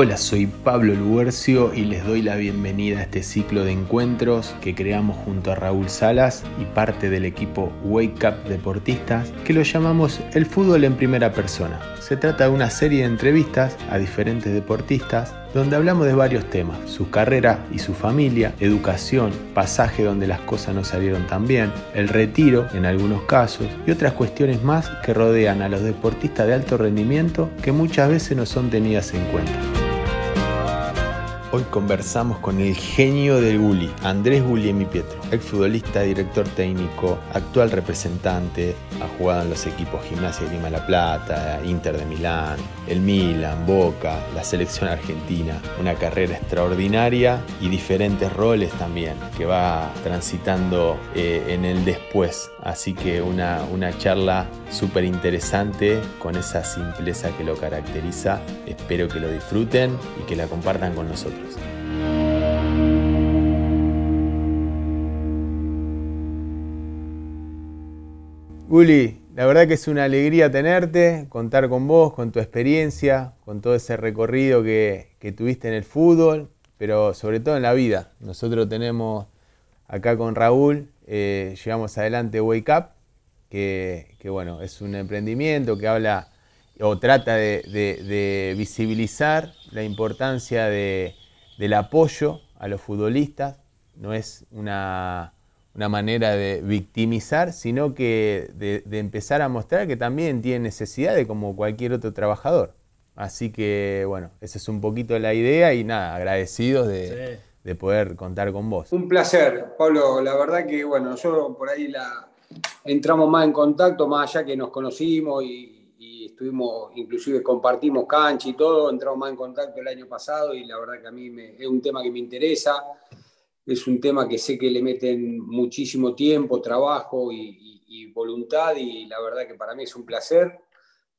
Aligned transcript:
Hola, 0.00 0.16
soy 0.16 0.46
Pablo 0.46 0.94
Luercio 0.94 1.74
y 1.74 1.84
les 1.84 2.06
doy 2.06 2.22
la 2.22 2.36
bienvenida 2.36 3.00
a 3.00 3.02
este 3.02 3.24
ciclo 3.24 3.64
de 3.64 3.72
encuentros 3.72 4.54
que 4.60 4.72
creamos 4.72 5.16
junto 5.24 5.50
a 5.50 5.56
Raúl 5.56 5.88
Salas 5.88 6.44
y 6.62 6.66
parte 6.66 7.10
del 7.10 7.24
equipo 7.24 7.72
Wake 7.82 8.28
Up 8.28 8.48
Deportistas 8.48 9.32
que 9.44 9.52
lo 9.52 9.62
llamamos 9.62 10.20
El 10.34 10.46
fútbol 10.46 10.84
en 10.84 10.94
primera 10.94 11.32
persona. 11.32 11.80
Se 11.98 12.16
trata 12.16 12.44
de 12.44 12.50
una 12.50 12.70
serie 12.70 13.00
de 13.00 13.06
entrevistas 13.06 13.76
a 13.90 13.98
diferentes 13.98 14.52
deportistas 14.52 15.34
donde 15.52 15.74
hablamos 15.74 16.06
de 16.06 16.14
varios 16.14 16.48
temas, 16.48 16.78
su 16.88 17.10
carrera 17.10 17.66
y 17.72 17.80
su 17.80 17.92
familia, 17.92 18.54
educación, 18.60 19.32
pasaje 19.52 20.04
donde 20.04 20.28
las 20.28 20.40
cosas 20.40 20.76
no 20.76 20.84
salieron 20.84 21.26
tan 21.26 21.48
bien, 21.48 21.72
el 21.94 22.06
retiro 22.06 22.68
en 22.72 22.86
algunos 22.86 23.22
casos 23.22 23.66
y 23.84 23.90
otras 23.90 24.12
cuestiones 24.12 24.62
más 24.62 24.88
que 25.04 25.12
rodean 25.12 25.60
a 25.60 25.68
los 25.68 25.82
deportistas 25.82 26.46
de 26.46 26.54
alto 26.54 26.76
rendimiento 26.76 27.50
que 27.62 27.72
muchas 27.72 28.10
veces 28.10 28.36
no 28.36 28.46
son 28.46 28.70
tenidas 28.70 29.12
en 29.12 29.24
cuenta. 29.32 29.77
Hoy 31.50 31.62
conversamos 31.70 32.40
con 32.40 32.60
el 32.60 32.74
genio 32.74 33.40
del 33.40 33.58
Gulli, 33.58 33.90
Andrés 34.02 34.44
Guglielmi 34.44 34.84
Pietro, 34.84 35.18
exfutbolista, 35.30 36.02
director 36.02 36.46
técnico, 36.48 37.18
actual 37.32 37.70
representante, 37.70 38.74
ha 39.02 39.08
jugado 39.18 39.42
en 39.42 39.50
los 39.50 39.66
equipos 39.66 40.04
Gimnasia 40.04 40.46
de 40.46 40.54
Lima 40.54 40.70
La 40.70 40.84
Plata, 40.86 41.60
Inter 41.64 41.98
de 41.98 42.04
Milán, 42.04 42.58
el 42.86 43.00
Milan, 43.00 43.66
Boca, 43.66 44.18
la 44.34 44.44
selección 44.44 44.88
argentina, 44.88 45.60
una 45.80 45.94
carrera 45.94 46.36
extraordinaria 46.36 47.40
y 47.60 47.68
diferentes 47.68 48.32
roles 48.32 48.72
también 48.72 49.14
que 49.36 49.44
va 49.44 49.92
transitando 50.02 50.98
eh, 51.14 51.44
en 51.48 51.64
el 51.64 51.84
después. 51.84 52.50
Así 52.62 52.94
que 52.94 53.22
una, 53.22 53.62
una 53.72 53.96
charla 53.96 54.46
súper 54.70 55.04
interesante 55.04 56.00
con 56.18 56.36
esa 56.36 56.64
simpleza 56.64 57.30
que 57.36 57.44
lo 57.44 57.56
caracteriza. 57.56 58.40
Espero 58.66 59.08
que 59.08 59.20
lo 59.20 59.30
disfruten 59.30 59.96
y 60.20 60.26
que 60.26 60.36
la 60.36 60.46
compartan 60.46 60.94
con 60.94 61.08
nosotros. 61.08 61.56
Uli, 68.70 69.22
la 69.34 69.46
verdad 69.46 69.66
que 69.66 69.74
es 69.74 69.88
una 69.88 70.04
alegría 70.04 70.50
tenerte, 70.50 71.24
contar 71.30 71.70
con 71.70 71.88
vos, 71.88 72.12
con 72.12 72.32
tu 72.32 72.38
experiencia, 72.38 73.32
con 73.46 73.62
todo 73.62 73.74
ese 73.74 73.96
recorrido 73.96 74.62
que, 74.62 75.16
tuviste 75.34 75.68
en 75.68 75.74
el 75.74 75.84
fútbol, 75.84 76.50
pero 76.76 77.14
sobre 77.14 77.40
todo 77.40 77.56
en 77.56 77.62
la 77.62 77.72
vida. 77.72 78.12
Nosotros 78.20 78.68
tenemos 78.68 79.26
acá 79.86 80.18
con 80.18 80.34
Raúl, 80.34 80.90
eh, 81.06 81.56
llevamos 81.64 81.96
adelante 81.96 82.42
Wake 82.42 82.70
Up, 82.70 82.84
que, 83.48 84.18
bueno, 84.24 84.60
es 84.60 84.82
un 84.82 84.94
emprendimiento 84.94 85.78
que 85.78 85.88
habla 85.88 86.28
o 86.78 86.98
trata 86.98 87.36
de 87.36 88.54
visibilizar 88.54 89.54
la 89.70 89.82
importancia 89.82 90.66
de, 90.66 91.14
del 91.58 91.72
apoyo 91.72 92.42
a 92.58 92.68
los 92.68 92.82
futbolistas, 92.82 93.56
no 93.96 94.12
es 94.12 94.44
una, 94.50 95.32
manera 95.86 96.34
de 96.34 96.62
victimizar, 96.62 97.52
sino 97.52 97.94
que 97.94 98.50
de, 98.54 98.82
empezar 98.98 99.42
a 99.42 99.48
mostrar 99.48 99.86
que 99.86 99.96
también 99.96 100.40
tiene 100.40 100.60
necesidad 100.60 101.14
de 101.14 101.26
como 101.26 101.54
cualquier 101.54 101.92
otro 101.92 102.12
trabajador. 102.12 102.72
Así 103.14 103.52
que 103.52 104.04
bueno, 104.08 104.30
esa 104.40 104.58
es 104.58 104.68
un 104.68 104.80
poquito 104.80 105.18
la 105.18 105.34
idea 105.34 105.74
y 105.74 105.84
nada, 105.84 106.16
agradecidos 106.16 106.88
de, 106.88 107.38
de 107.62 107.74
poder 107.74 108.16
contar 108.16 108.50
con 108.52 108.70
vos. 108.70 108.90
Un 108.92 109.06
placer, 109.08 109.74
Pablo. 109.76 110.22
La 110.22 110.34
verdad 110.36 110.66
que 110.66 110.84
bueno, 110.84 111.10
nosotros 111.10 111.54
por 111.56 111.68
ahí 111.68 111.88
la, 111.88 112.28
entramos 112.84 113.28
más 113.28 113.44
en 113.44 113.52
contacto, 113.52 114.06
más 114.06 114.34
allá 114.34 114.46
que 114.46 114.56
nos 114.56 114.70
conocimos 114.70 115.44
y, 115.44 115.74
estuvimos, 116.24 116.92
inclusive 116.94 117.42
compartimos 117.42 118.06
cancha 118.06 118.48
y 118.48 118.52
todo, 118.52 118.90
entramos 118.90 119.18
más 119.18 119.30
en 119.30 119.36
contacto 119.36 119.80
el 119.80 119.88
año 119.88 120.06
pasado 120.06 120.54
y 120.54 120.64
la 120.64 120.78
verdad 120.78 121.00
que 121.00 121.08
a 121.08 121.10
mí 121.10 121.32
es 121.58 121.66
un 121.66 121.80
tema 121.82 122.00
que 122.00 122.12
me 122.12 122.20
interesa, 122.20 122.76
es 123.72 123.86
un 123.86 124.00
tema 124.00 124.28
que 124.28 124.38
sé 124.38 124.58
que 124.58 124.70
le 124.70 124.82
meten 124.82 125.38
muchísimo 125.38 126.14
tiempo, 126.14 126.60
trabajo 126.60 127.32
y, 127.32 127.64
voluntad 128.14 128.74
y 128.76 129.06
la 129.06 129.20
verdad 129.20 129.46
que 129.46 129.54
para 129.54 129.76
mí 129.76 129.84
es 129.84 129.94
un 129.94 130.04
placer 130.04 130.58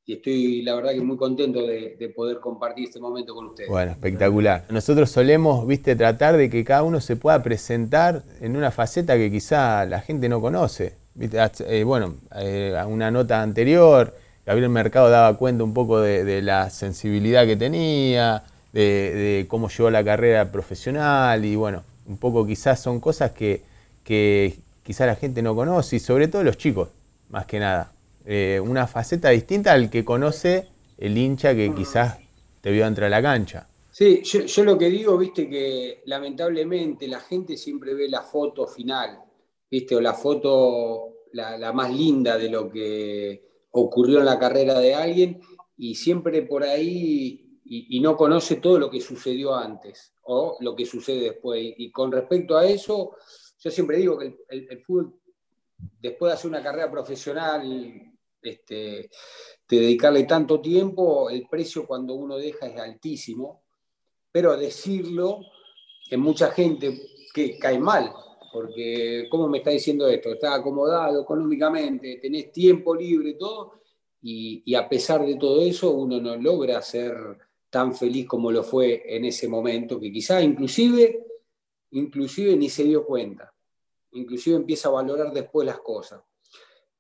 y 0.05 0.13
estoy 0.13 0.63
la 0.63 0.75
verdad 0.75 0.91
que 0.91 0.99
muy 0.99 1.15
contento 1.15 1.65
de, 1.65 2.13
poder 2.13 2.39
compartir 2.39 2.85
este 2.85 2.99
momento 2.99 3.33
con 3.33 3.45
ustedes. 3.45 3.69
Bueno, 3.69 3.93
espectacular. 3.93 4.65
Nosotros 4.69 5.09
solemos, 5.09 5.65
viste, 5.65 5.95
tratar 5.95 6.35
de 6.35 6.49
que 6.49 6.65
cada 6.65 6.83
uno 6.83 6.99
se 6.99 7.15
pueda 7.15 7.41
presentar 7.41 8.23
en 8.41 8.57
una 8.57 8.69
faceta 8.71 9.15
que 9.15 9.31
quizá 9.31 9.85
la 9.85 10.01
gente 10.01 10.27
no 10.27 10.41
conoce. 10.41 10.97
Eh, 11.19 11.83
bueno, 11.85 12.15
eh, 12.35 12.75
una 12.85 13.11
nota 13.11 13.41
anterior 13.41 14.13
Gabriel 14.49 14.69
Mercado 14.69 15.11
daba 15.11 15.37
cuenta 15.37 15.63
un 15.63 15.75
poco 15.75 16.01
de, 16.01 16.41
la 16.41 16.71
sensibilidad 16.71 17.45
que 17.45 17.55
tenía, 17.55 18.41
de, 18.73 19.45
cómo 19.47 19.69
llevó 19.69 19.91
la 19.91 20.03
carrera 20.03 20.51
profesional 20.51 21.45
y 21.45 21.55
bueno, 21.55 21.83
un 22.09 22.17
poco 22.17 22.45
quizás 22.45 22.81
son 22.81 22.99
cosas 22.99 23.31
que, 23.31 23.61
que 24.03 24.59
quizás 24.83 25.07
la 25.07 25.15
gente 25.15 25.41
no 25.41 25.55
conoce 25.55 25.97
y 25.97 25.99
sobre 25.99 26.27
todo 26.27 26.43
los 26.43 26.57
chicos, 26.57 26.89
más 27.29 27.45
que 27.45 27.59
nada. 27.59 27.93
Eh, 28.25 28.59
una 28.61 28.87
faceta 28.87 29.29
distinta 29.29 29.71
al 29.71 29.89
que 29.89 30.03
conoce 30.03 30.67
el 30.97 31.17
hincha 31.17 31.55
que 31.55 31.73
quizás 31.73 32.17
te 32.61 32.71
vio 32.71 32.85
entrar 32.85 33.07
a 33.07 33.09
la 33.09 33.21
cancha. 33.21 33.69
Sí, 33.91 34.21
yo, 34.23 34.63
lo 34.63 34.77
que 34.77 34.89
digo, 34.89 35.17
viste, 35.17 35.49
que 35.49 36.01
lamentablemente 36.05 37.07
la 37.07 37.19
gente 37.19 37.57
siempre 37.57 37.93
ve 37.93 38.09
la 38.09 38.21
foto 38.21 38.67
final, 38.67 39.19
viste, 39.69 39.95
o 39.95 40.01
la 40.01 40.13
foto 40.13 41.27
la 41.31 41.71
más 41.73 41.93
linda 41.93 42.37
de 42.37 42.49
lo 42.49 42.69
que 42.69 43.67
ocurrió 43.71 44.19
en 44.19 44.25
la 44.25 44.39
carrera 44.39 44.79
de 44.79 44.95
alguien 44.95 45.39
y 45.77 45.93
siempre 45.93 46.41
por 46.41 46.63
ahí 46.63 47.48
y, 47.71 47.99
no 47.99 48.17
conoce 48.17 48.55
todo 48.55 48.79
lo 48.79 48.89
que 48.89 48.99
sucedió 48.99 49.53
antes 49.53 50.13
o 50.23 50.57
lo 50.59 50.75
que 50.75 50.85
sucede 50.85 51.21
después. 51.21 51.73
Y, 51.77 51.91
con 51.91 52.11
respecto 52.11 52.57
a 52.57 52.65
eso, 52.65 53.15
yo 53.59 53.71
siempre 53.71 53.97
digo 53.97 54.17
que 54.17 54.37
el, 54.49 54.83
fútbol, 54.83 55.13
después 56.01 56.31
de 56.31 56.33
hacer 56.33 56.49
una 56.49 56.63
carrera 56.63 56.89
profesional, 56.89 58.11
este, 58.41 59.09
de 59.67 59.79
dedicarle 59.79 60.23
tanto 60.23 60.59
tiempo, 60.59 61.29
el 61.29 61.47
precio 61.47 61.85
cuando 61.85 62.15
uno 62.15 62.37
deja 62.37 62.65
es 62.65 62.79
altísimo, 62.79 63.63
pero 64.31 64.57
decirlo, 64.57 65.39
en 66.09 66.21
mucha 66.21 66.49
gente 66.51 66.99
que 67.33 67.59
cae 67.59 67.77
mal, 67.77 68.11
porque 68.51 69.27
¿cómo 69.29 69.47
me 69.47 69.59
está 69.59 69.69
diciendo 69.69 70.07
esto? 70.07 70.31
Estás 70.31 70.59
acomodado 70.59 71.21
económicamente, 71.21 72.17
tenés 72.19 72.51
tiempo 72.51 72.95
libre, 72.95 73.35
todo, 73.35 73.79
y, 74.21 74.73
a 74.75 74.89
pesar 74.89 75.25
de 75.25 75.35
todo 75.35 75.61
eso 75.61 75.91
uno 75.91 76.19
no 76.19 76.35
logra 76.35 76.81
ser 76.81 77.13
tan 77.69 77.95
feliz 77.95 78.25
como 78.27 78.51
lo 78.51 78.63
fue 78.63 79.03
en 79.15 79.25
ese 79.25 79.47
momento, 79.47 79.99
que 79.99 80.11
quizá 80.11 80.41
inclusive, 80.41 81.25
inclusive 81.91 82.55
ni 82.55 82.69
se 82.69 82.83
dio 82.83 83.05
cuenta, 83.05 83.53
inclusive 84.11 84.55
empieza 84.55 84.89
a 84.89 84.93
valorar 84.93 85.31
después 85.31 85.65
las 85.65 85.79
cosas. 85.79 86.21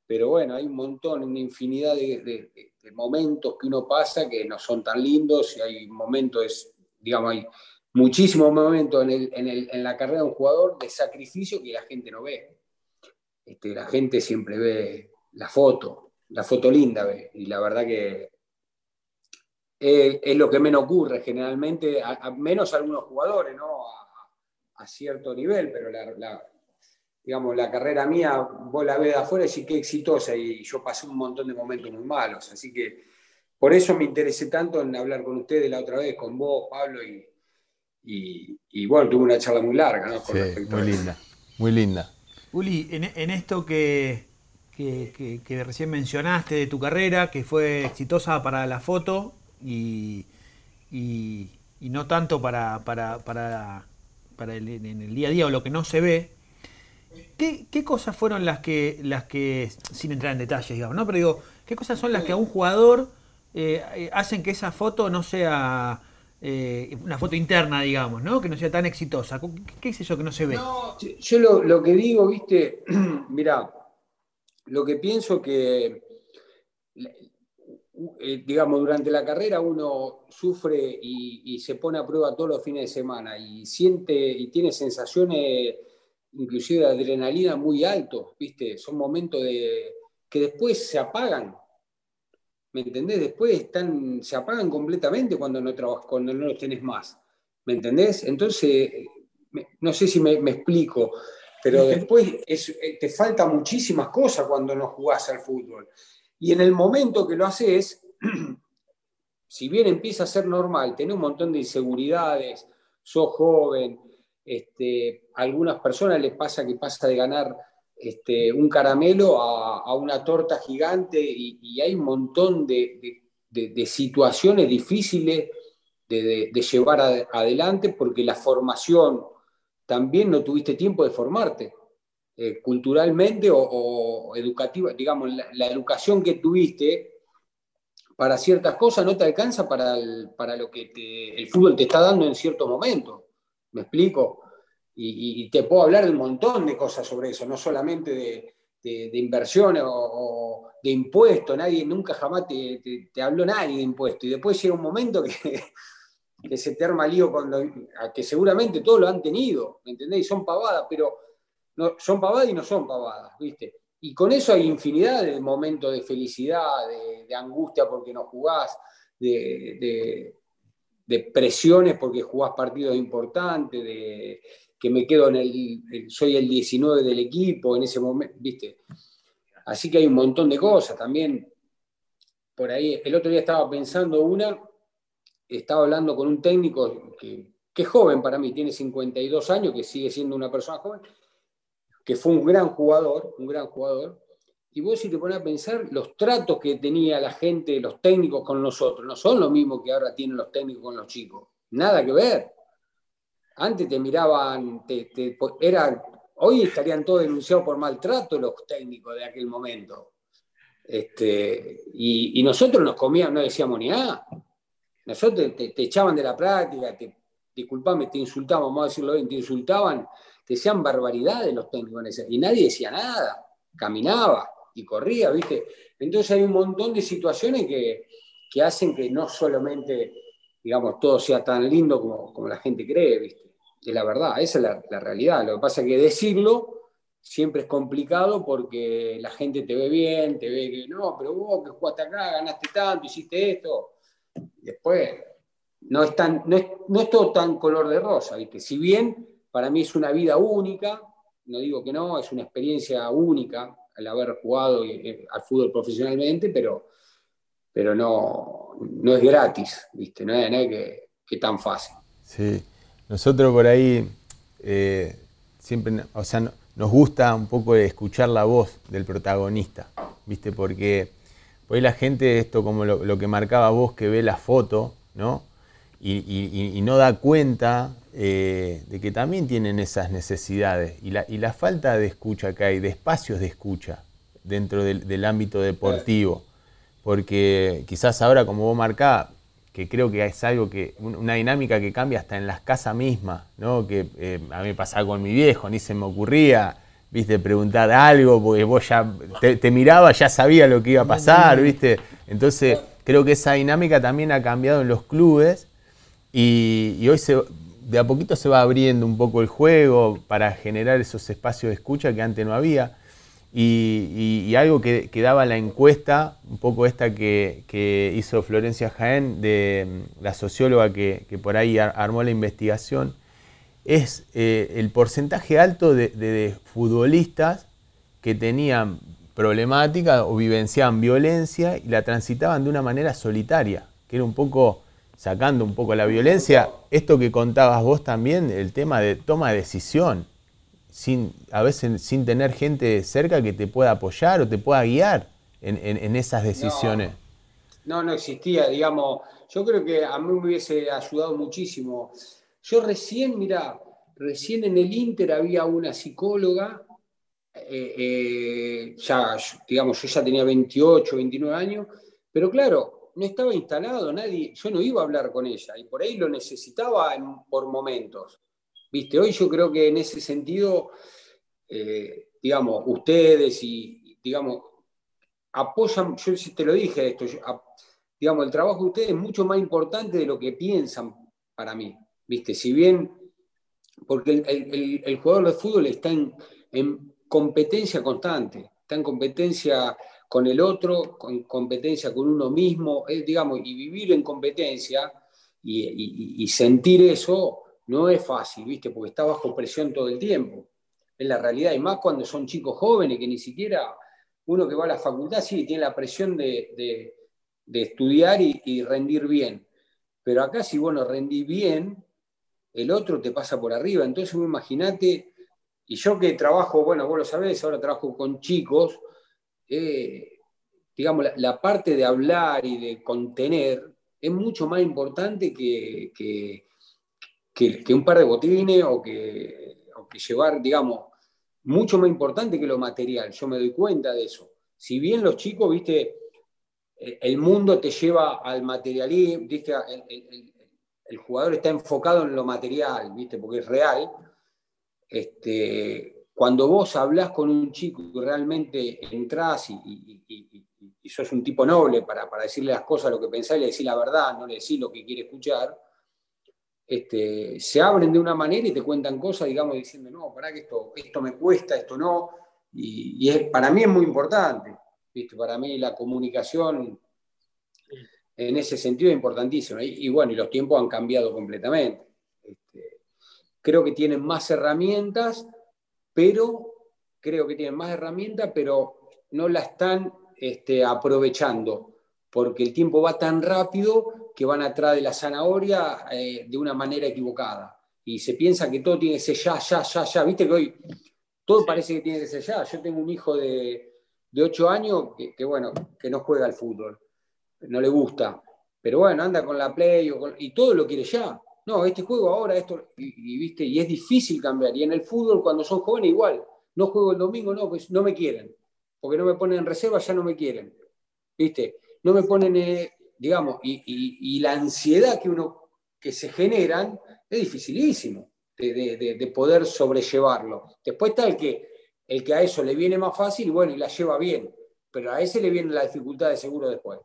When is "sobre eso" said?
147.05-147.45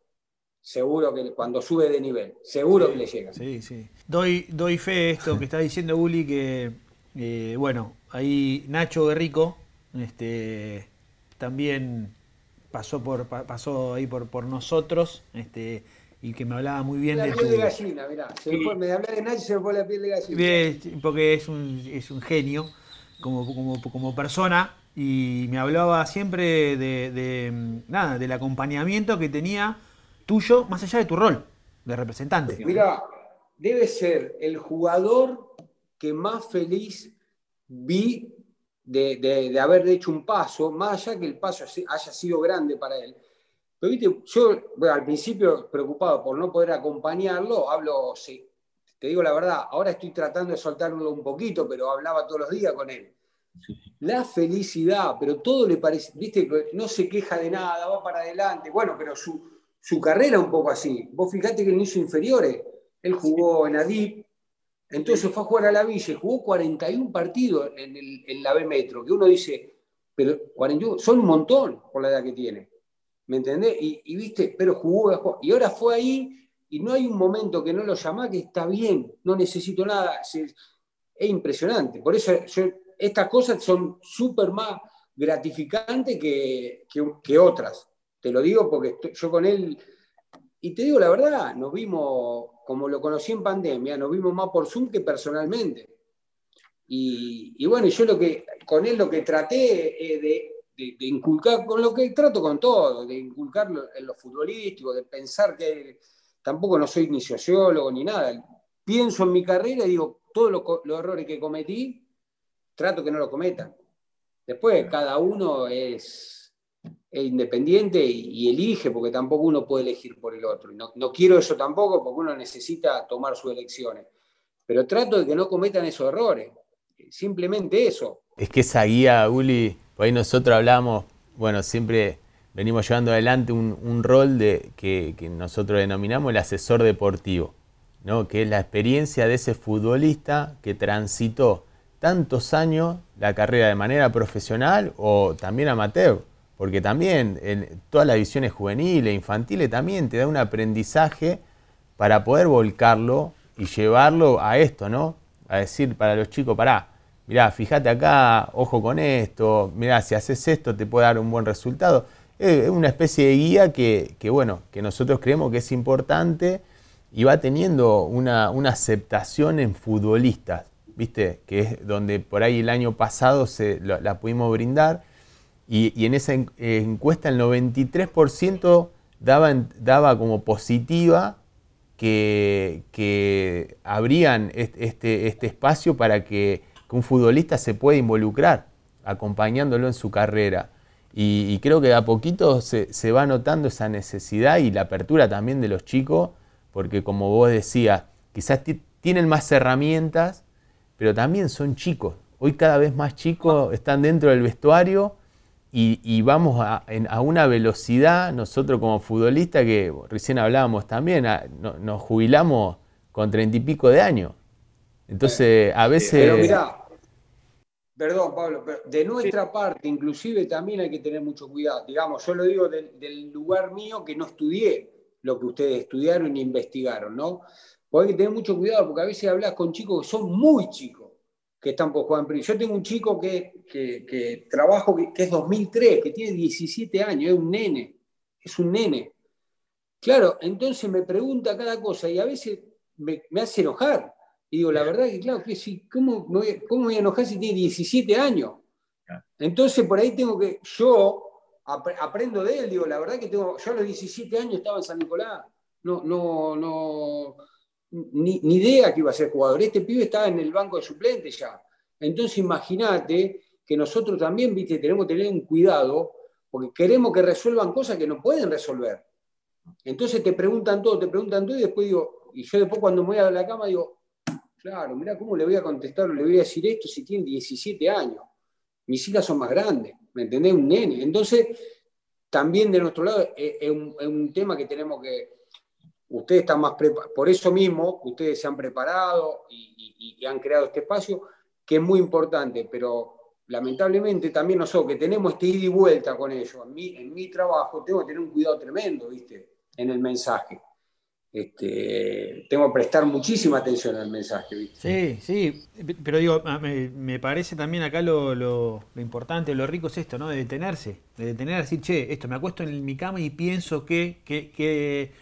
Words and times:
Seguro 0.64 1.12
que 1.12 1.30
cuando 1.32 1.60
sube 1.60 1.90
de 1.90 2.00
nivel, 2.00 2.32
seguro 2.42 2.90
que 2.90 2.96
le 2.96 3.04
llega. 3.04 3.34
Sí, 3.34 3.60
sí. 3.60 3.86
Doy, 4.08 4.46
doy 4.48 4.78
fe 4.78 5.10
esto 5.10 5.38
que 5.38 5.44
está 5.44 5.58
diciendo 5.58 5.94
Uli, 5.94 6.26
que 6.26 6.72
eh, 7.14 7.54
bueno, 7.58 7.92
ahí 8.08 8.64
Nacho 8.68 9.06
Guerrico 9.06 9.58
este, 9.92 10.88
también 11.36 12.14
pasó 12.70 13.04
por 13.04 13.26
pasó 13.26 13.92
ahí 13.92 14.06
por, 14.06 14.28
por 14.28 14.46
nosotros 14.46 15.22
este 15.34 15.84
y 16.22 16.32
que 16.32 16.46
me 16.46 16.54
hablaba 16.54 16.82
muy 16.82 16.98
bien 16.98 17.18
la 17.18 17.26
de 17.26 17.32
piel 17.32 17.50
de 17.50 17.56
gallina, 17.58 18.08
mirá. 18.08 18.34
Se 18.42 18.50
me, 18.50 18.64
fue, 18.64 18.74
me 18.74 18.90
hablé 18.90 19.16
de 19.16 19.20
Nacho 19.20 19.36
y 19.36 19.40
se 19.40 19.56
me 19.56 19.60
fue 19.60 19.74
la 19.74 19.86
piel 19.86 20.00
de 20.00 20.08
gallina. 20.08 21.00
Porque 21.02 21.34
es 21.34 21.46
un, 21.46 21.82
es 21.92 22.10
un 22.10 22.22
genio 22.22 22.70
como, 23.20 23.44
como, 23.44 23.82
como, 23.82 24.14
persona 24.14 24.74
y 24.96 25.46
me 25.50 25.58
hablaba 25.58 26.06
siempre 26.06 26.78
de, 26.78 27.10
de, 27.10 27.82
nada, 27.86 28.18
del 28.18 28.32
acompañamiento 28.32 29.18
que 29.18 29.28
tenía 29.28 29.76
tuyo, 30.24 30.64
más 30.64 30.82
allá 30.82 30.98
de 30.98 31.04
tu 31.04 31.16
rol 31.16 31.44
de 31.84 31.96
representante. 31.96 32.64
Mira, 32.64 33.02
debe 33.56 33.86
ser 33.86 34.36
el 34.40 34.56
jugador 34.56 35.54
que 35.98 36.12
más 36.12 36.46
feliz 36.46 37.12
vi 37.68 38.34
de, 38.84 39.16
de, 39.16 39.50
de, 39.50 39.60
haber 39.60 39.86
hecho 39.88 40.10
un 40.10 40.24
paso, 40.24 40.70
más 40.70 41.06
allá 41.06 41.18
que 41.18 41.26
el 41.26 41.38
paso 41.38 41.64
haya 41.64 42.12
sido 42.12 42.40
grande 42.40 42.76
para 42.76 42.96
él, 42.98 43.16
yo 44.24 44.50
al 44.90 45.04
principio 45.04 45.70
preocupado 45.70 46.22
por 46.22 46.38
no 46.38 46.50
poder 46.50 46.72
acompañarlo, 46.72 47.70
hablo, 47.70 48.14
sí, 48.14 48.48
te 48.98 49.08
digo 49.08 49.22
la 49.22 49.32
verdad, 49.32 49.64
ahora 49.70 49.90
estoy 49.90 50.10
tratando 50.10 50.52
de 50.52 50.56
soltarlo 50.56 51.10
un 51.10 51.22
poquito, 51.22 51.68
pero 51.68 51.90
hablaba 51.90 52.26
todos 52.26 52.42
los 52.42 52.50
días 52.50 52.72
con 52.72 52.88
él. 52.88 53.12
La 54.00 54.24
felicidad, 54.24 55.16
pero 55.20 55.40
todo 55.40 55.68
le 55.68 55.76
parece, 55.76 56.12
viste, 56.14 56.48
no 56.72 56.88
se 56.88 57.08
queja 57.08 57.36
de 57.38 57.50
nada, 57.50 57.86
va 57.86 58.02
para 58.02 58.20
adelante. 58.20 58.70
Bueno, 58.70 58.96
pero 58.98 59.14
su, 59.14 59.53
su 59.84 60.00
carrera 60.00 60.38
un 60.38 60.50
poco 60.50 60.70
así. 60.70 61.10
Vos 61.12 61.30
fijate 61.30 61.62
que 61.62 61.70
él 61.70 61.78
hizo 61.78 61.98
inferiores, 61.98 62.62
él 63.02 63.12
jugó 63.12 63.66
en 63.66 63.76
Adip, 63.76 64.24
entonces 64.88 65.30
fue 65.30 65.42
a 65.42 65.46
jugar 65.46 65.66
a 65.66 65.72
la 65.72 65.84
Villa, 65.84 66.18
jugó 66.18 66.42
41 66.42 67.12
partidos 67.12 67.70
en, 67.76 67.94
el, 67.94 68.24
en 68.26 68.42
la 68.42 68.54
B 68.54 68.64
Metro, 68.64 69.04
que 69.04 69.12
uno 69.12 69.26
dice, 69.26 69.76
pero 70.14 70.38
41, 70.54 70.98
son 70.98 71.18
un 71.18 71.26
montón 71.26 71.82
por 71.92 72.00
la 72.00 72.08
edad 72.08 72.22
que 72.22 72.32
tiene. 72.32 72.70
¿Me 73.26 73.36
entendés? 73.36 73.76
Y, 73.78 74.16
viste, 74.16 74.54
pero 74.56 74.74
jugó, 74.74 75.38
y 75.42 75.52
ahora 75.52 75.68
fue 75.68 75.96
ahí 75.96 76.48
y 76.70 76.80
no 76.80 76.92
hay 76.92 77.06
un 77.06 77.18
momento 77.18 77.62
que 77.62 77.74
no 77.74 77.82
lo 77.82 77.94
llama 77.94 78.30
que 78.30 78.38
está 78.38 78.64
bien, 78.64 79.12
no 79.24 79.36
necesito 79.36 79.84
nada. 79.84 80.20
Es, 80.22 80.54
impresionante. 81.28 82.00
Por 82.00 82.14
eso 82.14 82.32
estas 82.98 83.28
cosas 83.28 83.62
son 83.62 83.98
súper 84.00 84.50
más 84.50 84.80
gratificantes 85.14 86.18
que, 86.18 86.86
que, 87.22 87.38
otras. 87.38 87.86
Te 88.24 88.32
lo 88.32 88.40
digo 88.40 88.70
porque 88.70 88.96
yo 89.12 89.30
con 89.30 89.44
él, 89.44 89.76
y 90.62 90.74
te 90.74 90.82
digo 90.82 90.98
la 90.98 91.10
verdad, 91.10 91.54
nos 91.54 91.70
vimos, 91.70 92.52
como 92.64 92.88
lo 92.88 92.98
conocí 92.98 93.32
en 93.32 93.42
pandemia, 93.42 93.98
nos 93.98 94.10
vimos 94.10 94.32
más 94.32 94.48
por 94.50 94.66
Zoom 94.66 94.90
que 94.90 95.02
personalmente. 95.02 95.90
Y, 96.86 97.66
bueno, 97.66 97.86
yo 97.88 98.06
lo 98.06 98.18
que, 98.18 98.46
con 98.64 98.86
él 98.86 98.96
lo 98.96 99.10
que 99.10 99.20
traté 99.20 99.44
de 100.74 101.06
inculcar, 101.06 101.66
con 101.66 101.82
lo 101.82 101.92
que 101.92 102.12
trato 102.12 102.40
con 102.40 102.58
todo, 102.58 103.04
de 103.04 103.14
inculcarlo 103.14 103.90
en 103.94 104.06
lo 104.06 104.14
futbolístico, 104.14 104.94
de 104.94 105.02
pensar 105.02 105.54
que 105.54 105.98
tampoco 106.40 106.78
no 106.78 106.86
soy 106.86 107.10
ni 107.10 107.20
sociólogo 107.20 107.92
ni 107.92 108.04
nada. 108.04 108.42
Pienso 108.82 109.24
en 109.24 109.32
mi 109.32 109.44
carrera 109.44 109.84
y 109.84 109.90
digo, 109.90 110.22
todos 110.32 110.50
los, 110.50 110.98
errores 110.98 111.26
que 111.26 111.38
cometí, 111.38 112.08
trato 112.74 113.04
que 113.04 113.10
no 113.10 113.18
lo 113.18 113.28
cometan. 113.28 113.76
Después, 114.46 114.90
cada 114.90 115.18
uno 115.18 115.66
es, 115.66 116.43
independiente 117.22 118.04
y, 118.04 118.48
elige, 118.48 118.90
porque 118.90 119.10
tampoco 119.10 119.44
uno 119.44 119.66
puede 119.66 119.84
elegir 119.84 120.20
por 120.20 120.34
el 120.34 120.44
otro. 120.44 120.70
no, 120.72 121.12
quiero 121.12 121.38
eso 121.38 121.56
tampoco, 121.56 122.02
porque 122.02 122.20
uno 122.20 122.36
necesita 122.36 123.06
tomar 123.06 123.36
sus 123.36 123.52
elecciones. 123.52 124.06
Pero 124.66 124.86
trato 124.86 125.20
de 125.20 125.26
que 125.26 125.34
no 125.34 125.48
cometan 125.48 125.84
esos 125.84 126.08
errores. 126.08 126.50
Simplemente 127.10 127.86
eso. 127.86 128.22
Es 128.36 128.48
que 128.48 128.60
esa 128.60 128.84
guía, 128.84 129.28
Uli, 129.28 129.76
por 129.94 130.06
ahí 130.06 130.12
nosotros 130.12 130.56
hablamos, 130.56 131.04
bueno, 131.36 131.62
siempre 131.62 132.18
venimos 132.54 132.88
llevando 132.88 133.12
adelante 133.12 133.52
un, 133.52 134.02
rol 134.02 134.38
de, 134.38 134.70
que, 134.76 135.14
nosotros 135.30 135.78
denominamos 135.78 136.30
el 136.30 136.36
asesor 136.36 136.82
deportivo, 136.82 137.54
¿no? 138.04 138.26
que 138.26 138.42
es 138.42 138.48
la 138.48 138.60
experiencia 138.60 139.28
de 139.28 139.34
ese 139.34 139.54
futbolista 139.54 140.56
que 140.62 140.74
transitó 140.74 141.66
tantos 141.98 142.54
años 142.54 142.98
la 143.18 143.34
carrera 143.34 143.68
de 143.68 143.74
manera 143.74 144.10
profesional 144.12 144.92
o 144.96 145.34
también 145.34 145.68
amateur. 145.68 146.22
Porque 146.56 146.80
también 146.80 147.38
en 147.42 147.80
todas 147.90 148.06
las 148.06 148.16
visiones 148.16 148.52
juveniles, 148.52 149.14
infantiles, 149.14 149.70
también 149.70 150.08
te 150.08 150.18
da 150.18 150.26
un 150.26 150.36
aprendizaje 150.36 151.40
para 151.96 152.24
poder 152.24 152.46
volcarlo 152.46 153.32
y 153.56 153.66
llevarlo 153.66 154.40
a 154.40 154.58
esto, 154.58 154.88
¿no? 154.88 155.16
A 155.48 155.58
decir 155.58 155.96
para 155.96 156.16
los 156.16 156.30
chicos, 156.30 156.56
pará, 156.56 156.88
mirá, 157.26 157.50
fíjate 157.50 157.88
acá, 157.88 158.50
ojo 158.52 158.82
con 158.82 158.98
esto, 158.98 159.72
mirá, 159.74 160.00
si 160.02 160.14
haces 160.14 160.46
esto 160.48 160.74
te 160.76 160.86
puede 160.86 161.06
dar 161.06 161.18
un 161.18 161.30
buen 161.30 161.44
resultado. 161.44 162.06
Es 162.38 162.68
una 162.68 162.88
especie 162.88 163.28
de 163.28 163.36
guía 163.36 163.72
que, 163.72 164.16
bueno, 164.30 164.62
que 164.70 164.82
nosotros 164.82 165.20
creemos 165.20 165.52
que 165.52 165.58
es 165.58 165.72
importante 165.72 166.62
y 167.12 167.24
va 167.24 167.38
teniendo 167.38 168.02
una, 168.02 168.48
aceptación 168.68 169.60
en 169.60 169.74
futbolistas, 169.74 170.64
¿viste? 170.96 171.40
Que 171.46 171.60
es 171.60 171.86
donde 171.86 172.18
por 172.20 172.42
ahí 172.42 172.60
el 172.60 172.68
año 172.68 172.92
pasado 172.92 173.46
se, 173.46 173.80
la 173.80 174.18
pudimos 174.18 174.50
brindar 174.50 175.02
y, 175.66 176.04
en 176.04 176.14
esa 176.14 176.34
encuesta 176.34 177.28
el 177.28 177.40
93% 177.40 178.88
daba, 179.20 179.54
daba 179.78 180.18
como 180.18 180.44
positiva 180.44 181.38
que, 181.96 182.82
que 182.92 183.78
abrían 183.82 184.50
este, 184.54 185.26
este 185.26 185.46
espacio 185.46 185.96
para 185.96 186.24
que, 186.24 186.62
un 186.94 187.02
futbolista 187.02 187.58
se 187.58 187.74
pueda 187.74 187.98
involucrar 187.98 188.68
acompañándolo 189.02 189.88
en 189.88 189.94
su 189.94 190.12
carrera. 190.12 190.70
Y, 191.12 191.58
creo 191.58 191.80
que 191.80 191.88
de 191.88 191.94
a 191.94 192.04
poquito 192.04 192.60
se, 192.60 192.92
se, 192.92 193.10
va 193.10 193.26
notando 193.26 193.66
esa 193.66 193.88
necesidad 193.88 194.58
y 194.58 194.70
la 194.70 194.82
apertura 194.82 195.28
también 195.28 195.60
de 195.60 195.66
los 195.66 195.84
chicos, 195.84 196.30
porque 196.70 197.02
como 197.02 197.30
vos 197.30 197.50
decías, 197.50 198.04
quizás 198.32 198.60
tienen 199.00 199.26
más 199.26 199.50
herramientas, 199.50 200.44
pero 200.96 201.14
también 201.14 201.48
son 201.48 201.74
chicos. 201.74 202.14
Hoy 202.38 202.52
cada 202.52 202.78
vez 202.78 202.94
más 202.94 203.16
chicos 203.16 203.74
están 203.74 204.02
dentro 204.02 204.30
del 204.30 204.42
vestuario 204.42 205.16
y, 205.76 206.22
vamos 206.22 206.60
a, 206.60 207.20
una 207.20 207.48
velocidad, 207.48 208.32
nosotros 208.32 208.78
como 208.78 209.00
futbolistas, 209.00 209.64
que 209.64 209.92
recién 210.08 210.38
hablábamos 210.38 210.86
también, 210.86 211.26
nos 211.80 212.00
jubilamos 212.00 212.76
con 213.10 213.28
treinta 213.32 213.56
y 213.56 213.60
pico 213.60 213.88
de 213.88 214.00
años. 214.00 214.32
Entonces, 215.08 215.72
a 215.74 215.88
veces... 215.88 216.12
Pero 216.12 216.36
mirá, 216.36 216.84
perdón 217.96 218.34
Pablo, 218.36 218.64
de 218.84 219.04
nuestra 219.04 219.50
parte 219.50 219.88
inclusive 219.88 220.46
también 220.46 220.80
hay 220.80 220.90
que 220.90 221.00
tener 221.00 221.20
mucho 221.20 221.48
cuidado. 221.48 221.84
Digamos, 221.84 222.24
yo 222.24 222.34
lo 222.36 222.44
digo 222.44 222.68
del, 222.68 223.32
lugar 223.32 223.72
mío 223.74 224.04
que 224.04 224.14
no 224.14 224.26
estudié 224.26 224.92
lo 225.22 225.40
que 225.40 225.46
ustedes 225.46 225.80
estudiaron 225.80 226.36
y 226.36 226.40
investigaron, 226.40 227.16
¿no? 227.16 227.40
Porque 227.90 228.10
hay 228.10 228.12
que 228.12 228.18
tener 228.18 228.32
mucho 228.32 228.56
cuidado 228.56 228.86
porque 228.86 229.02
a 229.02 229.06
veces 229.06 229.28
hablas 229.28 229.54
con 229.54 229.72
chicos 229.72 230.02
que 230.02 230.08
son 230.08 230.30
muy 230.30 230.70
chicos 230.70 231.03
que 231.64 231.70
están 231.70 231.94
por 231.94 232.04
jugar 232.04 232.26
en 232.28 232.42
Yo 232.42 232.58
tengo 232.58 232.74
un 232.74 232.82
chico 232.82 233.18
que, 233.18 233.64
que, 233.66 234.46
trabajo, 234.50 234.94
que, 234.94 235.22
es 235.22 235.30
2003, 235.30 236.02
que 236.02 236.10
tiene 236.10 236.32
17 236.32 237.02
años, 237.02 237.32
es 237.32 237.38
un 237.38 237.50
nene, 237.50 237.96
es 238.38 238.58
un 238.58 238.70
nene. 238.70 239.14
Claro, 239.98 240.36
entonces 240.42 240.90
me 240.90 241.04
pregunta 241.04 241.56
cada 241.56 241.80
cosa 241.80 242.10
y 242.10 242.18
a 242.18 242.26
veces 242.26 242.60
me, 242.98 243.22
hace 243.40 243.62
enojar. 243.62 244.14
Y 244.50 244.58
digo, 244.58 244.72
la 244.72 244.82
verdad 244.82 245.06
que, 245.06 245.18
claro, 245.20 245.42
que 245.42 245.56
si, 245.56 245.88
¿cómo, 245.88 246.26
¿cómo 246.68 246.84
voy 246.84 246.96
a 246.96 246.98
enojar 246.98 247.24
si 247.24 247.38
tiene 247.38 247.56
17 247.56 248.14
años? 248.14 248.56
Entonces 249.38 249.86
por 249.86 249.98
ahí 249.98 250.14
tengo 250.14 250.38
que, 250.38 250.60
yo 250.62 251.22
aprendo 251.64 252.44
de 252.44 252.58
él, 252.58 252.68
digo, 252.68 252.84
la 252.84 252.98
verdad 253.00 253.18
que 253.18 253.28
tengo, 253.28 253.56
yo 253.56 253.70
a 253.70 253.74
los 253.76 253.86
17 253.86 254.36
años 254.38 254.56
estaba 254.56 254.76
en 254.76 254.84
San 254.84 254.98
Nicolás, 254.98 255.46
no, 255.84 256.04
no, 256.04 256.56
no, 256.56 257.36
ni, 257.94 258.40
idea 258.42 258.92
que 258.92 259.00
iba 259.00 259.10
a 259.10 259.14
ser 259.14 259.30
jugador. 259.30 259.62
Este 259.62 259.80
pibe 259.80 260.04
estaba 260.04 260.26
en 260.26 260.38
el 260.40 260.52
banco 260.52 260.76
de 260.76 260.82
suplentes 260.82 261.38
ya. 261.38 261.60
Entonces 262.00 262.38
imagínate 262.38 263.40
que 263.64 263.76
nosotros 263.76 264.18
también, 264.18 264.54
viste, 264.54 264.78
tenemos 264.78 265.06
que 265.06 265.14
tener 265.14 265.32
un 265.32 265.40
cuidado 265.42 266.12
porque 266.50 266.70
queremos 266.74 267.12
que 267.12 267.22
resuelvan 267.22 267.72
cosas 267.72 267.96
que 267.96 268.06
no 268.06 268.20
pueden 268.20 268.50
resolver. 268.50 269.04
Entonces 269.84 270.22
te 270.22 270.32
preguntan 270.32 270.82
todo, 270.82 270.98
te 270.98 271.08
preguntan 271.08 271.46
todo 271.46 271.56
y 271.56 271.62
después 271.62 271.86
digo, 271.86 272.30
y 272.34 272.42
yo 272.42 272.58
después 272.58 272.80
cuando 272.80 273.02
me 273.02 273.08
voy 273.08 273.18
a 273.18 273.30
la 273.30 273.46
cama 273.46 273.66
digo, 273.66 274.00
claro, 274.56 274.94
mira 274.96 275.16
cómo 275.16 275.36
le 275.36 275.44
voy 275.44 275.56
a 275.56 275.62
contestar 275.62 276.10
o 276.10 276.14
le 276.14 276.22
voy 276.22 276.36
a 276.36 276.40
decir 276.40 276.66
esto 276.66 276.88
si 276.88 277.04
tiene 277.04 277.24
17 277.24 277.88
años. 277.88 278.22
Mis 278.86 279.08
hijas 279.08 279.24
son 279.24 279.38
más 279.38 279.50
grandes, 279.50 279.94
¿me 280.12 280.22
entendés? 280.22 280.52
Un 280.52 280.68
nene. 280.68 281.02
Entonces, 281.02 281.46
también 282.28 282.70
de 282.70 282.80
nuestro 282.80 283.04
lado 283.04 283.28
es 283.36 283.70
un 283.70 284.32
tema 284.32 284.56
que 284.56 284.66
tenemos 284.66 285.00
que, 285.00 285.43
ustedes 286.18 286.42
están 286.42 286.60
más 286.60 286.74
preparados, 286.74 287.12
por 287.14 287.28
eso 287.28 287.50
mismo 287.50 288.00
ustedes 288.04 288.40
se 288.40 288.46
han 288.46 288.56
preparado 288.56 289.46
y, 289.50 290.24
han 290.26 290.38
creado 290.38 290.66
este 290.66 290.80
espacio, 290.80 291.22
que 291.66 291.76
es 291.76 291.82
muy 291.82 291.98
importante, 291.98 292.66
pero 292.70 293.34
lamentablemente 293.48 294.30
también 294.30 294.58
nosotros 294.58 294.92
que 294.92 294.98
tenemos 294.98 295.34
este 295.34 295.46
ida 295.46 295.64
y 295.64 295.68
vuelta 295.68 296.16
con 296.16 296.32
ellos, 296.32 296.56
en 296.64 297.12
mi, 297.12 297.28
trabajo 297.28 297.84
tengo 297.84 298.00
que 298.00 298.06
tener 298.06 298.20
un 298.20 298.30
cuidado 298.30 298.58
tremendo, 298.58 299.08
¿viste? 299.10 299.50
En 299.76 299.90
el 299.90 299.98
mensaje. 299.98 300.58
Este, 301.30 302.46
tengo 302.48 302.68
que 302.68 302.72
prestar 302.72 303.04
muchísima 303.04 303.58
atención 303.58 303.96
al 303.96 304.10
mensaje. 304.10 304.56
¿viste? 304.56 305.18
Sí, 305.20 305.20
sí, 305.20 305.84
pero 306.02 306.18
digo, 306.18 306.42
me, 306.62 307.18
parece 307.18 307.54
también 307.54 307.82
acá 307.82 308.00
lo, 308.00 308.82
importante, 308.96 309.54
lo 309.54 309.66
rico 309.66 309.88
es 309.88 309.98
esto, 309.98 310.16
¿no? 310.16 310.28
De 310.28 310.36
detenerse, 310.36 311.00
de 311.18 311.26
detener, 311.26 311.60
decir, 311.60 311.82
che, 311.82 312.10
esto, 312.12 312.28
me 312.28 312.36
acuesto 312.36 312.62
en 312.62 312.82
mi 312.82 312.96
cama 312.96 313.20
y 313.20 313.28
pienso 313.28 313.84
que, 313.84 314.22
que 314.24 315.12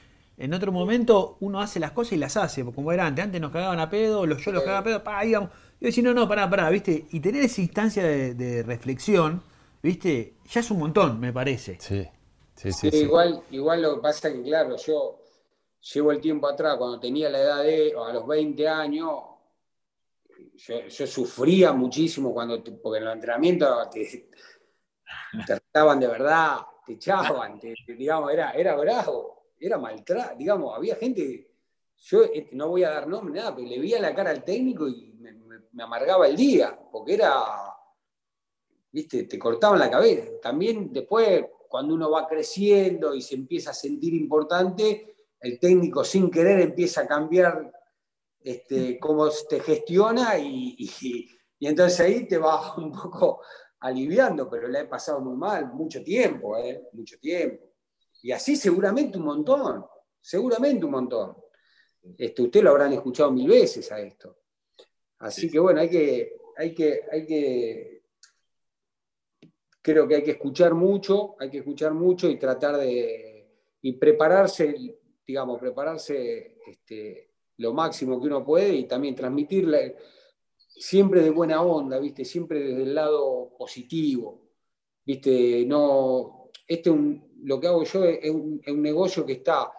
en 0.42 0.52
otro 0.54 0.72
momento 0.72 1.36
uno 1.38 1.60
hace 1.60 1.78
las 1.78 1.92
cosas 1.92 2.14
y 2.14 2.16
las 2.16 2.36
hace, 2.36 2.64
como 2.64 2.90
era 2.90 3.06
antes. 3.06 3.24
Antes 3.24 3.40
nos 3.40 3.52
cagaban 3.52 3.78
a 3.78 3.88
pedo, 3.88 4.26
los, 4.26 4.44
yo 4.44 4.50
los 4.50 4.64
cagaba 4.64 4.80
a 4.80 4.84
pedo, 4.84 5.04
pa, 5.04 5.24
íbamos. 5.24 5.50
Yo 5.80 5.86
decía, 5.86 6.02
no, 6.02 6.12
no, 6.12 6.26
pará, 6.26 6.50
pará, 6.50 6.68
¿viste? 6.68 7.06
Y 7.12 7.20
tener 7.20 7.44
esa 7.44 7.60
instancia 7.60 8.02
de, 8.02 8.64
reflexión, 8.64 9.40
¿viste? 9.80 10.34
Ya 10.50 10.58
es 10.58 10.70
un 10.72 10.80
montón, 10.80 11.20
me 11.20 11.32
parece. 11.32 11.78
Sí, 11.78 12.08
sí, 12.56 12.72
sí. 12.72 12.88
Igual, 12.88 13.44
igual 13.52 13.82
lo 13.82 13.94
que 13.94 14.00
pasa 14.00 14.28
es 14.28 14.34
que, 14.34 14.42
claro, 14.42 14.76
yo 14.76 15.20
llevo 15.94 16.10
el 16.10 16.20
tiempo 16.20 16.48
atrás, 16.48 16.76
cuando 16.76 16.98
tenía 16.98 17.30
la 17.30 17.38
edad 17.38 17.62
de, 17.62 17.94
a 17.96 18.12
los 18.12 18.26
20 18.26 18.68
años, 18.68 19.20
yo, 20.56 21.06
sufría 21.06 21.72
muchísimo 21.72 22.34
cuando, 22.34 22.60
porque 22.82 22.98
en 22.98 23.04
los 23.04 23.14
entrenamientos 23.14 23.90
te, 23.90 24.28
trataban 25.46 26.00
de 26.00 26.08
verdad, 26.08 26.56
te 26.84 26.94
echaban, 26.94 27.60
digamos, 27.86 28.32
era, 28.32 28.50
era 28.50 28.74
bravo 28.74 29.41
era 29.62 29.78
maltrato, 29.78 30.36
digamos, 30.36 30.76
había 30.76 30.96
gente, 30.96 31.48
yo 31.96 32.24
eh, 32.24 32.48
no 32.52 32.68
voy 32.68 32.82
a 32.82 32.90
dar 32.90 33.06
nombre, 33.06 33.34
nada, 33.34 33.54
pero 33.54 33.68
le 33.68 33.78
veía 33.78 34.00
la 34.00 34.14
cara 34.14 34.30
al 34.30 34.44
técnico 34.44 34.88
y 34.88 35.14
me, 35.20 35.82
amargaba 35.82 36.26
el 36.26 36.36
día, 36.36 36.78
porque 36.90 37.14
era, 37.14 37.44
viste, 38.90 39.24
te 39.24 39.38
cortaban 39.38 39.78
la 39.78 39.90
cabeza. 39.90 40.28
También 40.42 40.92
después, 40.92 41.44
cuando 41.68 41.94
uno 41.94 42.10
va 42.10 42.26
creciendo 42.26 43.14
y 43.14 43.22
se 43.22 43.36
empieza 43.36 43.70
a 43.70 43.74
sentir 43.74 44.14
importante, 44.14 45.14
el 45.40 45.58
técnico 45.58 46.04
sin 46.04 46.30
querer 46.30 46.60
empieza 46.60 47.02
a 47.02 47.06
cambiar 47.06 47.72
este, 48.40 48.98
cómo 48.98 49.28
te 49.48 49.60
gestiona 49.60 50.38
y, 50.38 50.76
entonces 51.60 52.00
ahí 52.00 52.26
te 52.26 52.38
va 52.38 52.74
un 52.76 52.92
poco 52.92 53.42
aliviando, 53.80 54.50
pero 54.50 54.68
le 54.68 54.80
he 54.80 54.84
pasado 54.86 55.20
muy 55.20 55.36
mal, 55.36 55.72
mucho 55.72 56.02
tiempo, 56.02 56.56
¿eh? 56.56 56.88
mucho 56.92 57.18
tiempo. 57.18 57.71
Y 58.22 58.32
así 58.32 58.56
seguramente 58.56 59.18
un 59.18 59.24
montón, 59.24 59.84
seguramente 60.20 60.84
un 60.84 60.92
montón. 60.92 61.36
Este, 62.16 62.42
Ustedes 62.42 62.64
lo 62.64 62.70
habrán 62.70 62.92
escuchado 62.92 63.30
mil 63.32 63.48
veces 63.48 63.90
a 63.92 64.00
esto. 64.00 64.38
Así 65.18 65.50
que 65.50 65.58
bueno, 65.58 65.80
hay 65.80 65.88
que, 65.88 66.36
hay 66.56 66.74
que, 66.74 67.00
hay 67.10 67.26
que, 67.26 68.02
creo 69.80 70.06
que 70.06 70.16
hay 70.16 70.22
que 70.22 70.32
escuchar 70.32 70.74
mucho, 70.74 71.36
hay 71.38 71.50
que 71.50 71.58
escuchar 71.58 71.94
mucho 71.94 72.28
y 72.28 72.38
tratar 72.38 72.76
de, 72.76 73.48
y 73.82 73.92
prepararse, 73.92 74.98
digamos, 75.26 75.60
prepararse 75.60 76.58
este, 76.66 77.30
lo 77.58 77.72
máximo 77.72 78.20
que 78.20 78.26
uno 78.26 78.44
puede 78.44 78.74
y 78.74 78.84
también 78.84 79.14
transmitirle 79.14 79.96
siempre 80.56 81.20
de 81.20 81.30
buena 81.30 81.62
onda, 81.62 81.98
¿viste? 81.98 82.24
Siempre 82.24 82.60
desde 82.60 82.82
el 82.82 82.94
lado 82.94 83.54
positivo, 83.58 84.48
¿viste? 85.04 85.64
No, 85.66 86.50
este 86.66 86.90
un, 86.90 87.31
lo 87.42 87.60
que 87.60 87.66
hago 87.66 87.84
yo 87.84 88.04
es 88.04 88.30
un, 88.30 88.60
negocio 88.82 89.24
que 89.26 89.34
está 89.34 89.70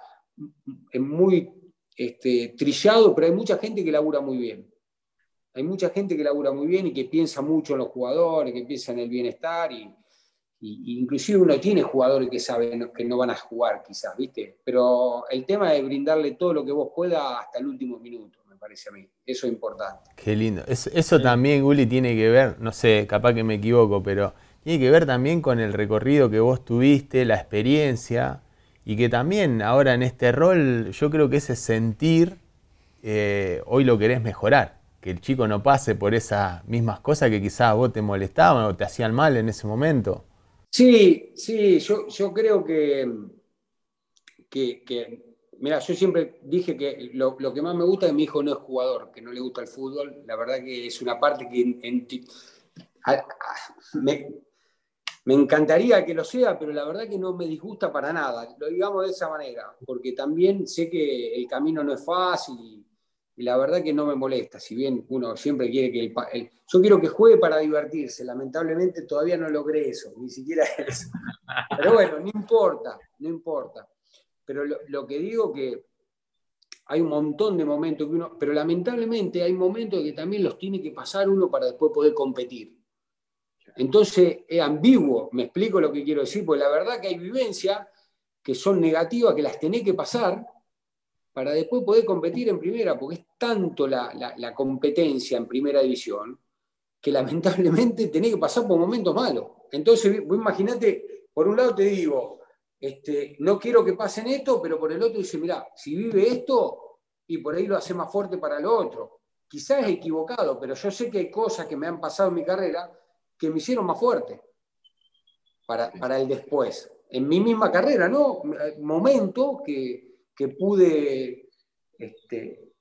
muy 0.95 1.49
este, 1.95 2.55
trillado, 2.57 3.13
pero 3.13 3.27
hay 3.27 3.33
mucha 3.33 3.57
gente 3.57 3.83
que 3.83 3.91
labura 3.91 4.21
muy 4.21 4.37
bien. 4.37 4.69
Hay 5.55 5.63
mucha 5.63 5.89
gente 5.89 6.17
que 6.17 6.23
labura 6.23 6.51
muy 6.51 6.67
bien 6.67 6.87
y 6.87 6.93
que 6.93 7.05
piensa 7.05 7.41
mucho 7.41 7.73
en 7.73 7.79
los 7.79 7.89
jugadores, 7.89 8.53
que 8.53 8.63
piensa 8.63 8.91
en 8.91 8.99
el 8.99 9.09
bienestar 9.09 9.71
y, 9.71 9.89
inclusive 10.65 11.39
uno 11.39 11.59
tiene 11.59 11.83
jugadores 11.83 12.29
que 12.29 12.39
saben 12.39 12.89
que 12.95 13.03
no 13.03 13.17
van 13.17 13.31
a 13.31 13.35
jugar 13.35 13.83
quizás, 13.85 14.15
¿viste? 14.15 14.59
Pero 14.63 15.25
el 15.29 15.45
tema 15.45 15.75
es 15.75 15.83
brindarle 15.83 16.31
todo 16.31 16.53
lo 16.53 16.65
que 16.65 16.71
vos 16.71 16.89
puedas 16.95 17.21
hasta 17.37 17.59
el 17.59 17.67
último 17.67 17.99
minuto, 17.99 18.39
me 18.49 18.55
parece 18.55 18.87
a 18.87 18.93
mí. 18.93 19.05
Eso 19.25 19.45
es 19.45 19.51
importante. 19.51 20.11
Qué 20.15 20.33
lindo. 20.37 20.63
Eso, 20.65 21.21
también, 21.21 21.63
Guli, 21.63 21.85
tiene 21.85 22.15
que 22.15 22.29
ver, 22.29 22.61
no 22.61 22.71
sé, 22.71 23.05
capaz 23.05 23.33
que 23.33 23.43
me 23.43 23.55
equivoco, 23.55 24.01
pero 24.01 24.33
tiene 24.63 24.79
que 24.79 24.91
ver 24.91 25.05
también 25.05 25.41
con 25.41 25.59
el 25.59 25.73
recorrido 25.73 26.29
que 26.29 26.39
vos 26.39 26.63
tuviste, 26.63 27.25
la 27.25 27.35
experiencia, 27.35 28.41
y 28.85 28.95
que 28.95 29.09
también 29.09 29.61
ahora 29.61 29.93
en 29.93 30.03
este 30.03 30.31
rol 30.31 30.91
yo 30.91 31.09
creo 31.09 31.29
que 31.29 31.37
ese 31.37 31.55
sentir 31.55 32.37
eh, 33.01 33.61
hoy 33.65 33.83
lo 33.83 33.97
querés 33.97 34.21
mejorar, 34.21 34.79
que 35.01 35.11
el 35.11 35.19
chico 35.19 35.47
no 35.47 35.61
pase 35.61 35.95
por 35.95 36.15
esas 36.15 36.65
mismas 36.67 37.01
cosas 37.01 37.29
que 37.29 37.41
quizás 37.41 37.75
vos 37.75 37.91
te 37.91 38.01
molestaban 38.01 38.63
o 38.63 38.75
te 38.75 38.85
hacían 38.85 39.13
mal 39.13 39.35
en 39.35 39.49
ese 39.49 39.67
momento. 39.67 40.23
Sí, 40.69 41.33
sí, 41.35 41.79
yo, 41.79 42.07
yo 42.07 42.33
creo 42.33 42.63
que, 42.63 43.07
que, 44.49 45.35
mira, 45.59 45.79
yo 45.79 45.93
siempre 45.93 46.39
dije 46.43 46.77
que 46.77 47.11
lo, 47.13 47.35
que 47.35 47.61
más 47.61 47.75
me 47.75 47.83
gusta 47.83 48.05
es 48.05 48.11
que 48.11 48.15
mi 48.15 48.23
hijo 48.23 48.41
no 48.41 48.53
es 48.53 48.57
jugador, 48.57 49.11
que 49.11 49.21
no 49.21 49.31
le 49.31 49.39
gusta 49.39 49.61
el 49.61 49.67
fútbol. 49.67 50.23
La 50.25 50.35
verdad 50.35 50.63
que 50.63 50.87
es 50.87 51.01
una 51.01 51.19
parte 51.19 51.47
que 51.49 52.07
me, 54.01 54.31
me 55.25 55.33
encantaría 55.33 56.05
que 56.05 56.13
lo 56.13 56.23
sea, 56.23 56.59
pero 56.59 56.73
la 56.73 56.85
verdad 56.85 57.07
que 57.07 57.17
no 57.17 57.33
me 57.33 57.45
disgusta 57.45 57.91
para 57.91 58.11
nada. 58.11 58.55
Lo 58.57 58.67
digamos 58.67 59.05
de 59.05 59.11
esa 59.11 59.29
manera, 59.29 59.75
porque 59.85 60.11
también 60.11 60.67
sé 60.67 60.89
que 60.89 61.35
el 61.35 61.47
camino 61.47 61.83
no 61.83 61.93
es 61.93 62.03
fácil 62.03 62.85
y 63.35 63.43
la 63.43 63.57
verdad 63.57 63.81
que 63.81 63.93
no 63.93 64.05
me 64.05 64.15
molesta, 64.15 64.59
si 64.59 64.75
bien 64.75 65.05
uno 65.09 65.35
siempre 65.35 65.69
quiere 65.71 65.91
que 65.91 66.13
el, 66.33 66.51
Yo 66.67 66.81
quiero 66.81 67.01
que 67.01 67.07
juegue 67.07 67.37
para 67.37 67.57
divertirse, 67.57 68.23
lamentablemente 68.23 69.03
todavía 69.03 69.37
no 69.37 69.49
logré 69.49 69.89
eso, 69.89 70.13
ni 70.17 70.29
siquiera 70.29 70.65
eso. 70.77 71.09
Pero 71.75 71.93
bueno, 71.93 72.19
no 72.19 72.29
importa, 72.33 72.99
no 73.19 73.29
importa. 73.29 73.87
Pero 74.45 74.65
lo, 74.65 75.07
que 75.07 75.17
digo 75.17 75.51
que 75.53 75.85
hay 76.87 77.01
un 77.01 77.07
montón 77.07 77.57
de 77.57 77.65
momentos 77.65 78.07
que 78.07 78.13
uno... 78.13 78.37
Pero 78.37 78.53
lamentablemente 78.53 79.41
hay 79.41 79.53
momentos 79.53 80.03
que 80.03 80.11
también 80.11 80.43
los 80.43 80.57
tiene 80.57 80.81
que 80.81 80.91
pasar 80.91 81.29
uno 81.29 81.49
para 81.49 81.67
después 81.67 81.91
poder 81.93 82.13
competir. 82.13 82.77
Entonces 83.75 84.39
es 84.47 84.61
ambiguo, 84.61 85.29
me 85.31 85.43
explico 85.43 85.79
lo 85.81 85.91
que 85.91 86.03
quiero 86.03 86.21
decir, 86.21 86.45
porque 86.45 86.61
la 86.61 86.69
verdad 86.69 86.99
que 86.99 87.07
hay 87.07 87.17
vivencias 87.17 87.87
que 88.41 88.53
son 88.53 88.79
negativas, 88.79 89.33
que 89.33 89.41
las 89.41 89.59
tenés 89.59 89.83
que 89.83 89.93
pasar, 89.93 90.45
para 91.31 91.51
después 91.51 91.83
poder 91.83 92.05
competir 92.05 92.49
en 92.49 92.59
primera, 92.59 92.97
porque 92.97 93.15
es 93.15 93.25
tanto 93.37 93.87
la, 93.87 94.53
competencia 94.55 95.37
en 95.37 95.47
primera 95.47 95.81
división 95.81 96.39
que 97.01 97.11
lamentablemente 97.11 98.07
tenés 98.07 98.31
que 98.31 98.37
pasar 98.37 98.67
por 98.67 98.77
momentos 98.77 99.15
malos. 99.15 99.47
Entonces, 99.71 100.25
vos 100.25 100.37
imaginate, 100.37 101.27
por 101.33 101.47
un 101.47 101.57
lado 101.57 101.73
te 101.73 101.83
digo, 101.83 102.39
este, 102.79 103.35
no 103.39 103.57
quiero 103.57 103.83
que 103.83 103.93
pasen 103.93 104.27
esto, 104.27 104.61
pero 104.61 104.79
por 104.79 104.91
el 104.91 105.01
otro 105.01 105.17
dice, 105.17 105.37
mira, 105.37 105.67
si 105.75 105.95
vive 105.95 106.27
esto, 106.27 106.99
y 107.27 107.39
por 107.39 107.55
ahí 107.55 107.65
lo 107.65 107.77
hace 107.77 107.93
más 107.93 108.11
fuerte 108.11 108.37
para 108.37 108.59
lo 108.59 108.77
otro. 108.77 109.21
Quizás 109.47 109.83
es 109.83 109.89
equivocado, 109.89 110.59
pero 110.59 110.75
yo 110.75 110.91
sé 110.91 111.09
que 111.09 111.19
hay 111.19 111.31
cosas 111.31 111.65
que 111.67 111.75
me 111.75 111.87
han 111.87 111.99
pasado 111.99 112.29
en 112.29 112.35
mi 112.35 112.43
carrera 112.43 112.91
que 113.37 113.49
me 113.49 113.57
hicieron 113.57 113.85
más 113.85 113.99
fuerte 113.99 114.41
para, 115.65 115.91
para 115.91 116.19
el 116.19 116.27
después. 116.27 116.91
En 117.09 117.27
mi 117.27 117.39
misma 117.39 117.71
carrera, 117.71 118.09
¿no? 118.09 118.41
Momentos 118.79 119.61
que, 119.65 120.13
que 120.35 120.49
pude 120.49 121.49
este, 121.97 122.73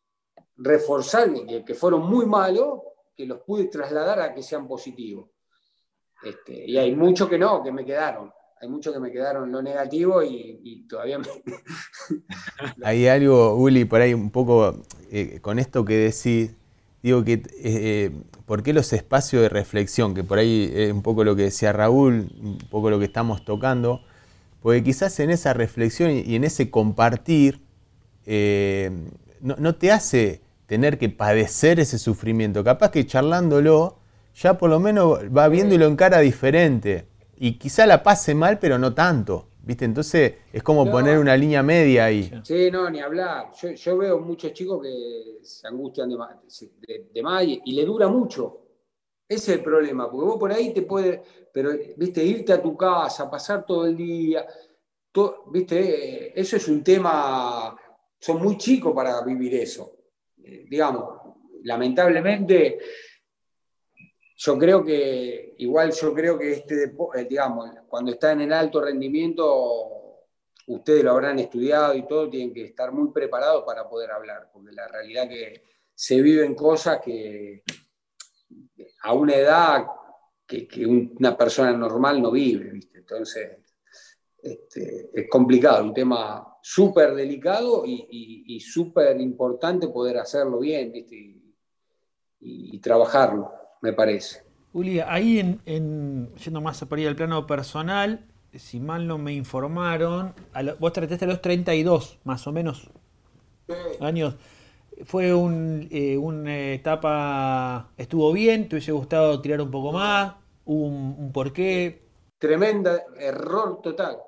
reforzar, 0.56 1.32
que, 1.32 1.64
que, 1.64 1.74
fueron 1.74 2.08
muy 2.08 2.26
malos, 2.26 2.80
que 3.14 3.26
los 3.26 3.40
pude 3.40 3.66
trasladar 3.66 4.20
a 4.20 4.34
que 4.34 4.42
sean 4.42 4.66
positivos. 4.66 5.30
Este, 6.22 6.64
y 6.66 6.78
hay 6.78 6.94
muchos 6.94 7.28
que 7.28 7.38
no, 7.38 7.62
que 7.62 7.72
me 7.72 7.84
quedaron. 7.84 8.32
Hay 8.60 8.68
muchos 8.68 8.94
que 8.94 9.00
me 9.00 9.10
quedaron 9.10 9.50
lo 9.50 9.60
negativo 9.60 10.22
y, 10.22 10.86
todavía 10.88 11.18
me... 11.18 11.26
hay 12.84 13.08
algo, 13.08 13.56
Uli, 13.56 13.84
por 13.84 14.00
ahí 14.00 14.14
un 14.14 14.30
poco 14.30 14.82
eh, 15.10 15.40
con 15.40 15.58
esto 15.58 15.84
que 15.84 15.94
decís, 15.94 16.54
digo 17.02 17.24
que, 17.24 17.42
eh, 17.62 18.10
¿por 18.46 18.62
qué 18.62 18.72
los 18.72 18.92
espacios 18.92 19.42
de 19.42 19.48
reflexión? 19.48 20.14
Que 20.14 20.24
por 20.24 20.38
ahí 20.38 20.70
es 20.74 20.92
un 20.92 21.02
poco 21.02 21.24
lo 21.24 21.36
que 21.36 21.42
decía 21.42 21.72
Raúl, 21.72 22.30
un 22.40 22.58
poco 22.70 22.90
lo 22.90 22.98
que 22.98 23.06
estamos 23.06 23.44
tocando 23.44 24.02
porque 24.62 24.82
quizás 24.84 25.18
en 25.20 25.30
esa 25.30 25.52
reflexión 25.52 26.10
y 26.12 26.36
en 26.36 26.44
ese 26.44 26.70
compartir 26.70 27.60
eh, 28.24 28.90
no, 29.40 29.74
te 29.74 29.90
hace 29.90 30.40
tener 30.66 30.98
que 30.98 31.08
padecer 31.08 31.80
ese 31.80 31.98
sufrimiento. 31.98 32.62
Capaz 32.62 32.92
que 32.92 33.04
charlándolo 33.04 33.98
ya 34.34 34.56
por 34.56 34.70
lo 34.70 34.78
menos 34.78 35.18
va 35.36 35.48
viendo 35.48 35.74
y 35.74 35.78
lo 35.78 35.86
encara 35.86 36.20
diferente. 36.20 37.06
Y 37.36 37.54
quizá 37.54 37.86
la 37.86 38.04
pase 38.04 38.36
mal, 38.36 38.60
pero 38.60 38.78
no 38.78 38.94
tanto. 38.94 39.48
¿Viste? 39.64 39.84
Entonces 39.84 40.34
es 40.52 40.62
como 40.62 40.90
poner 40.90 41.18
una 41.18 41.36
línea 41.36 41.62
media 41.62 42.06
ahí. 42.06 42.32
Sí, 42.42 42.70
no, 42.70 42.90
ni 42.90 43.00
hablar. 43.00 43.52
Yo, 43.76 43.96
veo 43.96 44.18
muchos 44.18 44.52
chicos 44.52 44.82
que 44.82 45.38
se 45.42 45.66
angustian 45.68 46.10
de, 46.10 47.06
de 47.12 47.22
más 47.22 47.44
y 47.44 47.72
le 47.72 47.84
dura 47.84 48.08
mucho. 48.08 48.62
Ese 49.32 49.52
es 49.52 49.58
el 49.58 49.64
problema, 49.64 50.10
porque 50.10 50.26
vos 50.26 50.36
por 50.38 50.52
ahí 50.52 50.74
te 50.74 50.82
puedes, 50.82 51.20
pero, 51.54 51.70
viste, 51.96 52.22
irte 52.22 52.52
a 52.52 52.60
tu 52.60 52.76
casa, 52.76 53.30
pasar 53.30 53.64
todo 53.64 53.86
el 53.86 53.96
día, 53.96 54.46
viste, 55.50 56.38
eso 56.38 56.56
es 56.56 56.68
un 56.68 56.84
tema, 56.84 57.74
son 58.18 58.42
muy 58.42 58.58
chicos 58.58 58.92
para 58.94 59.22
vivir 59.22 59.54
eso. 59.54 59.96
Eh, 60.44 60.66
digamos, 60.68 61.14
lamentablemente, 61.62 62.78
yo 64.44 64.58
creo 64.58 64.84
que, 64.84 65.54
igual 65.58 65.92
yo 65.92 66.12
creo 66.12 66.36
que 66.36 66.52
este 66.52 66.84
eh, 67.14 67.24
digamos, 67.28 67.70
cuando 67.88 68.10
está 68.10 68.32
en 68.32 68.40
el 68.40 68.52
alto 68.52 68.80
rendimiento, 68.80 70.24
ustedes 70.66 71.04
lo 71.04 71.12
habrán 71.12 71.38
estudiado 71.38 71.94
y 71.94 72.08
todo, 72.08 72.28
tienen 72.28 72.52
que 72.52 72.64
estar 72.64 72.90
muy 72.90 73.12
preparados 73.12 73.62
para 73.64 73.88
poder 73.88 74.10
hablar, 74.10 74.50
porque 74.52 74.72
la 74.72 74.88
realidad 74.88 75.28
que 75.28 75.62
se 75.94 76.20
viven 76.20 76.56
cosas 76.56 77.00
que 77.00 77.62
a 79.02 79.12
una 79.12 79.36
edad 79.36 79.86
que, 80.44 80.86
una 80.86 81.36
persona 81.36 81.72
normal 81.72 82.20
no 82.20 82.32
vive, 82.32 82.70
¿viste? 82.72 82.98
Entonces, 82.98 83.58
este, 84.42 85.10
es 85.14 85.28
complicado, 85.30 85.84
un 85.84 85.94
tema 85.94 86.58
súper 86.60 87.14
delicado 87.14 87.84
y, 87.86 88.58
súper 88.60 89.20
importante 89.20 89.86
poder 89.86 90.18
hacerlo 90.18 90.58
bien, 90.58 90.90
¿viste? 90.90 91.40
Y, 92.40 92.80
trabajarlo, 92.80 93.61
me 93.82 93.92
parece. 93.92 94.42
Uli, 94.72 95.00
ahí 95.00 95.38
en, 95.66 96.34
yendo 96.34 96.60
más 96.62 96.82
por 96.84 96.98
ahí 96.98 97.06
al 97.06 97.16
plano 97.16 97.46
personal, 97.46 98.24
si 98.54 98.80
mal 98.80 99.06
no 99.06 99.18
me 99.18 99.34
informaron, 99.34 100.34
vos 100.78 100.92
trataste 100.92 101.26
a 101.26 101.28
los 101.28 101.42
32, 101.42 102.18
más 102.24 102.46
o 102.46 102.52
menos, 102.52 102.88
años 104.00 104.36
fue 105.04 105.34
un, 105.34 105.88
eh, 105.90 106.16
una 106.16 106.72
etapa, 106.72 107.90
estuvo 107.96 108.32
bien, 108.32 108.68
te 108.68 108.76
hubiese 108.76 108.92
gustado 108.92 109.40
tirar 109.40 109.60
un 109.60 109.70
poco 109.70 109.92
más, 109.92 110.34
un, 110.64 111.16
un 111.18 111.32
porqué. 111.32 112.02
Tremenda 112.38 113.04
error 113.18 113.80
total, 113.82 114.18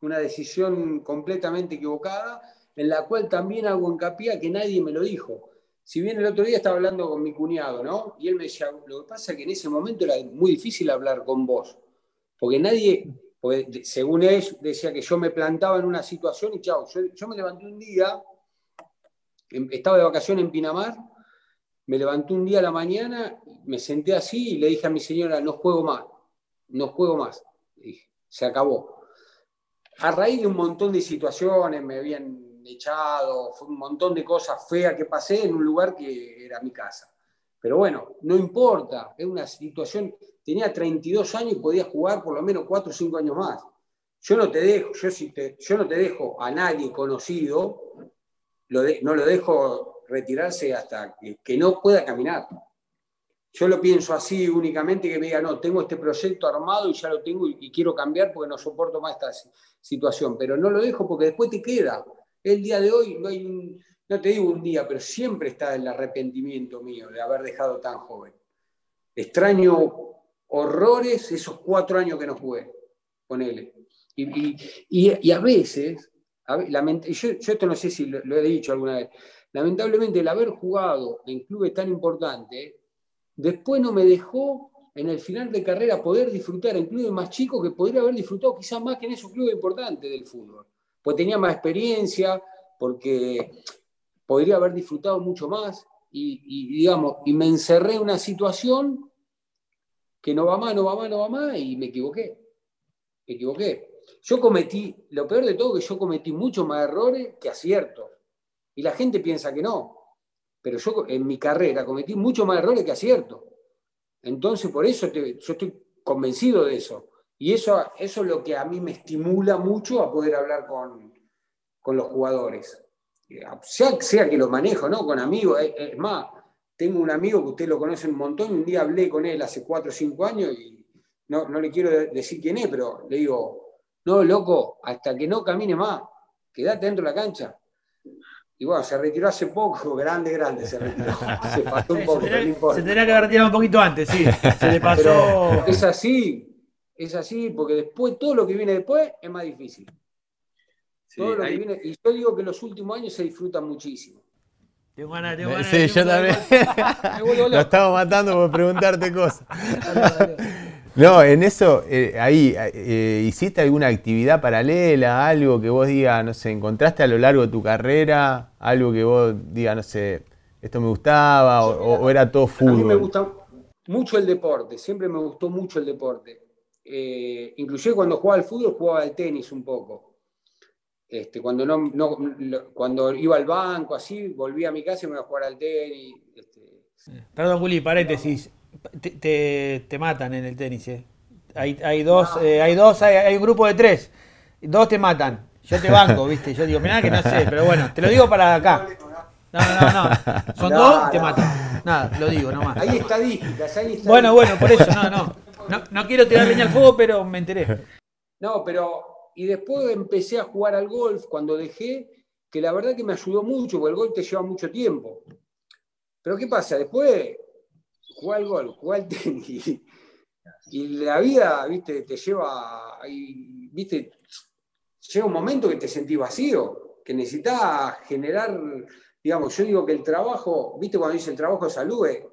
una 0.00 0.18
decisión 0.18 1.00
completamente 1.00 1.76
equivocada, 1.76 2.40
en 2.76 2.88
la 2.88 3.04
cual 3.06 3.28
también 3.28 3.66
hago 3.66 3.90
hincapié 3.92 4.32
a 4.32 4.40
que 4.40 4.50
nadie 4.50 4.80
me 4.80 4.92
lo 4.92 5.02
dijo. 5.02 5.50
Si 5.82 6.00
bien 6.00 6.18
el 6.18 6.26
otro 6.26 6.44
día 6.44 6.58
estaba 6.58 6.76
hablando 6.76 7.08
con 7.08 7.22
mi 7.22 7.32
cuñado, 7.32 7.82
¿no? 7.82 8.16
Y 8.18 8.28
él 8.28 8.36
me 8.36 8.44
decía, 8.44 8.70
lo 8.86 9.02
que 9.02 9.08
pasa 9.08 9.32
es 9.32 9.36
que 9.36 9.42
en 9.44 9.50
ese 9.50 9.68
momento 9.68 10.04
era 10.04 10.14
muy 10.32 10.52
difícil 10.52 10.88
hablar 10.90 11.24
con 11.24 11.46
vos, 11.46 11.76
porque 12.38 12.58
nadie, 12.58 13.12
según 13.82 14.22
él, 14.22 14.44
decía 14.60 14.92
que 14.92 15.00
yo 15.00 15.18
me 15.18 15.30
plantaba 15.30 15.78
en 15.78 15.84
una 15.84 16.02
situación 16.02 16.52
y 16.54 16.60
chao, 16.60 16.86
yo, 17.14 17.28
me 17.28 17.36
levanté 17.36 17.66
un 17.66 17.78
día 17.78 18.22
estaba 19.70 19.96
de 19.98 20.04
vacaciones 20.04 20.44
en 20.44 20.50
Pinamar, 20.50 20.96
me 21.86 21.98
levanté 21.98 22.34
un 22.34 22.44
día 22.44 22.60
a 22.60 22.62
la 22.62 22.70
mañana, 22.70 23.40
me 23.64 23.78
senté 23.78 24.14
así 24.14 24.50
y 24.54 24.58
le 24.58 24.68
dije 24.68 24.86
a 24.86 24.90
mi 24.90 25.00
señora, 25.00 25.40
no 25.40 25.54
juego 25.54 25.82
más, 25.82 26.04
no 26.68 26.88
juego 26.88 27.16
más. 27.16 27.42
se 28.28 28.44
acabó. 28.44 29.00
A 29.98 30.12
raíz 30.12 30.40
de 30.40 30.46
un 30.46 30.56
montón 30.56 30.92
de 30.92 31.00
situaciones, 31.00 31.82
me 31.82 31.98
habían 31.98 32.49
echado, 32.66 33.52
fue 33.52 33.68
un 33.68 33.78
montón 33.78 34.14
de 34.14 34.24
cosas 34.24 34.68
feas 34.68 34.94
que 34.94 35.04
pasé 35.04 35.44
en 35.44 35.54
un 35.54 35.64
lugar 35.64 35.94
que 35.94 36.44
era 36.44 36.60
mi 36.60 36.70
casa. 36.70 37.12
Pero 37.60 37.76
bueno, 37.76 38.16
no 38.22 38.36
importa, 38.36 39.14
es 39.16 39.26
una 39.26 39.46
situación, 39.46 40.14
tenía 40.44 40.72
32 40.72 41.34
años 41.34 41.52
y 41.52 41.56
podía 41.56 41.84
jugar 41.84 42.22
por 42.22 42.34
lo 42.34 42.42
menos 42.42 42.64
4 42.66 42.90
o 42.90 42.92
5 42.92 43.18
años 43.18 43.36
más. 43.36 43.62
Yo 44.22 44.36
no 44.36 44.50
te 44.50 44.60
dejo, 44.60 44.92
yo, 44.92 45.10
si 45.10 45.32
yo 45.58 45.78
no 45.78 45.88
te 45.88 45.96
dejo 45.96 46.40
a 46.42 46.50
nadie 46.50 46.92
conocido 46.92 47.90
no 48.70 49.14
lo 49.14 49.26
dejo 49.26 50.04
retirarse 50.08 50.72
hasta 50.72 51.16
que, 51.42 51.58
no 51.58 51.80
pueda 51.80 52.04
caminar. 52.04 52.46
Yo 53.52 53.66
lo 53.66 53.80
pienso 53.80 54.14
así 54.14 54.48
únicamente 54.48 55.08
que 55.08 55.18
me 55.18 55.26
diga, 55.26 55.42
no, 55.42 55.58
tengo 55.58 55.80
este 55.80 55.96
proyecto 55.96 56.46
armado 56.46 56.88
y 56.88 56.92
ya 56.92 57.08
lo 57.08 57.20
tengo 57.20 57.48
y, 57.48 57.70
quiero 57.72 57.94
cambiar 57.94 58.32
porque 58.32 58.48
no 58.48 58.56
soporto 58.56 59.00
más 59.00 59.14
esta 59.14 59.32
situación, 59.80 60.38
pero 60.38 60.56
no 60.56 60.70
lo 60.70 60.80
dejo 60.80 61.06
porque 61.06 61.26
después 61.26 61.50
te 61.50 61.60
queda. 61.60 62.04
El 62.42 62.62
día 62.62 62.80
de 62.80 62.90
hoy 62.90 63.18
no 63.18 63.28
hay 63.28 63.78
no 64.10 64.20
te 64.20 64.30
digo 64.30 64.50
un 64.50 64.60
día, 64.60 64.88
pero 64.88 64.98
siempre 64.98 65.50
está 65.50 65.76
el 65.76 65.86
arrepentimiento 65.86 66.82
mío 66.82 67.08
de 67.10 67.20
haber 67.20 67.42
dejado 67.42 67.78
tan 67.78 67.98
joven. 67.98 68.32
Extraño 69.14 69.92
horrores 70.48 71.30
esos 71.30 71.60
cuatro 71.60 72.00
años 72.00 72.18
que 72.18 72.26
no 72.26 72.34
jugué. 72.36 72.72
Y, 74.16 74.56
y, 74.88 75.28
y 75.28 75.30
a 75.30 75.38
veces 75.38 76.10
yo, 77.08 77.28
esto 77.30 77.66
no 77.66 77.76
sé 77.76 77.90
si 77.90 78.06
lo, 78.06 78.36
he 78.36 78.42
dicho 78.42 78.72
alguna 78.72 78.96
vez, 78.96 79.10
lamentablemente 79.52 80.20
el 80.20 80.28
haber 80.28 80.48
jugado 80.48 81.20
en 81.26 81.44
clubes 81.44 81.72
tan 81.72 81.88
importantes, 81.88 82.74
después 83.36 83.80
no 83.80 83.92
me 83.92 84.04
dejó 84.04 84.90
en 84.94 85.08
el 85.08 85.20
final 85.20 85.52
de 85.52 85.62
carrera 85.62 86.02
poder 86.02 86.30
disfrutar 86.32 86.76
en 86.76 86.86
clubes 86.86 87.12
más 87.12 87.30
chicos 87.30 87.62
que 87.62 87.70
podría 87.70 88.00
haber 88.00 88.14
disfrutado 88.14 88.56
quizás 88.56 88.82
más 88.82 88.98
que 88.98 89.06
en 89.06 89.12
esos 89.12 89.30
clubes 89.30 89.54
importantes 89.54 90.10
del 90.10 90.26
fútbol. 90.26 90.66
Pues 91.02 91.16
tenía 91.16 91.38
más 91.38 91.52
experiencia, 91.52 92.42
porque 92.78 93.62
podría 94.26 94.56
haber 94.56 94.72
disfrutado 94.72 95.20
mucho 95.20 95.48
más 95.48 95.86
y, 96.10 96.78
digamos, 96.78 97.16
y 97.26 97.32
me 97.34 97.46
encerré 97.46 97.94
en 97.94 98.02
una 98.02 98.18
situación 98.18 99.10
que 100.20 100.34
no 100.34 100.46
va 100.46 100.56
más, 100.56 100.74
no 100.74 100.84
va 100.84 100.96
más, 100.96 101.10
no 101.10 101.18
va 101.18 101.28
más 101.28 101.58
y 101.58 101.76
me 101.76 101.86
equivoqué. 101.86 102.38
me 103.26 103.34
equivoqué. 103.34 104.02
Yo 104.22 104.40
cometí, 104.40 104.94
lo 105.10 105.26
peor 105.26 105.44
de 105.44 105.54
todo, 105.54 105.74
que 105.74 105.80
yo 105.80 105.98
cometí 105.98 106.32
muchos 106.32 106.66
más 106.66 106.88
errores 106.88 107.36
que 107.40 107.48
aciertos. 107.48 108.10
Y 108.74 108.82
la 108.82 108.92
gente 108.92 109.20
piensa 109.20 109.52
que 109.52 109.62
no. 109.62 110.16
Pero 110.62 110.78
yo 110.78 111.04
en 111.06 111.26
mi 111.26 111.38
carrera 111.38 111.84
cometí 111.84 112.14
muchos 112.14 112.46
más 112.46 112.58
errores 112.58 112.84
que 112.84 112.92
aciertos. 112.92 113.42
Entonces, 114.22 114.70
por 114.70 114.84
eso 114.84 115.12
yo 115.12 115.52
estoy 115.52 115.74
convencido 116.02 116.64
de 116.64 116.76
eso. 116.76 117.09
Y 117.42 117.54
eso, 117.54 117.92
eso 117.96 118.20
es 118.20 118.26
lo 118.26 118.44
que 118.44 118.54
a 118.54 118.66
mí 118.66 118.82
me 118.82 118.90
estimula 118.90 119.56
mucho 119.56 120.02
a 120.02 120.12
poder 120.12 120.34
hablar 120.34 120.66
con, 120.66 121.10
con 121.80 121.96
los 121.96 122.08
jugadores. 122.08 122.84
Sea, 123.62 123.96
sea, 123.98 124.28
que 124.28 124.36
lo 124.36 124.50
manejo, 124.50 124.90
¿no? 124.90 125.06
Con 125.06 125.18
amigos. 125.18 125.58
Es, 125.74 125.96
más, 125.96 126.26
tengo 126.76 127.00
un 127.00 127.10
amigo 127.10 127.42
que 127.42 127.48
usted 127.48 127.68
lo 127.68 127.78
conoce 127.78 128.08
un 128.08 128.18
montón, 128.18 128.52
un 128.52 128.64
día 128.64 128.82
hablé 128.82 129.08
con 129.08 129.24
él 129.24 129.40
hace 129.40 129.64
cuatro 129.64 129.88
o 129.88 129.92
cinco 129.92 130.26
años 130.26 130.52
y 130.52 130.86
no, 131.28 131.48
no 131.48 131.62
le 131.62 131.70
quiero 131.70 131.88
decir 132.12 132.42
quién 132.42 132.58
es, 132.58 132.68
pero 132.68 133.06
le 133.08 133.16
digo, 133.16 133.78
no, 134.04 134.22
loco, 134.22 134.78
hasta 134.82 135.16
que 135.16 135.26
no 135.26 135.42
camine 135.42 135.74
más, 135.74 136.02
quédate 136.52 136.84
dentro 136.84 137.06
de 137.06 137.10
la 137.10 137.22
cancha. 137.22 137.56
Y 138.58 138.66
bueno, 138.66 138.84
se 138.84 138.98
retiró 138.98 139.28
hace 139.28 139.46
poco, 139.46 139.94
grande, 139.96 140.30
grande, 140.32 140.66
se 140.66 140.78
retiró. 140.78 141.16
Se 141.54 141.62
pasó 141.62 141.94
un 141.94 142.04
poco, 142.04 142.20
se 142.20 142.28
tenía, 142.28 142.54
Se 142.74 142.82
tenía 142.82 143.06
que 143.06 143.12
haber 143.12 143.24
retirado 143.24 143.48
un 143.48 143.52
poquito 143.54 143.80
antes, 143.80 144.10
sí. 144.10 144.26
Se 144.58 144.70
le 144.70 144.78
pasó. 144.78 145.64
es 145.66 145.82
así, 145.82 146.49
es 147.04 147.14
así, 147.14 147.48
porque 147.50 147.74
después, 147.74 148.18
todo 148.18 148.34
lo 148.34 148.46
que 148.46 148.54
viene 148.54 148.74
después 148.74 149.10
es 149.22 149.30
más 149.30 149.44
difícil. 149.44 149.90
todo 151.16 151.34
lo 151.34 151.44
que 151.44 151.56
viene, 151.56 151.80
y 151.82 151.94
yo 152.04 152.12
digo 152.12 152.36
que 152.36 152.42
los 152.42 152.62
últimos 152.62 152.98
años 152.98 153.14
se 153.14 153.22
disfrutan 153.22 153.66
muchísimo. 153.66 154.20
Tengo 154.94 155.12
ganas, 155.12 155.36
tengo 155.36 155.50
ganas. 155.52 155.66
Sí, 155.66 155.86
yo 155.86 156.06
también. 156.06 156.36
Lo 157.50 157.60
estaba 157.60 157.90
matando 157.90 158.34
por 158.34 158.50
preguntarte 158.50 159.10
cosas. 159.14 159.46
No, 160.94 161.22
en 161.22 161.42
eso, 161.42 161.84
eh, 161.88 162.18
ahí, 162.20 162.54
eh, 162.56 163.24
¿hiciste 163.26 163.62
alguna 163.62 163.86
actividad 163.86 164.42
paralela, 164.42 165.26
algo 165.26 165.58
que 165.58 165.70
vos 165.70 165.86
digas, 165.86 166.22
no 166.22 166.34
sé, 166.34 166.50
encontraste 166.50 167.02
a 167.02 167.06
lo 167.06 167.16
largo 167.16 167.42
de 167.42 167.48
tu 167.48 167.62
carrera, 167.62 168.52
algo 168.58 168.92
que 168.92 169.04
vos 169.04 169.34
digas, 169.54 169.76
no 169.76 169.82
sé, 169.82 170.24
esto 170.60 170.80
me 170.82 170.88
gustaba 170.88 171.64
o, 171.64 172.10
era 172.10 172.30
todo 172.30 172.46
fútbol? 172.46 172.74
A 172.74 172.76
mí 172.76 172.84
me 172.84 172.94
gusta 172.96 173.26
mucho 173.86 174.18
el 174.18 174.26
deporte, 174.26 174.76
siempre 174.76 175.08
me 175.08 175.18
gustó 175.18 175.48
mucho 175.48 175.78
el 175.78 175.86
deporte. 175.86 176.49
Eh, 176.92 177.54
inclusive 177.58 177.94
cuando 177.94 178.16
jugaba 178.16 178.42
al 178.42 178.48
fútbol 178.48 178.74
jugaba 178.74 179.02
al 179.02 179.14
tenis 179.14 179.52
un 179.52 179.64
poco. 179.64 180.16
Este, 181.08 181.40
cuando, 181.40 181.66
no, 181.66 182.16
cuando 182.72 183.12
iba 183.12 183.36
al 183.36 183.44
banco, 183.44 183.94
así, 183.94 184.28
volvía 184.28 184.68
a 184.68 184.72
mi 184.72 184.84
casa 184.84 185.06
y 185.06 185.08
me 185.08 185.14
iba 185.14 185.22
a 185.22 185.26
jugar 185.26 185.44
al 185.44 185.58
tenis. 185.58 186.14
Este. 186.34 186.84
Perdón, 187.34 187.58
Juli, 187.58 187.80
paréntesis 187.80 188.50
te, 189.00 189.84
te, 189.88 189.98
matan 189.98 190.34
en 190.34 190.44
el 190.44 190.56
tenis. 190.56 190.88
Eh. 190.88 191.04
Hay, 191.54 191.78
hay, 191.84 192.02
dos, 192.02 192.38
eh, 192.42 192.62
hay 192.62 192.74
dos, 192.74 193.02
hay, 193.02 193.36
un 193.36 193.42
grupo 193.42 193.66
de 193.66 193.74
tres. 193.74 194.10
Dos 194.60 194.88
te 194.88 194.98
matan. 194.98 195.46
Yo 195.64 195.80
te 195.80 195.90
banco, 195.90 196.26
¿viste? 196.28 196.54
Yo 196.54 196.66
digo, 196.66 196.80
mirá 196.80 197.02
que 197.02 197.10
no 197.10 197.22
sé, 197.22 197.46
pero 197.48 197.64
bueno, 197.64 197.90
te 197.94 198.02
lo 198.02 198.08
digo 198.08 198.28
para 198.28 198.54
acá. 198.54 198.86
No, 199.52 199.60
no, 199.60 199.92
no. 199.92 200.54
Son 200.56 200.70
dos, 200.70 201.10
te 201.10 201.18
matan. 201.18 201.82
Nada, 201.84 202.10
lo 202.18 202.28
digo 202.28 202.52
nomás. 202.52 202.76
Hay 202.76 202.98
estadísticas, 202.98 203.58
hay 203.58 203.66
estadísticas. 203.66 204.06
Bueno, 204.06 204.32
bueno, 204.34 204.56
por 204.56 204.70
eso, 204.70 204.86
no, 204.92 205.10
no. 205.10 205.36
No, 205.70 205.84
no 205.90 206.06
quiero 206.06 206.26
tirar 206.26 206.48
leña 206.48 206.64
al 206.64 206.70
fuego, 206.70 206.96
pero 206.96 207.24
me 207.24 207.38
enteré. 207.38 207.66
No, 208.40 208.64
pero. 208.64 209.04
Y 209.34 209.44
después 209.44 209.90
empecé 209.90 210.38
a 210.38 210.44
jugar 210.44 210.74
al 210.74 210.88
golf 210.88 211.26
cuando 211.26 211.58
dejé, 211.58 212.24
que 212.50 212.60
la 212.60 212.72
verdad 212.72 212.96
que 212.96 213.04
me 213.04 213.12
ayudó 213.12 213.42
mucho, 213.42 213.78
porque 213.78 213.90
el 213.90 213.96
golf 213.96 214.14
te 214.14 214.22
lleva 214.22 214.42
mucho 214.42 214.70
tiempo. 214.70 215.22
Pero 216.22 216.36
¿qué 216.36 216.46
pasa? 216.46 216.78
Después 216.78 217.36
juega 218.16 218.36
al 218.38 218.46
gol, 218.46 218.74
juega 218.78 219.04
al 219.04 219.08
tenis. 219.22 219.80
Y 220.72 220.88
la 220.88 221.20
vida, 221.20 221.66
viste, 221.66 222.02
te 222.02 222.16
lleva, 222.16 222.98
viste, 223.04 224.10
llega 225.12 225.26
un 225.26 225.32
momento 225.32 225.68
que 225.68 225.76
te 225.76 225.88
sentís 225.88 226.18
vacío, 226.18 227.00
que 227.04 227.14
necesitas 227.14 227.98
generar, 228.06 228.58
digamos, 229.22 229.56
yo 229.56 229.64
digo 229.64 229.86
que 229.86 229.92
el 229.92 230.02
trabajo, 230.02 230.78
viste, 230.78 230.98
cuando 230.98 231.14
dice 231.14 231.30
el 231.30 231.36
trabajo 231.36 231.64
de 231.64 231.70
salud 231.70 232.06
es 232.06 232.24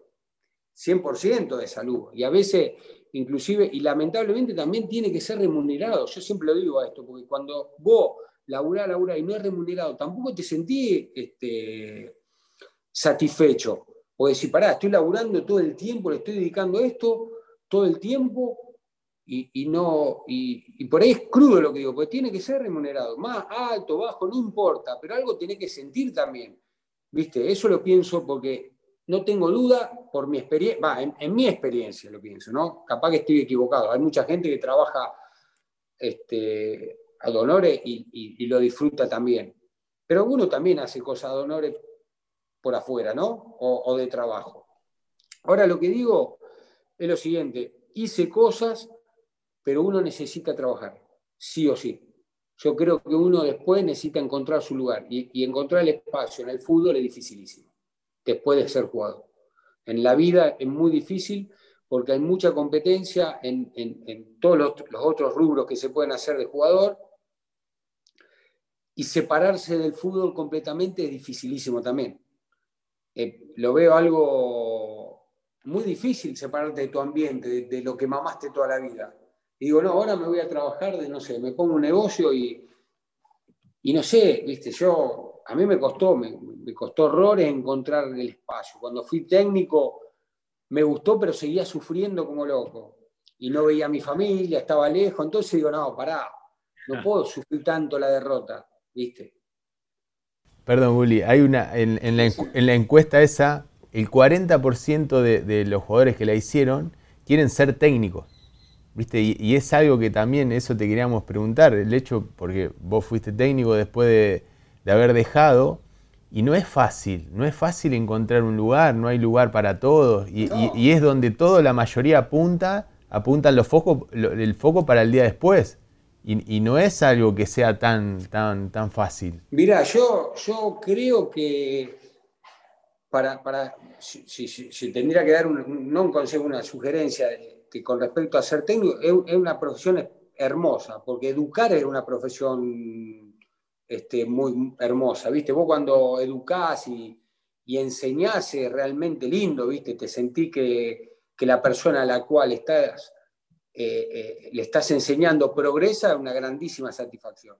100% 0.77 1.57
de 1.57 1.67
salud. 1.67 2.09
Y 2.13 2.23
a 2.23 2.29
veces, 2.29 2.73
inclusive, 3.13 3.69
y 3.71 3.79
lamentablemente 3.79 4.53
también 4.53 4.87
tiene 4.87 5.11
que 5.11 5.21
ser 5.21 5.39
remunerado. 5.39 6.05
Yo 6.05 6.21
siempre 6.21 6.47
lo 6.47 6.55
digo 6.55 6.79
a 6.79 6.87
esto, 6.87 7.05
porque 7.05 7.25
cuando 7.25 7.71
vos 7.79 8.17
laburás, 8.47 8.87
laburás 8.87 9.17
y 9.17 9.23
no 9.23 9.35
es 9.35 9.41
remunerado, 9.41 9.95
tampoco 9.95 10.33
te 10.33 10.43
sentís 10.43 11.09
este, 11.13 12.15
satisfecho. 12.91 13.85
O 14.17 14.27
decir, 14.27 14.51
pará, 14.51 14.71
estoy 14.71 14.89
laburando 14.89 15.45
todo 15.45 15.59
el 15.59 15.75
tiempo, 15.75 16.09
le 16.09 16.17
estoy 16.17 16.35
dedicando 16.35 16.79
esto 16.79 17.31
todo 17.67 17.85
el 17.85 17.99
tiempo 17.99 18.67
y, 19.29 19.67
no, 19.67 20.23
y, 20.25 20.85
por 20.85 21.01
ahí 21.01 21.11
es 21.11 21.21
crudo 21.29 21.59
lo 21.59 21.73
que 21.73 21.79
digo, 21.79 21.93
porque 21.93 22.09
tiene 22.09 22.31
que 22.31 22.39
ser 22.39 22.61
remunerado, 22.61 23.17
más 23.17 23.45
alto, 23.49 23.97
bajo, 23.97 24.25
no 24.25 24.37
importa, 24.37 24.97
pero 25.01 25.15
algo 25.15 25.37
tiene 25.37 25.57
que 25.57 25.67
sentir 25.67 26.13
también. 26.13 26.57
¿Viste? 27.11 27.51
Eso 27.51 27.67
lo 27.67 27.83
pienso 27.83 28.25
porque 28.25 28.76
no 29.07 29.23
tengo 29.23 29.49
duda 29.49 29.91
por 30.11 30.27
mi 30.27 30.37
experiencia, 30.37 30.81
va, 30.81 31.01
en, 31.01 31.33
mi 31.33 31.47
experiencia 31.47 32.11
lo 32.11 32.21
pienso, 32.21 32.51
¿no? 32.51 32.83
Capaz 32.85 33.11
que 33.11 33.17
estoy 33.17 33.41
equivocado. 33.41 33.91
Hay 33.91 33.99
mucha 33.99 34.23
gente 34.25 34.49
que 34.49 34.57
trabaja 34.57 35.13
este, 35.97 36.99
a 37.21 37.31
donores 37.31 37.81
y, 37.83 38.35
y, 38.37 38.45
lo 38.47 38.59
disfruta 38.59 39.07
también. 39.07 39.55
Pero 40.05 40.25
uno 40.25 40.47
también 40.47 40.79
hace 40.79 41.01
cosas 41.01 41.31
a 41.31 41.35
donores 41.35 41.75
por 42.61 42.75
afuera, 42.75 43.13
¿no? 43.13 43.55
O, 43.59 43.95
de 43.97 44.07
trabajo. 44.07 44.67
Ahora 45.43 45.65
lo 45.65 45.79
que 45.79 45.89
digo 45.89 46.39
es 46.97 47.07
lo 47.07 47.15
siguiente, 47.15 47.89
hice 47.93 48.27
cosas, 48.29 48.89
pero 49.63 49.83
uno 49.83 50.01
necesita 50.01 50.55
trabajar, 50.55 51.01
sí 51.37 51.67
o 51.67 51.75
sí. 51.75 52.03
Yo 52.57 52.75
creo 52.75 53.01
que 53.01 53.15
uno 53.15 53.43
después 53.43 53.83
necesita 53.83 54.19
encontrar 54.19 54.61
su 54.61 54.75
lugar 54.75 55.05
y, 55.09 55.43
encontrar 55.43 55.83
el 55.83 55.89
espacio 55.89 56.43
en 56.43 56.49
el 56.49 56.59
fútbol 56.59 56.95
es 56.95 57.03
dificilísimo, 57.03 57.71
después 58.33 58.59
de 58.59 58.69
ser 58.69 58.85
jugador. 58.85 59.25
En 59.85 60.03
la 60.03 60.15
vida 60.15 60.55
es 60.59 60.67
muy 60.67 60.91
difícil 60.91 61.51
porque 61.87 62.11
hay 62.11 62.19
mucha 62.19 62.53
competencia 62.53 63.39
en, 63.41 64.37
todos 64.39 64.57
los, 64.57 64.73
los, 64.89 65.01
otros 65.03 65.33
rubros 65.33 65.65
que 65.65 65.75
se 65.75 65.89
pueden 65.89 66.11
hacer 66.11 66.37
de 66.37 66.45
jugador 66.45 66.97
y 68.95 69.03
separarse 69.03 69.77
del 69.77 69.93
fútbol 69.93 70.33
completamente 70.33 71.05
es 71.05 71.11
dificilísimo 71.11 71.81
también. 71.81 72.19
Eh, 73.13 73.53
lo 73.55 73.73
veo 73.73 73.95
algo 73.95 75.27
muy 75.65 75.83
difícil 75.83 76.35
separarte 76.37 76.81
de 76.81 76.87
tu 76.87 76.99
ambiente, 76.99 77.63
de, 77.63 77.81
lo 77.81 77.97
que 77.97 78.07
mamaste 78.07 78.51
toda 78.51 78.67
la 78.67 78.79
vida. 78.79 79.15
Digo, 79.59 79.81
no, 79.81 79.91
ahora 79.91 80.15
me 80.15 80.27
voy 80.27 80.39
a 80.39 80.47
trabajar 80.47 80.97
de, 80.97 81.09
no 81.09 81.19
sé, 81.19 81.39
me 81.39 81.51
pongo 81.51 81.75
un 81.75 81.81
negocio 81.81 82.31
y, 82.31 82.67
y 83.81 83.93
no 83.93 84.03
sé, 84.03 84.43
viste, 84.45 84.71
yo, 84.71 85.26
a 85.47 85.55
mí 85.55 85.65
me 85.65 85.79
costó, 85.79 86.15
me, 86.15 86.37
costó 86.73 87.05
horrores 87.05 87.47
encontrar 87.47 88.09
el 88.09 88.27
espacio. 88.27 88.79
Cuando 88.79 89.03
fui 89.03 89.25
técnico 89.25 90.01
me 90.69 90.83
gustó, 90.83 91.17
pero 91.17 91.31
seguía 91.31 91.65
sufriendo 91.65 92.25
como 92.25 92.45
loco. 92.45 92.97
Y 93.39 93.49
no 93.49 93.65
veía 93.65 93.85
a 93.85 93.89
mi 93.89 94.01
familia, 94.01 94.59
estaba 94.59 94.89
lejos, 94.89 95.25
entonces 95.25 95.53
digo, 95.53 95.71
no, 95.71 95.95
pará, 95.95 96.27
no 96.87 97.03
puedo 97.03 97.23
sufrir 97.23 97.63
tanto 97.63 97.97
la 97.99 98.09
derrota, 98.09 98.67
viste. 98.93 99.35
Perdón, 100.65 100.95
Bully, 100.95 101.21
hay 101.21 101.41
una, 101.41 101.77
en, 101.77 102.17
la, 102.17 102.73
encuesta 102.73 103.21
esa, 103.21 103.67
el 103.91 104.09
40% 104.09 105.21
de, 105.21 105.65
los 105.65 105.83
jugadores 105.83 106.17
que 106.17 106.25
la 106.25 106.33
hicieron 106.33 106.93
quieren 107.25 107.49
ser 107.49 107.77
técnicos. 107.77 108.25
¿Viste? 108.95 109.21
Y, 109.21 109.55
es 109.55 109.71
algo 109.71 109.99
que 109.99 110.09
también, 110.09 110.51
eso 110.51 110.75
te 110.75 110.87
queríamos 110.87 111.23
preguntar, 111.23 111.73
el 111.75 111.93
hecho, 111.93 112.27
porque 112.35 112.71
vos 112.79 113.05
fuiste 113.05 113.31
técnico 113.31 113.75
después 113.75 114.09
de, 114.09 114.43
haber 114.91 115.13
dejado, 115.13 115.81
y 116.31 116.43
no 116.43 116.55
es 116.55 116.67
fácil, 116.67 117.29
no 117.31 117.45
es 117.45 117.55
fácil 117.55 117.93
encontrar 117.93 118.43
un 118.43 118.57
lugar, 118.57 118.95
no 118.95 119.07
hay 119.07 119.17
lugar 119.17 119.51
para 119.51 119.79
todos, 119.79 120.29
y, 120.29 120.91
es 120.91 121.01
donde 121.01 121.31
todo, 121.31 121.61
la 121.61 121.73
mayoría 121.73 122.17
apunta, 122.19 122.87
apuntan 123.09 123.55
los 123.55 123.67
focos, 123.67 124.03
el 124.11 124.53
foco 124.55 124.85
para 124.85 125.01
el 125.01 125.11
día 125.11 125.23
después. 125.23 125.77
Y, 126.29 126.59
no 126.59 126.77
es 126.77 127.03
algo 127.03 127.33
que 127.33 127.45
sea 127.45 127.79
tan, 127.79 128.19
tan, 128.29 128.69
tan 128.69 128.91
fácil. 128.91 129.41
Mira, 129.51 129.81
yo, 129.83 130.33
yo 130.35 130.77
creo 130.81 131.29
que 131.29 131.97
para, 133.09 133.41
para 133.41 133.75
si, 133.97 134.91
tendría 134.91 135.23
que 135.23 135.31
dar 135.31 135.47
un, 135.47 135.89
no 135.91 136.03
un 136.03 136.11
consejo, 136.11 136.43
una 136.43 136.61
sugerencia 136.63 137.29
que 137.71 137.83
con 137.83 137.99
respecto 137.99 138.37
a 138.37 138.41
ser 138.41 138.63
técnico, 138.63 138.99
es, 138.99 139.35
una 139.35 139.59
profesión 139.59 140.07
hermosa, 140.35 141.03
porque 141.03 141.29
educar 141.29 141.71
es 141.73 141.83
una 141.83 142.05
profesión 142.05 143.26
este, 143.87 144.25
muy 144.25 144.75
hermosa, 144.79 145.29
¿viste? 145.29 145.51
Vos 145.51 145.65
cuando 145.65 146.19
educás 146.19 146.87
y, 146.87 147.17
y 147.65 147.77
enseñás 147.77 148.53
es 148.53 148.71
realmente 148.71 149.27
lindo, 149.27 149.67
¿viste? 149.67 149.93
Te 149.95 150.07
sentí 150.07 150.49
que, 150.51 151.03
la 151.39 151.61
persona 151.61 152.01
a 152.01 152.05
la 152.05 152.25
cual 152.25 152.51
estás 152.53 153.13
eh, 153.71 154.09
eh, 154.11 154.49
le 154.51 154.63
estás 154.63 154.89
enseñando 154.89 155.53
progresa, 155.53 156.09
es 156.09 156.17
una 156.17 156.33
grandísima 156.33 156.91
satisfacción. 156.91 157.55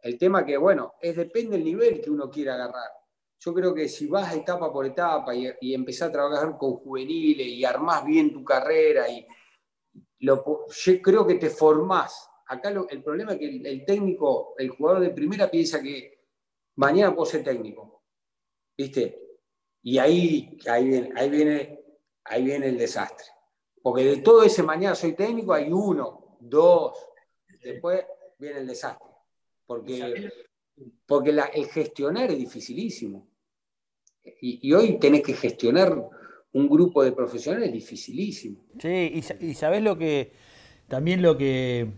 El 0.00 0.18
tema 0.18 0.44
que, 0.44 0.58
bueno, 0.58 0.94
es 1.00 1.16
depende 1.16 1.56
del 1.56 1.64
nivel 1.64 2.02
que 2.02 2.10
uno 2.10 2.28
quiera 2.28 2.54
agarrar. 2.54 2.90
Yo 3.38 3.54
creo 3.54 3.72
que 3.72 3.88
si 3.88 4.08
vas 4.08 4.34
etapa 4.34 4.70
por 4.70 4.84
etapa 4.84 5.34
y, 5.34 5.50
y 5.62 5.72
empezás 5.72 6.10
a 6.10 6.12
trabajar 6.12 6.58
con 6.58 6.74
juveniles 6.74 7.46
y 7.46 7.64
armás 7.64 8.04
bien 8.04 8.30
tu 8.32 8.44
carrera, 8.44 9.08
y 9.08 9.26
lo, 10.20 10.66
yo 10.68 11.02
creo 11.02 11.26
que 11.26 11.36
te 11.36 11.48
formás 11.48 12.28
Acá 12.52 12.68
el 12.68 13.02
problema 13.02 13.32
es 13.32 13.38
que 13.38 13.46
el, 13.46 13.84
técnico, 13.86 14.54
el 14.58 14.68
jugador 14.68 15.00
de 15.00 15.08
primera 15.08 15.50
piensa 15.50 15.82
que 15.82 16.18
mañana 16.76 17.14
puedo 17.14 17.24
ser 17.24 17.42
técnico. 17.42 18.02
¿Viste? 18.76 19.38
Y 19.82 19.96
ahí, 19.96 20.58
ahí, 20.66 20.86
viene, 20.86 21.12
ahí, 21.16 21.30
viene, 21.30 21.80
ahí 22.24 22.44
viene 22.44 22.66
el 22.66 22.76
desastre. 22.76 23.24
Porque 23.80 24.04
de 24.04 24.16
todo 24.18 24.42
ese 24.42 24.62
mañana 24.62 24.94
soy 24.94 25.14
técnico 25.14 25.54
hay 25.54 25.72
uno, 25.72 26.36
dos, 26.40 26.94
después 27.62 28.04
viene 28.38 28.58
el 28.60 28.66
desastre. 28.66 29.08
Porque, 29.64 30.30
porque 31.06 31.30
el 31.30 31.66
gestionar 31.68 32.30
es 32.30 32.38
dificilísimo. 32.38 33.28
Y, 34.42 34.70
hoy 34.74 34.98
tenés 34.98 35.22
que 35.22 35.32
gestionar 35.32 35.96
un 36.52 36.68
grupo 36.68 37.02
de 37.02 37.12
profesionales 37.12 37.72
dificilísimo. 37.72 38.62
Sí, 38.78 39.22
y, 39.40 39.46
y 39.46 39.54
sabés 39.54 39.82
lo 39.82 39.96
que, 39.96 40.32
también 40.86 41.22
lo 41.22 41.38
que, 41.38 41.88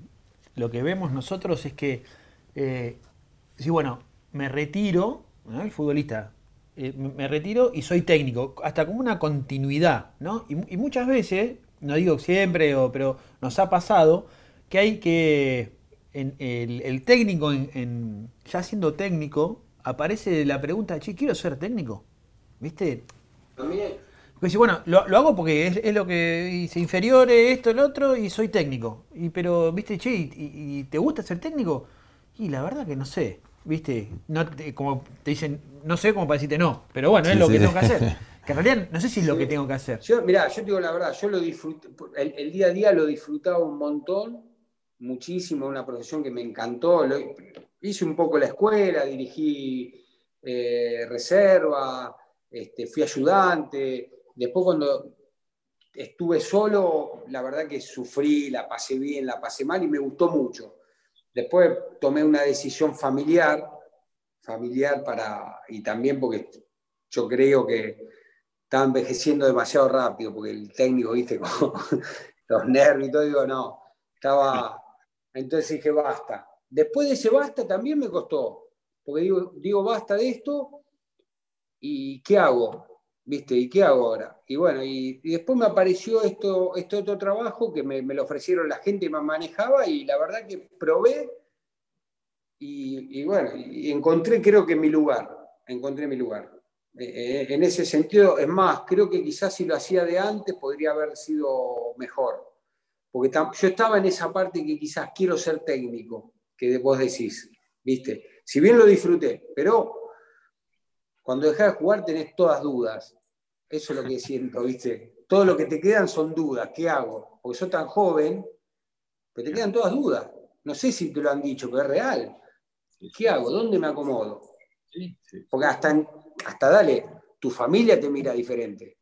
lo 0.57 0.71
que 0.71 0.83
vemos 0.83 1.12
nosotros 1.12 1.64
es 1.67 1.73
que, 1.73 2.03
eh, 2.55 2.99
sí, 3.57 3.71
bueno, 3.71 4.01
me 4.33 4.49
retiro, 4.49 5.25
el 5.61 5.71
futbolista, 5.71 6.33
eh, 6.77 6.93
me 6.93 7.29
retiro 7.29 7.71
y 7.75 7.83
soy 7.83 8.03
técnico, 8.03 8.55
hasta 8.62 8.87
como 8.87 9.01
una 9.01 9.19
continuidad, 9.19 10.11
¿no? 10.21 10.45
Y, 10.49 10.77
muchas 10.77 11.07
veces, 11.07 11.57
no 11.81 11.95
digo 11.95 12.19
siempre, 12.19 12.75
pero 12.93 13.19
nos 13.40 13.59
ha 13.59 13.71
pasado 13.71 14.27
que 14.69 14.79
hay 14.79 14.99
que, 14.99 15.73
en, 16.12 16.35
el, 16.38 17.03
técnico, 17.03 17.53
en, 17.53 18.31
ya 18.51 18.62
siendo 18.62 18.95
técnico, 18.95 19.62
aparece 19.83 20.45
la 20.45 20.61
pregunta, 20.61 20.99
che, 20.99 21.14
quiero 21.14 21.35
ser 21.35 21.57
técnico, 21.57 22.05
¿viste? 22.61 23.05
También 23.57 23.93
porque 24.40 24.59
bueno, 24.59 24.81
lo, 24.87 24.99
hago 25.01 25.35
porque 25.35 25.66
es, 25.66 25.94
lo 25.94 26.07
que 26.07 26.51
hice 26.53 26.81
inferiores, 26.81 27.53
esto, 27.53 27.70
el 27.70 27.79
otro, 27.79 28.16
y 28.16 28.29
soy 28.29 28.49
técnico. 28.49 29.07
Y 29.14 29.31
pero, 29.31 29.73
viste, 29.73 29.97
che, 29.97 30.11
y, 30.11 30.85
te 30.85 30.99
gusta 30.99 31.23
ser 31.23 31.40
técnico? 31.40 31.87
Y 32.38 32.49
la 32.49 32.62
verdad 32.62 32.87
que 32.87 32.97
no 32.97 33.05
sé, 33.05 33.40
viste, 33.64 34.11
no 34.29 34.44
como 34.75 35.05
te 35.23 35.31
dicen, 35.31 35.61
no 35.85 35.97
sé 35.97 36.12
cómo 36.12 36.27
para 36.27 36.37
decirte 36.37 36.59
no, 36.59 36.83
pero 36.92 37.11
bueno, 37.11 37.29
es 37.31 37.38
lo 37.38 37.49
que 37.49 37.59
tengo 37.59 37.73
que 37.73 37.79
hacer. 37.79 38.16
Que 38.44 38.53
en 38.53 38.62
realidad 38.62 38.88
no 38.92 39.01
sé 39.01 39.09
si 39.09 39.20
es 39.20 39.27
lo 39.27 39.38
que 39.38 39.47
tengo 39.47 39.66
que 39.66 39.73
hacer. 39.73 40.01
Yo, 40.01 40.20
mirá, 40.20 40.49
yo 40.49 40.57
te 40.57 40.64
digo 40.64 40.79
la 40.79 40.92
verdad, 40.92 41.16
yo 41.18 41.31
lo 41.31 41.40
disfruté, 41.40 41.88
el, 42.14 42.53
día 42.53 42.66
a 42.66 42.70
día 42.70 42.92
lo 42.92 43.07
disfrutaba 43.07 43.64
un 43.64 43.79
montón, 43.79 44.44
muchísimo, 44.99 45.66
una 45.66 45.87
profesión 45.87 46.23
que 46.23 46.31
me 46.31 46.42
encantó. 46.42 47.07
hice 47.81 48.05
un 48.05 48.14
poco 48.14 48.37
la 48.37 48.44
escuela, 48.44 49.07
dirigí 49.07 49.94
eh, 50.42 51.07
reserva, 51.09 52.14
este, 52.51 52.87
fui 52.87 53.03
ayudante, 53.03 54.23
Después 54.35 54.64
cuando 54.64 55.14
estuve 55.94 56.40
solo, 56.40 57.25
la 57.29 57.42
verdad 57.42 57.68
que 57.68 57.81
sufrí, 57.81 58.51
la 58.51 58.68
pasé 58.68 58.99
bien, 58.99 59.27
la 59.27 59.40
pasé 59.40 59.64
mal 59.64 59.83
y 59.83 59.88
me 59.88 59.99
gustó 59.99 60.29
mucho. 60.29 60.77
Después 61.33 61.79
tomé 62.01 62.23
una 62.25 62.42
decisión 62.42 62.94
familiar, 62.94 63.68
familiar 64.40 65.03
para, 65.05 65.61
y 65.68 65.83
también 65.83 66.20
porque 66.20 66.51
yo 67.11 67.29
creo 67.29 67.66
que 67.66 68.09
estaba 68.64 68.85
envejeciendo 68.85 69.47
demasiado 69.47 69.88
rápido, 69.88 70.35
porque 70.35 70.51
el 70.51 70.73
técnico, 70.73 71.12
viste, 71.12 71.38
con 71.40 71.73
los 72.49 72.66
nervios 72.66 73.09
y 73.09 73.12
todo, 73.12 73.23
digo, 73.23 73.47
no, 73.47 73.81
estaba, 74.14 74.83
entonces 75.33 75.77
dije, 75.77 75.90
basta. 75.90 76.49
Después 76.68 77.09
de 77.09 77.14
ese 77.14 77.31
basta 77.31 77.66
también 77.66 77.99
me 77.99 78.09
costó, 78.09 78.70
porque 79.05 79.23
digo, 79.23 79.53
digo 79.57 79.85
basta 79.85 80.16
de 80.16 80.29
esto, 80.29 80.83
¿y 81.79 82.20
qué 82.23 82.38
hago? 82.38 82.93
¿Viste? 83.24 83.54
¿Y 83.54 83.68
qué 83.68 83.82
hago 83.82 84.06
ahora? 84.06 84.40
Y 84.46 84.56
bueno, 84.56 84.82
y, 84.82 85.20
después 85.22 85.58
me 85.58 85.66
apareció 85.66 86.22
esto, 86.22 86.76
este 86.76 86.96
otro 86.96 87.16
trabajo 87.18 87.72
que 87.72 87.82
me, 87.82 88.02
lo 88.02 88.24
ofrecieron 88.24 88.68
la 88.68 88.76
gente 88.76 89.08
me 89.08 89.20
manejaba 89.20 89.87
y 89.87 90.04
la 90.04 90.18
verdad 90.18 90.46
que 90.46 90.68
probé 90.78 91.30
y, 92.66 93.22
bueno, 93.24 93.50
y 93.56 93.90
encontré 93.90 94.40
creo 94.40 94.64
que 94.64 94.74
mi 94.74 94.88
lugar, 94.88 95.28
encontré 95.66 96.06
mi 96.06 96.16
lugar. 96.16 96.50
Eh, 96.98 97.42
eh, 97.42 97.46
en 97.50 97.62
ese 97.62 97.84
sentido, 97.84 98.38
es 98.38 98.48
más, 98.48 98.82
creo 98.87 99.10
que 99.10 99.22
quizás 99.22 99.54
si 99.54 99.66
lo 99.66 99.74
hacía 99.74 100.02
de 100.04 100.18
antes 100.18 100.54
podría 100.54 100.92
haber 100.92 101.14
sido 101.14 101.94
mejor. 101.98 102.54
Porque 103.10 103.30
yo 103.60 103.68
estaba 103.68 103.98
en 103.98 104.06
esa 104.06 104.32
parte 104.32 104.64
que 104.64 104.78
quizás 104.78 105.10
quiero 105.14 105.37
ser 105.37 105.60
técnico, 105.60 106.32
que 106.56 106.78
vos 106.78 106.98
decís, 106.98 107.50
¿viste? 107.82 108.40
Si 108.44 108.60
bien 108.60 108.78
lo 108.78 108.87
disfruté, 108.87 109.50
pero 109.54 110.04
cuando 111.24 111.48
dejas 111.48 111.72
de 111.72 111.78
jugar 111.78 112.04
tenés 112.04 112.37
todas 112.37 112.62
dudas. 112.62 113.16
Eso 113.68 113.92
es 113.94 113.98
lo 113.98 114.06
que 114.06 114.20
siento, 114.20 114.62
¿viste? 114.62 115.24
Todo 115.26 115.46
lo 115.46 115.56
que 115.56 115.64
te 115.64 115.80
quedan 115.80 116.06
son 116.06 116.34
dudas. 116.34 116.70
¿Qué 116.74 116.87
hago? 116.87 117.40
Porque 117.42 117.58
soy 117.58 117.70
tan 117.70 117.87
joven, 117.87 118.44
pero 119.32 119.48
te 119.48 119.54
quedan 119.54 119.72
todas 119.72 119.90
dudas. 119.90 120.30
No 120.64 120.74
sé 120.74 120.92
si 120.92 121.14
te 121.14 121.22
lo 121.22 121.30
han 121.30 121.40
dicho, 121.40 121.70
pero 121.70 121.82
es 121.82 121.88
real. 121.88 122.37
¿Qué 123.16 123.26
hago? 123.26 123.50
¿Dónde 123.50 123.78
me 123.78 123.87
acomodo? 123.87 124.42
Porque 125.48 125.66
hasta, 125.66 125.98
hasta 126.44 126.70
dale, 126.70 127.06
tu 127.40 127.50
familia 127.50 127.98
te 127.98 128.10
mira 128.10 128.34
diferente. 128.34 128.98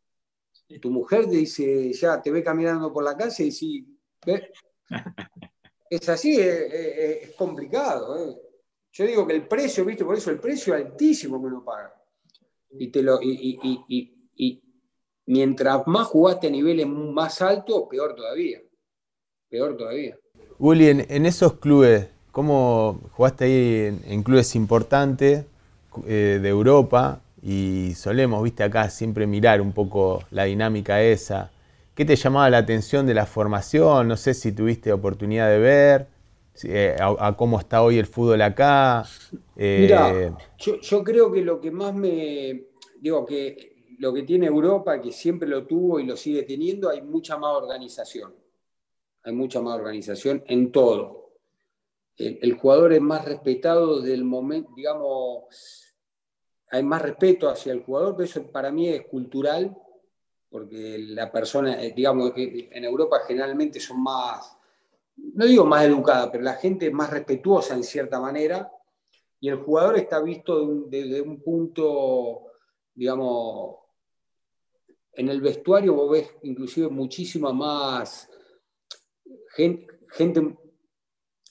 Tu 0.80 0.90
mujer 0.90 1.24
te 1.24 1.36
dice, 1.36 1.92
ya 1.92 2.22
te 2.22 2.30
ve 2.30 2.42
caminando 2.44 2.92
por 2.92 3.02
la 3.02 3.16
calle 3.16 3.50
y 3.60 3.98
¿ves? 4.24 4.42
Es 5.90 6.08
así, 6.08 6.38
es, 6.40 7.34
complicado. 7.36 8.16
¿eh? 8.16 8.34
Yo 8.92 9.04
digo 9.04 9.26
que 9.26 9.34
el 9.34 9.46
precio, 9.46 9.84
¿viste? 9.84 10.06
Por 10.06 10.16
eso 10.16 10.30
el 10.30 10.40
precio 10.40 10.74
es 10.74 10.86
altísimo 10.86 11.38
que 11.38 11.48
uno 11.48 11.62
paga 11.62 12.01
y, 12.78 12.88
te 12.88 13.02
lo, 13.02 13.20
y, 13.22 14.62
mientras 15.26 15.86
más 15.86 16.06
jugaste 16.08 16.48
a 16.48 16.50
niveles 16.50 16.86
más 16.86 17.40
altos, 17.42 17.84
peor 17.90 18.14
todavía. 18.14 18.60
Peor 19.48 19.76
todavía. 19.76 20.16
Uli, 20.58 20.88
en, 20.88 21.26
esos 21.26 21.54
clubes, 21.54 22.08
¿cómo 22.30 23.00
jugaste 23.12 23.44
ahí 23.44 23.98
en, 24.06 24.22
clubes 24.22 24.54
importantes 24.54 25.44
eh, 26.06 26.38
de 26.40 26.48
Europa? 26.48 27.20
Y 27.42 27.92
solemos, 27.96 28.42
viste 28.42 28.62
acá, 28.62 28.88
siempre 28.88 29.26
mirar 29.26 29.60
un 29.60 29.72
poco 29.72 30.22
la 30.30 30.44
dinámica 30.44 31.02
esa. 31.02 31.50
¿Qué 31.94 32.04
te 32.04 32.16
llamaba 32.16 32.48
la 32.48 32.58
atención 32.58 33.06
de 33.06 33.14
la 33.14 33.26
formación? 33.26 34.08
No 34.08 34.16
sé 34.16 34.34
si 34.34 34.52
tuviste 34.52 34.92
oportunidad 34.92 35.48
de 35.48 35.58
ver. 35.58 36.06
Eh, 36.64 36.96
a, 37.00 37.34
cómo 37.36 37.58
está 37.58 37.82
hoy 37.82 37.98
el 37.98 38.06
fútbol 38.06 38.42
acá. 38.42 39.04
Eh, 39.56 40.30
yo, 40.58 41.02
creo 41.02 41.32
que 41.32 41.42
lo 41.42 41.60
que 41.60 41.70
más 41.70 41.94
me. 41.94 42.66
Digo, 43.00 43.24
que 43.24 43.72
lo 43.98 44.12
que 44.12 44.22
tiene 44.22 44.46
Europa, 44.46 45.00
que 45.00 45.12
siempre 45.12 45.48
lo 45.48 45.66
tuvo 45.66 45.98
y 45.98 46.04
lo 46.04 46.16
sigue 46.16 46.42
teniendo, 46.42 46.90
hay 46.90 47.02
mucha 47.02 47.38
más 47.38 47.52
organización. 47.56 48.34
Hay 49.24 49.32
mucha 49.32 49.60
más 49.60 49.76
organización 49.76 50.44
en 50.46 50.70
todo. 50.70 51.30
El, 52.16 52.52
jugador 52.54 52.92
es 52.92 53.00
más 53.00 53.24
respetado 53.24 54.00
del 54.00 54.22
momento, 54.24 54.70
digamos, 54.76 55.44
hay 56.70 56.82
más 56.82 57.00
respeto 57.00 57.48
hacia 57.48 57.72
el 57.72 57.82
jugador, 57.82 58.14
pero 58.14 58.24
eso 58.24 58.50
para 58.50 58.70
mí 58.70 58.88
es 58.88 59.06
cultural, 59.06 59.76
porque 60.50 60.98
la 60.98 61.32
persona, 61.32 61.82
eh, 61.82 61.92
digamos, 61.96 62.32
en 62.36 62.84
Europa 62.84 63.22
generalmente 63.26 63.80
son 63.80 64.02
más 64.02 64.56
no 65.16 65.46
digo 65.46 65.64
más 65.64 65.84
educada, 65.84 66.30
pero 66.30 66.44
la 66.44 66.54
gente 66.54 66.86
es 66.86 66.92
más 66.92 67.10
respetuosa 67.10 67.74
en 67.74 67.84
cierta 67.84 68.20
manera 68.20 68.70
y 69.40 69.48
el 69.48 69.56
jugador 69.56 69.96
está 69.96 70.20
visto 70.20 70.84
desde 70.86 71.20
un 71.20 71.42
punto, 71.42 72.44
digamos, 72.94 73.76
en 75.14 75.28
el 75.28 75.40
vestuario 75.40 75.94
vos 75.94 76.10
ves 76.10 76.30
inclusive 76.42 76.88
muchísima 76.88 77.52
más 77.52 78.30
gente, 79.54 79.86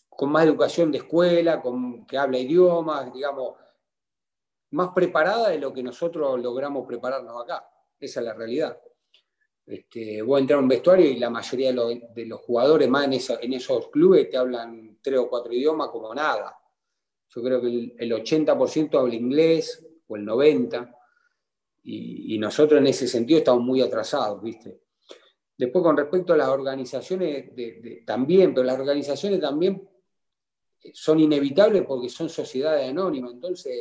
con 0.09 0.31
más 0.31 0.45
educación 0.45 0.91
de 0.91 0.99
escuela, 0.99 1.61
con, 1.61 2.05
que 2.05 2.17
habla 2.17 2.39
idiomas, 2.39 3.13
digamos, 3.13 3.55
más 4.71 4.89
preparada 4.93 5.49
de 5.49 5.59
lo 5.59 5.73
que 5.73 5.83
nosotros 5.83 6.39
logramos 6.39 6.87
prepararnos 6.87 7.43
acá. 7.43 7.67
Esa 7.99 8.19
es 8.19 8.25
la 8.25 8.33
realidad. 8.33 8.79
Este, 9.65 10.21
vos 10.21 10.39
entrar 10.39 10.59
a 10.59 10.61
un 10.61 10.67
vestuario 10.67 11.05
y 11.05 11.17
la 11.17 11.29
mayoría 11.29 11.71
de 11.71 12.25
los, 12.25 12.39
jugadores, 12.41 12.89
más 12.89 13.05
en, 13.05 13.53
esos 13.53 13.89
clubes, 13.89 14.29
te 14.29 14.37
hablan 14.37 14.97
tres 15.01 15.19
o 15.19 15.29
cuatro 15.29 15.53
idiomas 15.53 15.89
como 15.89 16.13
nada. 16.13 16.57
Yo 17.29 17.41
creo 17.41 17.61
que 17.61 17.95
el, 17.97 18.11
80% 18.11 18.99
habla 18.99 19.15
inglés 19.15 19.85
o 20.07 20.15
el 20.15 20.25
90%, 20.25 20.95
y, 21.83 22.37
nosotros 22.37 22.79
en 22.79 22.87
ese 22.87 23.07
sentido 23.07 23.39
estamos 23.39 23.63
muy 23.63 23.81
atrasados, 23.81 24.41
¿viste? 24.41 24.81
Después, 25.57 25.83
con 25.83 25.97
respecto 25.97 26.33
a 26.33 26.37
las 26.37 26.49
organizaciones, 26.49 27.51
también, 28.05 28.53
pero 28.53 28.65
las 28.65 28.79
organizaciones 28.79 29.39
también 29.39 29.87
son 30.93 31.19
inevitables 31.19 31.83
porque 31.83 32.09
son 32.09 32.29
sociedades 32.29 32.89
anónimas. 32.89 33.33
Entonces, 33.33 33.73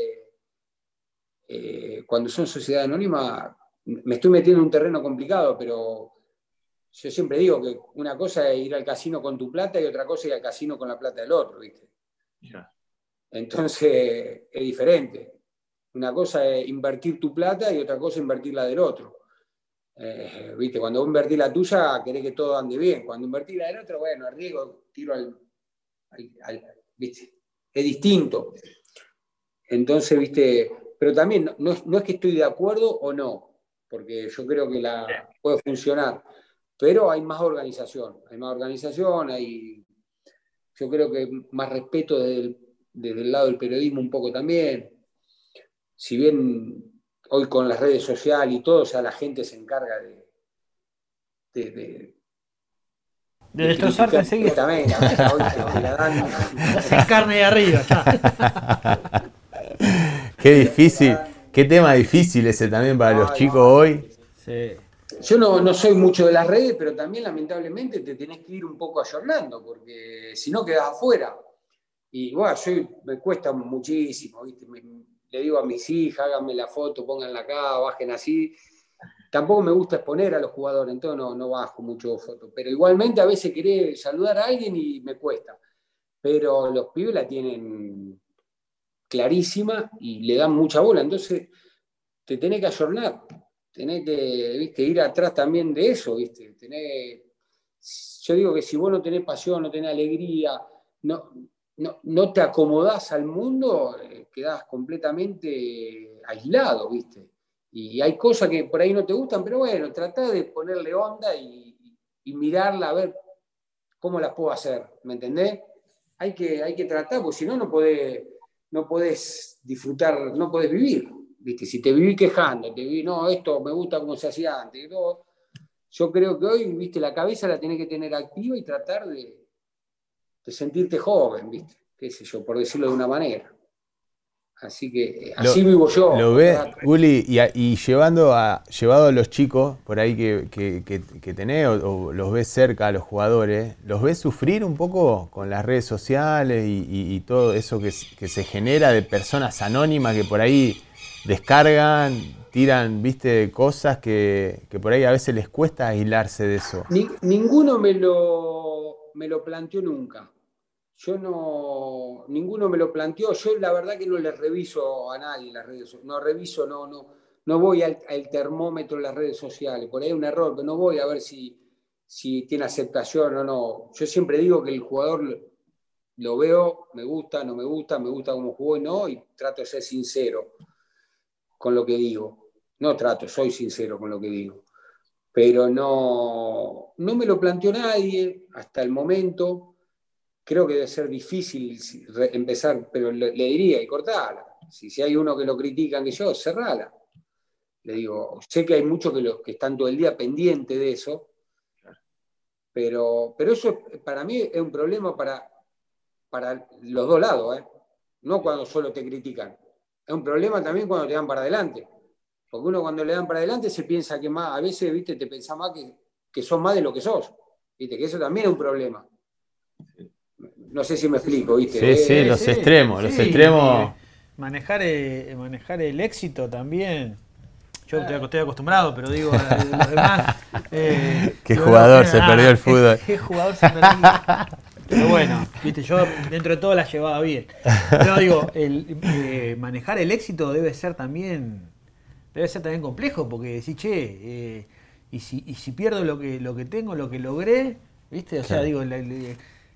eh, 1.48 2.04
cuando 2.06 2.28
son 2.28 2.46
sociedades 2.46 2.88
anónimas, 2.88 3.56
me 4.04 4.14
estoy 4.14 4.30
metiendo 4.30 4.60
en 4.60 4.66
un 4.66 4.70
terreno 4.70 5.02
complicado, 5.02 5.56
pero 5.58 6.12
yo 6.92 7.10
siempre 7.10 7.38
digo 7.38 7.62
que 7.62 7.78
una 7.94 8.16
cosa 8.16 8.50
es 8.50 8.58
ir 8.66 8.74
al 8.74 8.84
casino 8.84 9.22
con 9.22 9.38
tu 9.38 9.50
plata 9.50 9.80
y 9.80 9.84
otra 9.84 10.04
cosa 10.04 10.22
es 10.22 10.26
ir 10.26 10.34
al 10.34 10.42
casino 10.42 10.78
con 10.78 10.88
la 10.88 10.98
plata 10.98 11.22
del 11.22 11.32
otro, 11.32 11.58
¿viste? 11.58 11.88
Entonces 13.30 14.42
es 14.50 14.62
diferente. 14.62 15.32
Una 15.94 16.12
cosa 16.12 16.46
es 16.46 16.68
invertir 16.68 17.18
tu 17.18 17.34
plata 17.34 17.72
y 17.72 17.78
otra 17.78 17.98
cosa 17.98 18.16
es 18.16 18.22
invertir 18.22 18.54
la 18.54 18.64
del 18.64 18.78
otro. 18.78 19.18
Eh, 19.96 20.54
¿Viste? 20.56 20.80
Cuando 20.80 21.00
vos 21.00 21.08
invertís 21.08 21.36
la 21.36 21.52
tuya, 21.52 22.00
querés 22.04 22.22
que 22.22 22.32
todo 22.32 22.56
ande 22.56 22.78
bien. 22.78 23.04
Cuando 23.04 23.26
invertís 23.26 23.56
la 23.56 23.66
del 23.66 23.78
otro, 23.78 23.98
bueno, 23.98 24.26
arriesgo, 24.26 24.84
tiro 24.92 25.14
al, 25.14 25.38
¿viste? 26.96 27.34
Es 27.72 27.84
distinto. 27.84 28.54
Entonces, 29.68 30.18
¿viste? 30.18 30.70
Pero 30.98 31.12
también 31.12 31.54
no, 31.58 31.72
es 31.72 32.02
que 32.02 32.12
estoy 32.12 32.34
de 32.34 32.44
acuerdo 32.44 32.90
o 32.90 33.12
no, 33.12 33.49
porque 33.90 34.28
yo 34.28 34.46
creo 34.46 34.70
que 34.70 34.80
la 34.80 35.28
puede 35.42 35.58
funcionar, 35.58 36.22
pero 36.78 37.10
hay 37.10 37.20
más 37.20 37.40
organización, 37.40 38.20
hay 38.30 38.38
más 38.38 38.52
organización, 38.52 39.30
hay, 39.30 39.84
yo 40.74 40.88
creo 40.88 41.10
que 41.10 41.28
más 41.50 41.68
respeto 41.68 42.18
desde 42.18 42.40
el, 42.40 42.58
desde 42.92 43.20
el 43.22 43.32
lado 43.32 43.46
del 43.46 43.58
periodismo 43.58 44.00
un 44.00 44.10
poco 44.10 44.32
también. 44.32 44.90
Si 45.96 46.16
bien 46.16 47.02
hoy 47.30 47.48
con 47.48 47.68
las 47.68 47.80
redes 47.80 48.02
sociales 48.02 48.54
y 48.54 48.62
todo, 48.62 48.82
o 48.82 48.86
sea, 48.86 49.02
la 49.02 49.12
gente 49.12 49.44
se 49.44 49.56
encarga 49.56 49.98
de, 49.98 50.24
de, 51.52 51.70
de 51.70 52.20
de 53.52 53.66
destrozarte 53.66 54.16
enseguida. 54.16 54.50
Se 56.80 56.96
carne 57.08 57.36
de 57.36 57.44
arriba, 57.44 57.82
Qué 60.38 60.54
difícil, 60.54 61.16
qué 61.52 61.64
tema 61.64 61.94
difícil 61.94 62.46
ese 62.46 62.68
también 62.68 62.98
para 62.98 63.18
los 63.18 63.34
chicos 63.34 63.60
hoy. 63.60 64.08
Yo 65.22 65.36
no, 65.36 65.60
no, 65.60 65.74
soy 65.74 65.94
mucho 65.94 66.26
de 66.26 66.32
las 66.32 66.46
redes, 66.46 66.76
pero 66.78 66.94
también 66.94 67.24
lamentablemente 67.24 68.00
te 68.00 68.14
tenés 68.14 68.38
que 68.38 68.54
ir 68.54 68.64
un 68.64 68.78
poco 68.78 69.00
ayornando, 69.00 69.62
porque 69.62 70.32
si 70.34 70.50
no 70.50 70.64
quedas 70.64 70.90
afuera. 70.90 71.36
Y 72.12 72.34
bueno, 72.34 72.56
yo 72.56 72.72
me 73.04 73.18
cuesta 73.18 73.52
muchísimo, 73.52 74.42
¿viste? 74.44 74.66
le 75.30 75.40
digo 75.42 75.58
a 75.58 75.66
mis 75.66 75.88
hijas, 75.90 76.26
háganme 76.26 76.54
la 76.54 76.66
foto, 76.66 77.06
pónganla 77.06 77.40
acá, 77.40 77.78
bajen 77.78 78.10
así. 78.10 78.54
Tampoco 79.30 79.62
me 79.62 79.70
gusta 79.70 79.96
exponer 79.96 80.34
a 80.34 80.40
los 80.40 80.50
jugadores, 80.50 80.92
entonces 80.92 81.18
no, 81.18 81.34
no 81.34 81.50
bajo 81.50 81.82
mucho 81.82 82.18
fotos. 82.18 82.50
Pero 82.54 82.70
igualmente 82.70 83.20
a 83.20 83.26
veces 83.26 83.52
querés 83.52 84.00
saludar 84.00 84.38
a 84.38 84.46
alguien 84.46 84.74
y 84.74 85.00
me 85.00 85.16
cuesta. 85.16 85.56
Pero 86.20 86.70
los 86.72 86.88
pibes 86.88 87.14
la 87.14 87.26
tienen 87.26 88.20
clarísima 89.10 89.90
y 89.98 90.20
le 90.20 90.36
dan 90.36 90.52
mucha 90.52 90.80
bola. 90.80 91.02
Entonces 91.02 91.48
te 92.24 92.38
tenés 92.38 92.60
que 92.60 92.66
ayornar, 92.66 93.22
tenés 93.72 94.04
que 94.04 94.82
ir 94.82 95.00
atrás 95.00 95.34
también 95.34 95.74
de 95.74 95.90
eso. 95.90 96.16
¿viste? 96.16 96.54
yo 98.22 98.34
digo 98.34 98.54
que 98.54 98.62
si 98.62 98.76
vos 98.76 98.90
no 98.90 99.02
tenés 99.02 99.24
pasión, 99.24 99.62
no 99.62 99.70
tenés 99.70 99.90
alegría, 99.90 100.52
no, 101.02 101.32
no, 102.02 102.32
te 102.32 102.40
acomodás 102.40 103.10
al 103.12 103.24
mundo, 103.24 103.96
eh, 104.02 104.28
quedás 104.32 104.64
completamente 104.64 106.20
aislado, 106.26 106.90
¿viste? 106.90 107.30
Y 107.72 108.00
hay 108.00 108.16
cosas 108.18 108.48
que 108.50 108.64
por 108.64 108.80
ahí 108.80 108.92
no 108.92 109.06
te 109.06 109.12
gustan, 109.12 109.42
pero 109.42 109.58
bueno, 109.58 109.90
trata 109.92 110.30
de 110.30 110.44
ponerle 110.44 110.94
onda 110.94 111.34
y, 111.34 111.68
mirarla 112.32 112.90
a 112.90 112.92
ver 112.92 113.12
cómo 113.98 114.20
las 114.20 114.32
puedo 114.34 114.52
hacer, 114.52 114.86
¿me 115.02 115.14
entendés? 115.14 115.58
Hay 116.18 116.32
que, 116.32 116.62
hay 116.62 116.76
que 116.76 116.84
tratar, 116.84 117.20
porque 117.20 117.38
si 117.38 117.44
no, 117.44 117.56
no 117.56 117.68
podés, 117.68 118.22
no 118.70 118.86
podés 118.86 119.58
disfrutar, 119.62 120.36
no 120.36 120.50
podés 120.50 120.70
vivir, 120.70 121.08
¿viste? 121.38 121.66
Si 121.66 121.80
te 121.80 121.92
viví 121.92 122.14
quejando, 122.14 122.72
te 122.72 122.82
viví, 122.82 123.02
no, 123.02 123.28
esto 123.28 123.60
me 123.60 123.72
gusta 123.72 124.00
como 124.00 124.16
se 124.16 124.28
hacía 124.28 124.60
antes, 124.60 124.88
yo 125.92 126.12
creo 126.12 126.38
que 126.38 126.46
hoy, 126.46 126.64
¿viste? 126.74 127.00
La 127.00 127.12
cabeza 127.12 127.48
la 127.48 127.58
tenés 127.58 127.78
que 127.78 127.86
tener 127.86 128.14
activa 128.14 128.56
y 128.56 128.62
tratar 128.62 129.08
de, 129.08 129.36
de 130.44 130.52
sentirte 130.52 130.98
joven, 130.98 131.50
¿viste? 131.50 131.74
Qué 131.96 132.10
sé 132.10 132.24
yo, 132.24 132.44
por 132.44 132.58
decirlo 132.58 132.88
de 132.88 132.94
una 132.94 133.08
manera. 133.08 133.52
Así 134.62 134.92
que 134.92 135.32
así 135.36 135.64
vivo 135.64 135.88
yo. 135.88 136.16
Lo 136.18 136.34
ves, 136.34 136.58
Uli, 136.82 137.24
y, 137.54 137.76
llevando 137.76 138.34
a, 138.34 138.62
llevado 138.64 139.06
a 139.06 139.12
los 139.12 139.30
chicos 139.30 139.78
por 139.84 139.98
ahí 139.98 140.14
que, 140.14 140.48
que, 140.84 141.34
tenés 141.34 141.66
o, 141.66 142.12
los 142.12 142.30
ves 142.30 142.48
cerca 142.48 142.88
a 142.88 142.92
los 142.92 143.02
jugadores, 143.02 143.76
¿los 143.84 144.02
ves 144.02 144.18
sufrir 144.18 144.62
un 144.62 144.76
poco 144.76 145.30
con 145.30 145.48
las 145.48 145.64
redes 145.64 145.86
sociales 145.86 146.66
y, 146.66 147.20
todo 147.26 147.54
eso 147.54 147.80
que, 147.80 147.90
se 147.90 148.44
genera 148.44 148.92
de 148.92 149.02
personas 149.02 149.62
anónimas 149.62 150.14
que 150.14 150.24
por 150.24 150.42
ahí 150.42 150.82
descargan, 151.24 152.20
tiran, 152.50 153.02
viste, 153.02 153.50
cosas 153.50 153.96
que, 153.98 154.60
por 154.82 154.92
ahí 154.92 155.04
a 155.04 155.10
veces 155.10 155.34
les 155.34 155.48
cuesta 155.48 155.88
aislarse 155.88 156.46
de 156.46 156.56
eso? 156.56 156.84
ninguno 157.22 157.78
me 157.78 157.94
lo, 157.94 159.12
me 159.14 159.26
lo 159.26 159.42
planteó 159.42 159.80
nunca 159.80 160.28
yo 161.02 161.16
no, 161.16 162.26
ninguno 162.28 162.68
me 162.68 162.76
lo 162.76 162.92
planteó, 162.92 163.32
yo 163.32 163.56
la 163.56 163.72
verdad 163.72 163.96
que 163.98 164.06
no 164.06 164.18
le 164.18 164.32
reviso 164.32 165.10
a 165.10 165.16
nadie 165.16 165.50
las 165.50 165.64
redes 165.64 165.88
sociales, 165.88 166.06
no 166.06 166.20
reviso, 166.20 166.66
no, 166.66 166.86
no, 166.86 167.14
no 167.46 167.58
voy 167.58 167.82
al, 167.82 167.96
termómetro 168.30 168.98
de 168.98 169.04
las 169.04 169.14
redes 169.14 169.38
sociales, 169.38 169.88
por 169.88 170.02
ahí 170.02 170.08
hay 170.08 170.12
un 170.12 170.24
error, 170.24 170.52
pero 170.54 170.66
no 170.66 170.76
voy 170.76 170.98
a 170.98 171.06
ver 171.06 171.22
si, 171.22 171.58
si 172.04 172.42
tiene 172.42 172.66
aceptación 172.66 173.34
o 173.34 173.42
no. 173.44 173.90
Yo 173.94 174.06
siempre 174.06 174.36
digo 174.36 174.62
que 174.62 174.72
el 174.72 174.80
jugador 174.80 175.50
lo 176.18 176.36
veo, 176.36 176.88
me 176.92 177.04
gusta, 177.04 177.44
no 177.44 177.56
me 177.56 177.64
gusta, 177.64 177.98
me 177.98 178.10
gusta 178.10 178.32
cómo 178.32 178.52
jugó 178.52 178.76
y 178.76 178.80
no, 178.80 179.08
y 179.08 179.24
trato 179.34 179.62
de 179.62 179.66
ser 179.66 179.80
sincero 179.80 180.52
con 181.56 181.74
lo 181.74 181.86
que 181.86 181.96
digo. 181.96 182.50
No 182.80 182.94
trato, 182.94 183.26
soy 183.26 183.50
sincero 183.50 183.98
con 183.98 184.10
lo 184.10 184.20
que 184.20 184.28
digo. 184.28 184.64
Pero 185.32 185.70
no, 185.70 186.92
no 186.98 187.14
me 187.14 187.24
lo 187.24 187.40
planteó 187.40 187.72
nadie 187.72 188.48
hasta 188.52 188.82
el 188.82 188.90
momento 188.90 189.69
creo 190.44 190.66
que 190.66 190.74
debe 190.74 190.86
ser 190.86 191.08
difícil 191.08 191.78
empezar, 192.32 192.88
pero 192.92 193.12
le, 193.12 193.30
diría, 193.30 193.82
y 193.82 193.86
cortala. 193.86 194.46
Si, 194.70 194.90
si 194.90 195.02
hay 195.02 195.16
uno 195.16 195.36
que 195.36 195.44
lo 195.44 195.56
critican 195.56 196.04
que 196.04 196.10
yo, 196.10 196.34
cerrala. 196.34 196.92
Le 197.82 197.94
digo, 197.94 198.38
sé 198.48 198.64
que 198.64 198.74
hay 198.74 198.84
muchos 198.84 199.12
que, 199.12 199.42
que 199.44 199.50
están 199.52 199.76
todo 199.76 199.88
el 199.88 199.96
día 199.96 200.16
pendientes 200.16 200.78
de 200.78 200.92
eso, 200.92 201.28
pero, 202.72 203.34
pero 203.36 203.52
eso 203.52 203.82
para 204.04 204.24
mí 204.24 204.40
es 204.40 204.60
un 204.60 204.70
problema 204.70 205.16
para, 205.16 205.50
para 206.28 206.68
los 206.82 207.08
dos 207.08 207.20
lados, 207.20 207.58
¿eh? 207.58 207.64
no 208.22 208.42
cuando 208.42 208.64
solo 208.64 208.92
te 208.92 209.04
critican. 209.04 209.56
Es 210.06 210.14
un 210.14 210.22
problema 210.22 210.62
también 210.62 210.86
cuando 210.86 211.06
te 211.06 211.14
dan 211.14 211.26
para 211.26 211.40
adelante. 211.40 211.88
Porque 212.48 212.68
uno 212.68 212.80
cuando 212.80 213.04
le 213.04 213.14
dan 213.14 213.26
para 213.26 213.38
adelante 213.38 213.70
se 213.70 213.84
piensa 213.84 214.20
que 214.20 214.28
más, 214.28 214.56
a 214.56 214.60
veces, 214.60 214.92
viste, 214.92 215.16
te 215.16 215.26
pensás 215.26 215.56
más 215.56 215.72
que, 215.72 215.94
que 216.32 216.42
sos 216.42 216.60
más 216.60 216.74
de 216.74 216.80
lo 216.80 216.92
que 216.92 217.00
sos. 217.00 217.32
Viste, 217.78 217.96
que 217.96 218.04
eso 218.04 218.18
también 218.18 218.46
es 218.46 218.52
un 218.52 218.58
problema. 218.58 219.06
No 220.72 220.84
sé 220.84 220.96
si 220.96 221.08
me 221.08 221.16
explico, 221.16 221.56
¿viste? 221.56 221.96
Sí, 221.96 222.04
sí, 222.04 222.24
los 222.24 222.46
extremos, 222.46 223.02
los 223.02 223.18
extremos. 223.18 223.92
Manejar, 224.36 224.80
eh, 224.82 225.34
manejar 225.36 225.82
el 225.82 226.00
éxito 226.00 226.48
también. 226.48 227.16
Yo 227.88 227.98
estoy 227.98 228.40
acostumbrado, 228.40 228.94
pero 228.94 229.10
digo, 229.10 229.32
los 229.32 229.90
demás. 229.90 230.36
Eh, 230.72 231.34
¿Qué 231.44 231.56
jugador 231.56 232.06
se 232.06 232.20
perdió 232.20 232.48
el 232.48 232.56
fútbol? 232.56 233.00
¿Qué 233.04 233.18
jugador 233.18 233.56
se 233.56 233.68
perdió? 233.70 234.10
Pero 234.88 235.08
bueno, 235.08 235.44
viste, 235.64 235.82
yo 235.82 236.06
dentro 236.30 236.54
de 236.54 236.60
todo 236.60 236.76
la 236.76 236.84
llevaba 236.84 237.20
bien. 237.20 237.46
Pero 237.90 238.16
digo, 238.18 238.50
el, 238.54 238.96
eh, 239.02 239.56
manejar 239.58 239.98
el 239.98 240.12
éxito 240.12 240.52
debe 240.52 240.72
ser 240.74 240.94
también 240.94 241.70
debe 242.34 242.46
ser 242.46 242.62
también 242.62 242.82
complejo, 242.82 243.28
porque 243.28 243.54
decís, 243.54 243.74
che, 243.74 244.66
y, 245.10 245.20
si, 245.20 245.42
y 245.44 245.54
si 245.54 245.72
pierdo 245.72 246.04
lo 246.04 246.20
que, 246.20 246.38
lo 246.38 246.54
que 246.54 246.64
tengo, 246.64 246.94
lo 246.94 247.10
que 247.10 247.18
logré, 247.18 247.78
¿viste? 248.10 248.38
O 248.38 248.44
sea, 248.44 248.62
digo, 248.62 248.84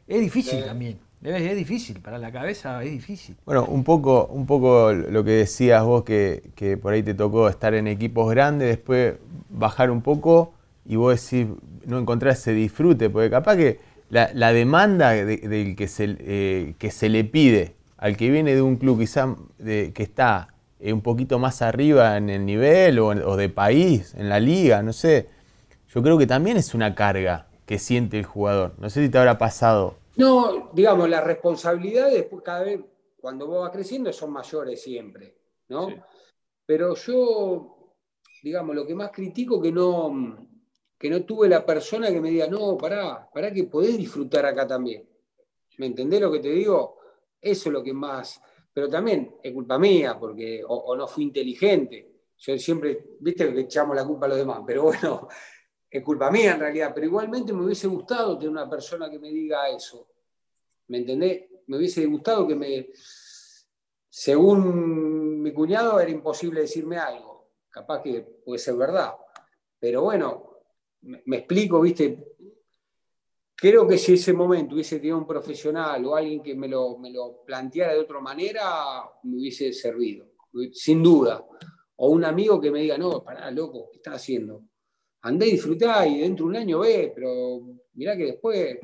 es 0.07 0.21
difícil 0.21 0.65
también. 0.65 0.99
Es 1.25 1.57
difícil, 1.57 2.01
para 2.01 2.19
la 2.19 2.31
cabeza 2.31 2.85
es 2.85 2.91
difícil. 2.91 3.35
Bueno, 3.47 3.65
un 3.65 3.83
poco, 3.83 4.27
un 4.27 4.45
poco 4.45 4.93
lo 4.93 5.25
que 5.25 5.31
decías 5.31 5.83
vos, 5.83 6.05
que, 6.05 6.79
por 6.83 6.93
ahí 6.93 7.03
te 7.03 7.15
tocó 7.15 7.49
estar 7.49 7.73
en 7.73 7.87
equipos 7.87 8.31
grandes, 8.31 8.69
después 8.69 9.15
bajar 9.49 9.91
un 9.91 10.03
poco 10.03 10.53
y 10.85 10.97
vos 10.97 11.31
decís, 11.31 11.49
no 11.87 11.99
encontrar 11.99 12.35
ese 12.35 12.53
disfrute, 12.53 13.09
porque 13.09 13.31
capaz 13.31 13.57
que 13.57 13.81
la, 14.11 14.53
demanda 14.53 15.13
del 15.13 15.75
que, 15.77 15.89
se, 15.89 16.15
eh, 16.19 16.75
que 16.79 16.91
se 16.91 17.09
le 17.09 17.25
pide 17.25 17.75
al 17.97 18.19
que 18.19 18.29
viene 18.31 18.55
de 18.55 18.61
un 18.61 18.77
club 18.77 18.99
quizá 18.99 19.35
de, 19.57 19.93
que 19.95 20.03
está 20.03 20.49
eh, 20.79 20.93
un 20.93 21.01
poquito 21.01 21.39
más 21.39 21.63
arriba 21.63 22.19
en 22.19 22.29
el 22.29 22.45
nivel 22.45 22.99
o, 22.99 23.07
o 23.07 23.37
de 23.39 23.49
país, 23.49 24.15
en 24.19 24.29
la 24.29 24.41
liga, 24.41 24.83
no 24.83 24.93
sé, 24.93 25.29
yo 25.89 26.03
creo 26.03 26.19
que 26.19 26.27
también 26.27 26.59
es 26.59 26.75
una 26.75 26.95
carga 26.95 27.47
que 27.67 27.79
siente 27.79 28.19
el 28.19 28.25
jugador. 28.25 28.75
No 28.79 28.91
sé 28.91 29.03
si 29.03 29.11
te 29.11 29.19
habrá 29.19 29.39
pasado. 29.39 29.97
No, 30.17 30.71
digamos, 30.73 31.09
las 31.09 31.25
responsabilidades 31.25 32.15
después 32.15 32.43
cada 32.43 32.65
vez, 32.65 32.81
cuando 33.21 33.47
vos 33.47 33.63
vas 33.63 33.71
creciendo, 33.71 34.13
son 34.13 34.33
mayores 34.33 34.83
siempre, 34.83 35.37
¿no? 35.69 35.89
Pero 36.67 36.95
yo, 36.95 37.95
digamos, 38.43 38.75
lo 38.77 38.87
que 38.87 38.95
más 38.95 39.11
critico 39.11 39.61
que 39.61 39.73
no, 39.73 40.49
que 40.99 41.11
no 41.11 41.25
tuve 41.25 41.49
la 41.49 41.67
persona 41.67 42.11
que 42.11 42.21
me 42.21 42.31
diga, 42.31 42.47
no, 42.47 42.77
pará, 42.79 43.29
pará 43.33 43.53
que 43.53 43.65
podés 43.65 43.97
disfrutar 43.97 44.47
acá 44.47 44.67
también. 44.67 45.09
¿Me 45.79 45.87
entendés 45.87 46.21
lo 46.21 46.31
que 46.31 46.41
te 46.41 46.51
digo? 46.51 46.99
Eso 47.41 47.69
es 47.69 47.73
lo 47.73 47.83
que 47.83 47.93
más, 47.93 48.41
pero 48.73 48.89
también 48.89 49.37
es 49.43 49.53
culpa 49.53 49.79
mía, 49.79 50.17
porque 50.19 50.63
o, 50.67 50.97
no 50.97 51.07
fui 51.07 51.25
inteligente. 51.25 52.11
Yo 52.39 52.59
siempre, 52.59 53.17
viste 53.21 53.53
que 53.53 53.61
echamos 53.61 53.95
la 53.95 54.05
culpa 54.05 54.27
a 54.27 54.31
los 54.31 54.39
demás, 54.39 54.61
pero 54.67 54.85
bueno, 54.85 55.29
es 55.95 56.03
culpa 56.03 56.29
mía 56.29 56.55
en 56.55 56.59
realidad, 56.59 56.91
pero 56.93 57.07
igualmente 57.07 57.53
me 57.53 57.65
hubiese 57.65 57.87
gustado 57.87 58.37
tener 58.37 58.51
una 58.51 58.69
persona 58.69 59.09
que 59.09 59.21
me 59.21 59.31
diga 59.31 59.69
eso. 59.69 60.09
¿Me 60.89 60.99
entendés? 60.99 61.45
Me 61.69 61.77
hubiese 61.77 62.05
gustado 62.07 62.49
que 62.49 62.57
me, 62.57 62.89
según 64.09 65.41
mi 65.41 65.53
cuñado, 65.53 66.01
era 66.01 66.11
imposible 66.11 66.63
decirme 66.63 66.97
algo. 66.97 67.53
Capaz 67.71 68.03
que 68.03 68.23
puede 68.45 68.59
ser 68.59 68.75
verdad. 68.75 69.15
Pero 69.79 70.03
bueno, 70.03 70.63
me, 71.03 71.37
explico, 71.37 71.81
¿viste? 71.81 72.35
creo 73.55 73.87
que 73.87 73.97
si 73.97 74.15
ese 74.15 74.33
momento 74.33 74.75
hubiese 74.75 74.97
tenido 74.97 75.17
un 75.17 75.29
profesional 75.29 76.05
o 76.07 76.17
alguien 76.17 76.43
que 76.43 76.57
me 76.57 76.67
lo, 76.67 76.99
me 76.99 77.13
lo 77.13 77.45
planteara 77.47 77.93
de 77.93 78.01
otra 78.01 78.19
manera, 78.19 79.09
me 79.23 79.37
hubiese 79.37 79.73
servido, 79.73 80.27
sin 80.73 81.05
duda. 81.05 81.47
O 81.95 82.09
un 82.09 82.25
amigo 82.25 82.61
que 82.61 82.73
me 82.73 82.81
diga, 82.81 82.99
no, 82.99 83.23
pará, 83.23 83.49
loco, 83.53 83.91
¿qué 83.93 83.99
estás 83.99 84.17
haciendo? 84.17 84.65
Andé 85.25 85.47
y 85.47 85.53
disfrutá 85.53 86.07
y 86.07 86.21
dentro 86.21 86.45
de 86.45 86.51
un 86.51 86.57
año 86.57 86.81
ve, 86.81 87.11
pero 87.15 87.61
mirá 87.95 88.15
que 88.17 88.27
después... 88.27 88.79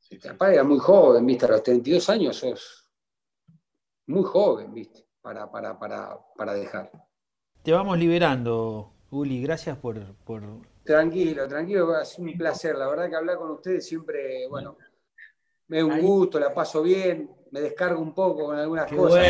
Sí, 0.00 0.18
era 0.22 0.64
muy 0.64 0.78
joven, 0.78 1.24
¿viste? 1.24 1.46
A 1.46 1.50
los 1.50 1.62
32 1.62 2.10
años 2.10 2.36
sos 2.36 2.90
muy 4.06 4.24
joven, 4.24 4.74
¿viste? 4.74 5.06
Para, 5.20 5.48
para, 5.50 5.78
para, 5.78 6.18
para 6.36 6.54
dejar. 6.54 6.90
Te 7.62 7.72
vamos 7.72 7.96
liberando, 7.96 8.92
Uli. 9.10 9.40
Gracias 9.40 9.76
por, 9.76 10.14
por 10.24 10.42
Tranquilo, 10.82 11.46
tranquilo, 11.46 12.00
es 12.00 12.18
un 12.18 12.36
placer. 12.36 12.74
La 12.74 12.88
verdad 12.88 13.08
que 13.08 13.16
hablar 13.16 13.36
con 13.36 13.50
ustedes 13.50 13.86
siempre, 13.86 14.48
bueno, 14.48 14.78
me 15.68 15.78
da 15.78 15.84
un 15.84 16.00
gusto, 16.00 16.40
la 16.40 16.52
paso 16.52 16.82
bien, 16.82 17.30
me 17.52 17.60
descargo 17.60 18.00
un 18.00 18.14
poco 18.14 18.46
con 18.46 18.58
algunas 18.58 18.90
cosas. 18.90 19.22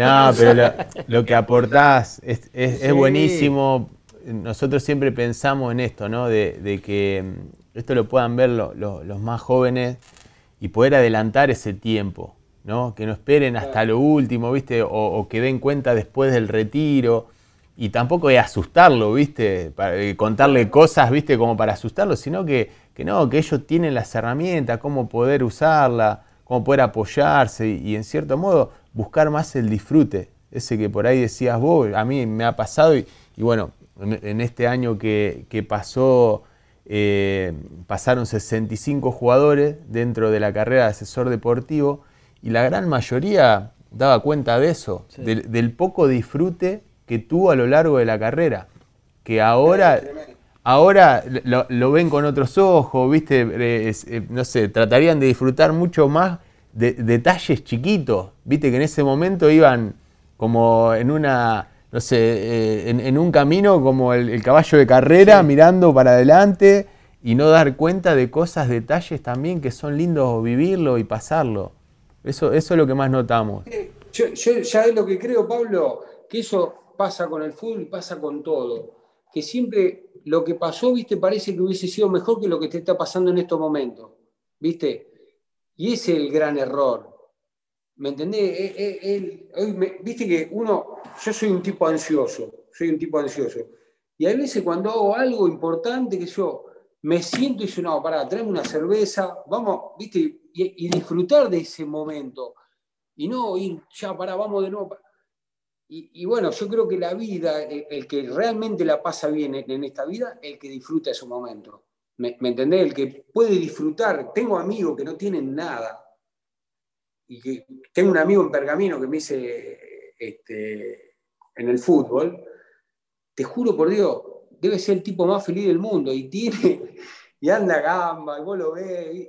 No, 0.00 0.32
pero 0.36 0.72
lo, 1.06 1.24
que 1.24 1.34
aportás 1.34 2.20
es, 2.24 2.92
buenísimo. 2.94 3.90
Nosotros 4.26 4.82
siempre 4.82 5.12
pensamos 5.12 5.72
en 5.72 5.80
esto, 5.80 6.08
¿no? 6.08 6.28
De, 6.28 6.80
que 6.84 7.24
mm, 7.24 7.78
esto 7.78 7.94
lo 7.94 8.08
puedan 8.08 8.36
ver 8.36 8.50
los 8.50 9.20
más 9.20 9.40
jóvenes 9.40 9.96
y 10.60 10.68
poder 10.68 10.94
adelantar 10.94 11.50
ese 11.50 11.72
tiempo, 11.72 12.34
¿no? 12.64 12.94
Que 12.94 13.06
no 13.06 13.12
esperen 13.12 13.56
hasta 13.56 13.84
lo 13.84 13.98
último, 13.98 14.52
¿viste? 14.52 14.82
o 14.82 15.26
que 15.28 15.40
den 15.40 15.58
cuenta 15.58 15.94
después 15.94 16.32
del 16.32 16.48
retiro 16.48 17.28
y 17.80 17.88
tampoco 17.88 18.28
es 18.28 18.38
asustarlo, 18.38 19.14
¿viste? 19.14 19.70
Para, 19.70 19.96
eh, 19.96 20.14
contarle 20.14 20.68
cosas, 20.68 21.10
¿viste? 21.10 21.38
Como 21.38 21.56
para 21.56 21.72
asustarlo, 21.72 22.14
sino 22.14 22.44
que, 22.44 22.70
que 22.92 23.06
no, 23.06 23.26
que 23.30 23.38
ellos 23.38 23.66
tienen 23.66 23.94
las 23.94 24.14
herramientas, 24.14 24.76
cómo 24.76 25.08
poder 25.08 25.42
usarla, 25.42 26.24
cómo 26.44 26.62
poder 26.62 26.82
apoyarse 26.82 27.66
y, 27.66 27.96
en 27.96 28.04
cierto 28.04 28.36
modo 28.36 28.72
buscar 28.92 29.30
más 29.30 29.54
el 29.56 29.68
disfrute, 29.68 30.30
ese 30.50 30.78
que 30.78 30.90
por 30.90 31.06
ahí 31.06 31.20
decías 31.20 31.58
vos, 31.60 31.92
a 31.94 32.04
mí 32.04 32.26
me 32.26 32.44
ha 32.44 32.56
pasado 32.56 32.96
y, 32.96 33.06
bueno, 33.36 33.70
en, 34.00 34.40
este 34.40 34.66
año 34.66 34.98
que, 34.98 35.66
pasó, 35.68 36.44
eh, 36.86 37.52
pasaron 37.86 38.26
65 38.26 39.12
jugadores 39.12 39.76
dentro 39.88 40.30
de 40.30 40.40
la 40.40 40.52
carrera 40.52 40.84
de 40.84 40.90
asesor 40.90 41.28
deportivo 41.28 42.02
y 42.42 42.50
la 42.50 42.62
gran 42.62 42.88
mayoría 42.88 43.72
daba 43.90 44.20
cuenta 44.20 44.58
de 44.58 44.70
eso, 44.70 45.06
del 45.16 45.72
poco 45.72 46.08
disfrute 46.08 46.82
que 47.06 47.18
tuvo 47.18 47.50
a 47.50 47.56
lo 47.56 47.66
largo 47.66 47.98
de 47.98 48.04
la 48.04 48.18
carrera, 48.18 48.68
que 49.24 49.42
ahora, 49.42 50.00
ahora 50.62 51.24
lo, 51.44 51.92
ven 51.92 52.08
con 52.08 52.24
otros 52.24 52.56
ojos, 52.56 53.10
¿viste? 53.10 53.40
Eh, 53.40 53.92
eh, 54.06 54.26
no 54.28 54.44
sé, 54.44 54.68
tratarían 54.68 55.18
de 55.18 55.26
disfrutar 55.26 55.72
mucho 55.72 56.08
más 56.08 56.38
de, 56.72 56.92
detalles 56.92 57.64
chiquitos, 57.64 58.30
¿viste? 58.44 58.70
Que 58.70 58.76
en 58.76 58.82
ese 58.82 59.02
momento 59.02 59.50
iban 59.50 59.94
como 60.36 60.94
en 60.94 61.10
una, 61.10 61.68
no 61.92 62.00
sé, 62.00 62.16
eh, 62.18 62.90
en, 62.90 63.18
un 63.18 63.30
camino 63.30 63.82
como 63.82 64.14
el, 64.14 64.42
caballo 64.42 64.78
de 64.78 64.86
carrera, 64.86 65.42
mirando 65.42 65.92
para 65.92 66.12
adelante 66.12 66.86
y 67.22 67.34
no 67.34 67.48
dar 67.48 67.76
cuenta 67.76 68.14
de 68.14 68.30
cosas, 68.30 68.68
detalles 68.68 69.22
también 69.22 69.60
que 69.60 69.70
son 69.70 69.96
lindos 69.96 70.42
vivirlo 70.42 70.98
y 70.98 71.04
pasarlo. 71.04 71.72
Eso, 72.24 72.52
eso 72.52 72.74
es 72.74 72.78
lo 72.78 72.86
que 72.86 72.94
más 72.94 73.10
notamos. 73.10 73.64
Yo, 74.12 74.28
yo 74.28 74.58
ya 74.60 74.84
es 74.84 74.94
lo 74.94 75.04
que 75.06 75.18
creo, 75.18 75.46
Pablo, 75.46 76.00
que 76.28 76.40
eso 76.40 76.74
pasa 76.96 77.28
con 77.28 77.42
el 77.42 77.52
fútbol 77.52 77.82
y 77.82 77.84
pasa 77.86 78.20
con 78.20 78.42
todo. 78.42 78.96
Que 79.32 79.42
siempre 79.42 80.10
lo 80.24 80.44
que 80.44 80.54
pasó, 80.54 80.92
viste, 80.92 81.16
parece 81.16 81.54
que 81.54 81.60
hubiese 81.60 81.88
sido 81.88 82.08
mejor 82.08 82.40
que 82.40 82.48
lo 82.48 82.58
que 82.58 82.68
te 82.68 82.78
está 82.78 82.96
pasando 82.96 83.30
en 83.30 83.38
estos 83.38 83.58
momentos. 83.58 84.10
¿Viste? 84.58 85.09
Y 85.80 85.94
ese 85.94 86.12
es 86.12 86.18
el 86.18 86.30
gran 86.30 86.58
error. 86.58 87.32
¿Me 87.96 88.10
entendés? 88.10 88.60
Eh, 88.60 88.98
eh, 89.02 89.98
viste 90.02 90.28
que 90.28 90.50
uno, 90.52 90.98
yo 91.24 91.32
soy 91.32 91.48
un 91.48 91.62
tipo 91.62 91.86
ansioso, 91.86 92.66
soy 92.70 92.90
un 92.90 92.98
tipo 92.98 93.18
ansioso. 93.18 93.60
Y 94.18 94.26
a 94.26 94.36
veces 94.36 94.62
cuando 94.62 94.90
hago 94.90 95.16
algo 95.16 95.48
importante 95.48 96.18
que 96.18 96.26
yo 96.26 96.66
me 97.00 97.22
siento 97.22 97.62
y 97.62 97.66
digo, 97.66 97.80
no, 97.80 98.02
pará, 98.02 98.28
tráeme 98.28 98.50
una 98.50 98.62
cerveza, 98.62 99.42
vamos, 99.46 99.92
viste, 99.98 100.18
y, 100.52 100.90
disfrutar 100.90 101.48
de 101.48 101.60
ese 101.60 101.86
momento. 101.86 102.56
Y 103.16 103.26
no 103.26 103.56
ir, 103.56 103.80
ya, 103.94 104.14
pará, 104.14 104.36
vamos 104.36 104.62
de 104.62 104.70
nuevo. 104.70 104.98
Y, 105.88 106.26
bueno, 106.26 106.50
yo 106.50 106.68
creo 106.68 106.86
que 106.86 106.98
la 106.98 107.14
vida, 107.14 107.62
el, 107.62 108.06
que 108.06 108.28
realmente 108.28 108.84
la 108.84 109.02
pasa 109.02 109.28
bien 109.28 109.54
en, 109.54 109.84
esta 109.84 110.04
vida, 110.04 110.38
el 110.42 110.58
que 110.58 110.68
disfruta 110.68 111.14
su 111.14 111.26
momento. 111.26 111.86
¿Me, 112.20 112.36
¿Me, 112.40 112.50
entendés? 112.50 112.82
El 112.82 112.94
que 112.94 113.24
puede 113.32 113.50
disfrutar. 113.50 114.32
Tengo 114.34 114.58
amigos 114.58 114.94
que 114.96 115.04
no 115.04 115.16
tienen 115.16 115.54
nada. 115.54 116.04
Y 117.26 117.40
que 117.40 117.66
tengo 117.92 118.10
un 118.10 118.18
amigo 118.18 118.42
en 118.42 118.50
Pergamino 118.50 119.00
que 119.00 119.06
me 119.06 119.16
dice 119.16 120.14
este, 120.18 121.16
en 121.54 121.68
el 121.68 121.78
fútbol. 121.78 122.44
Te 123.34 123.42
juro 123.42 123.74
por 123.74 123.88
Dios, 123.88 124.22
debe 124.50 124.78
ser 124.78 124.98
el 124.98 125.02
tipo 125.02 125.26
más 125.26 125.46
feliz 125.46 125.66
del 125.66 125.78
mundo. 125.78 126.12
Y 126.12 126.28
tiene, 126.28 126.94
y 127.40 127.48
anda 127.48 127.80
gamba, 127.80 128.38
y 128.38 128.42
vos 128.42 128.58
lo 128.58 128.72
ves, 128.72 129.28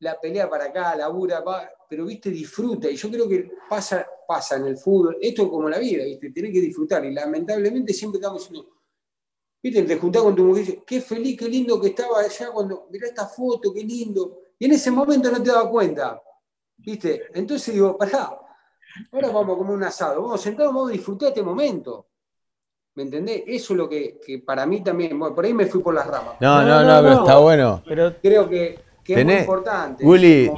la 0.00 0.18
pelea 0.20 0.50
para 0.50 0.64
acá, 0.64 0.96
labura, 0.96 1.44
pero 1.88 2.06
viste, 2.06 2.30
disfruta. 2.30 2.90
Y 2.90 2.96
yo 2.96 3.08
creo 3.08 3.28
que 3.28 3.52
pasa 3.70 4.04
pasa 4.26 4.56
en 4.56 4.66
el 4.66 4.76
fútbol, 4.76 5.16
esto 5.20 5.44
es 5.44 5.48
como 5.48 5.68
la 5.68 5.78
vida, 5.78 6.04
¿viste? 6.04 6.30
Tenés 6.30 6.52
que 6.52 6.60
disfrutar. 6.60 7.04
Y 7.04 7.12
lamentablemente 7.12 7.92
siempre 7.92 8.18
estamos 8.18 8.42
diciendo, 8.42 8.75
¿viste? 9.66 9.82
Te 9.82 9.98
juntás 9.98 10.22
con 10.22 10.34
tu 10.36 10.44
mujer 10.44 10.62
y 10.62 10.66
dices, 10.66 10.82
qué 10.86 11.00
feliz, 11.00 11.36
qué 11.36 11.48
lindo 11.48 11.80
que 11.80 11.88
estaba 11.88 12.20
allá 12.20 12.50
cuando, 12.52 12.86
mirá 12.90 13.08
esta 13.08 13.26
foto, 13.26 13.72
qué 13.74 13.82
lindo. 13.82 14.38
Y 14.58 14.66
en 14.66 14.72
ese 14.72 14.92
momento 14.92 15.30
no 15.30 15.42
te 15.42 15.50
das 15.50 15.66
cuenta, 15.66 16.22
¿viste? 16.76 17.24
Entonces 17.34 17.74
digo, 17.74 17.96
pará, 17.96 18.30
ahora 19.12 19.28
vamos 19.28 19.56
a 19.56 19.58
comer 19.58 19.74
un 19.74 19.82
asado, 19.82 20.22
vamos 20.22 20.40
sentados, 20.40 20.72
vamos 20.72 20.90
a 20.90 20.92
disfrutar 20.92 21.28
este 21.30 21.42
momento. 21.42 22.06
¿Me 22.94 23.02
entendés? 23.02 23.42
Eso 23.46 23.74
es 23.74 23.76
lo 23.76 23.88
que, 23.88 24.20
para 24.46 24.64
mí 24.64 24.82
también, 24.82 25.18
bueno, 25.18 25.34
por 25.34 25.44
ahí 25.44 25.52
me 25.52 25.66
fui 25.66 25.82
por 25.82 25.94
las 25.94 26.06
ramas. 26.06 26.36
No, 26.40 26.62
no, 26.62 26.82
no, 26.82 27.02
pero 27.02 27.20
está 27.20 27.38
bueno. 27.38 27.82
Pero 27.86 28.14
creo 28.22 28.48
que, 28.48 28.78
es 29.04 29.24
muy 29.24 29.34
importante. 29.34 30.04
Willy, 30.04 30.50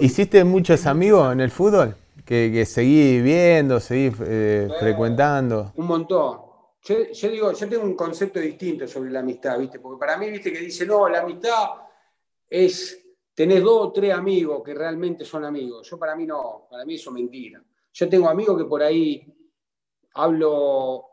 ¿hiciste 0.00 0.42
muchos 0.44 0.86
amigos 0.86 1.32
en 1.32 1.40
el 1.40 1.50
fútbol? 1.50 1.94
que, 2.24 2.66
seguí 2.66 3.22
viendo, 3.22 3.78
seguí 3.78 4.12
eh, 4.20 4.68
frecuentando? 4.80 5.72
Un 5.76 5.86
montón. 5.86 6.45
Yo, 6.86 7.28
digo, 7.28 7.52
yo 7.52 7.68
tengo 7.68 7.82
un 7.82 7.94
concepto 7.94 8.38
distinto 8.38 8.86
sobre 8.86 9.10
la 9.10 9.20
amistad, 9.20 9.58
¿viste? 9.58 9.80
Porque 9.80 9.98
para 9.98 10.16
mí, 10.16 10.30
¿viste? 10.30 10.52
Que 10.52 10.60
dice, 10.60 10.86
no, 10.86 11.08
la 11.08 11.20
amistad 11.20 11.70
es 12.48 13.04
tener 13.34 13.62
dos 13.62 13.88
o 13.88 13.92
tres 13.92 14.12
amigos 14.12 14.62
que 14.64 14.72
realmente 14.72 15.24
son 15.24 15.44
amigos. 15.44 15.88
Yo 15.90 15.98
para 15.98 16.14
mí 16.14 16.26
no, 16.26 16.66
para 16.70 16.84
mí 16.84 16.94
eso 16.94 17.10
es 17.10 17.14
mentira. 17.14 17.62
Yo 17.92 18.08
tengo 18.08 18.28
amigos 18.28 18.56
que 18.56 18.64
por 18.64 18.82
ahí 18.82 19.26
hablo 20.14 21.04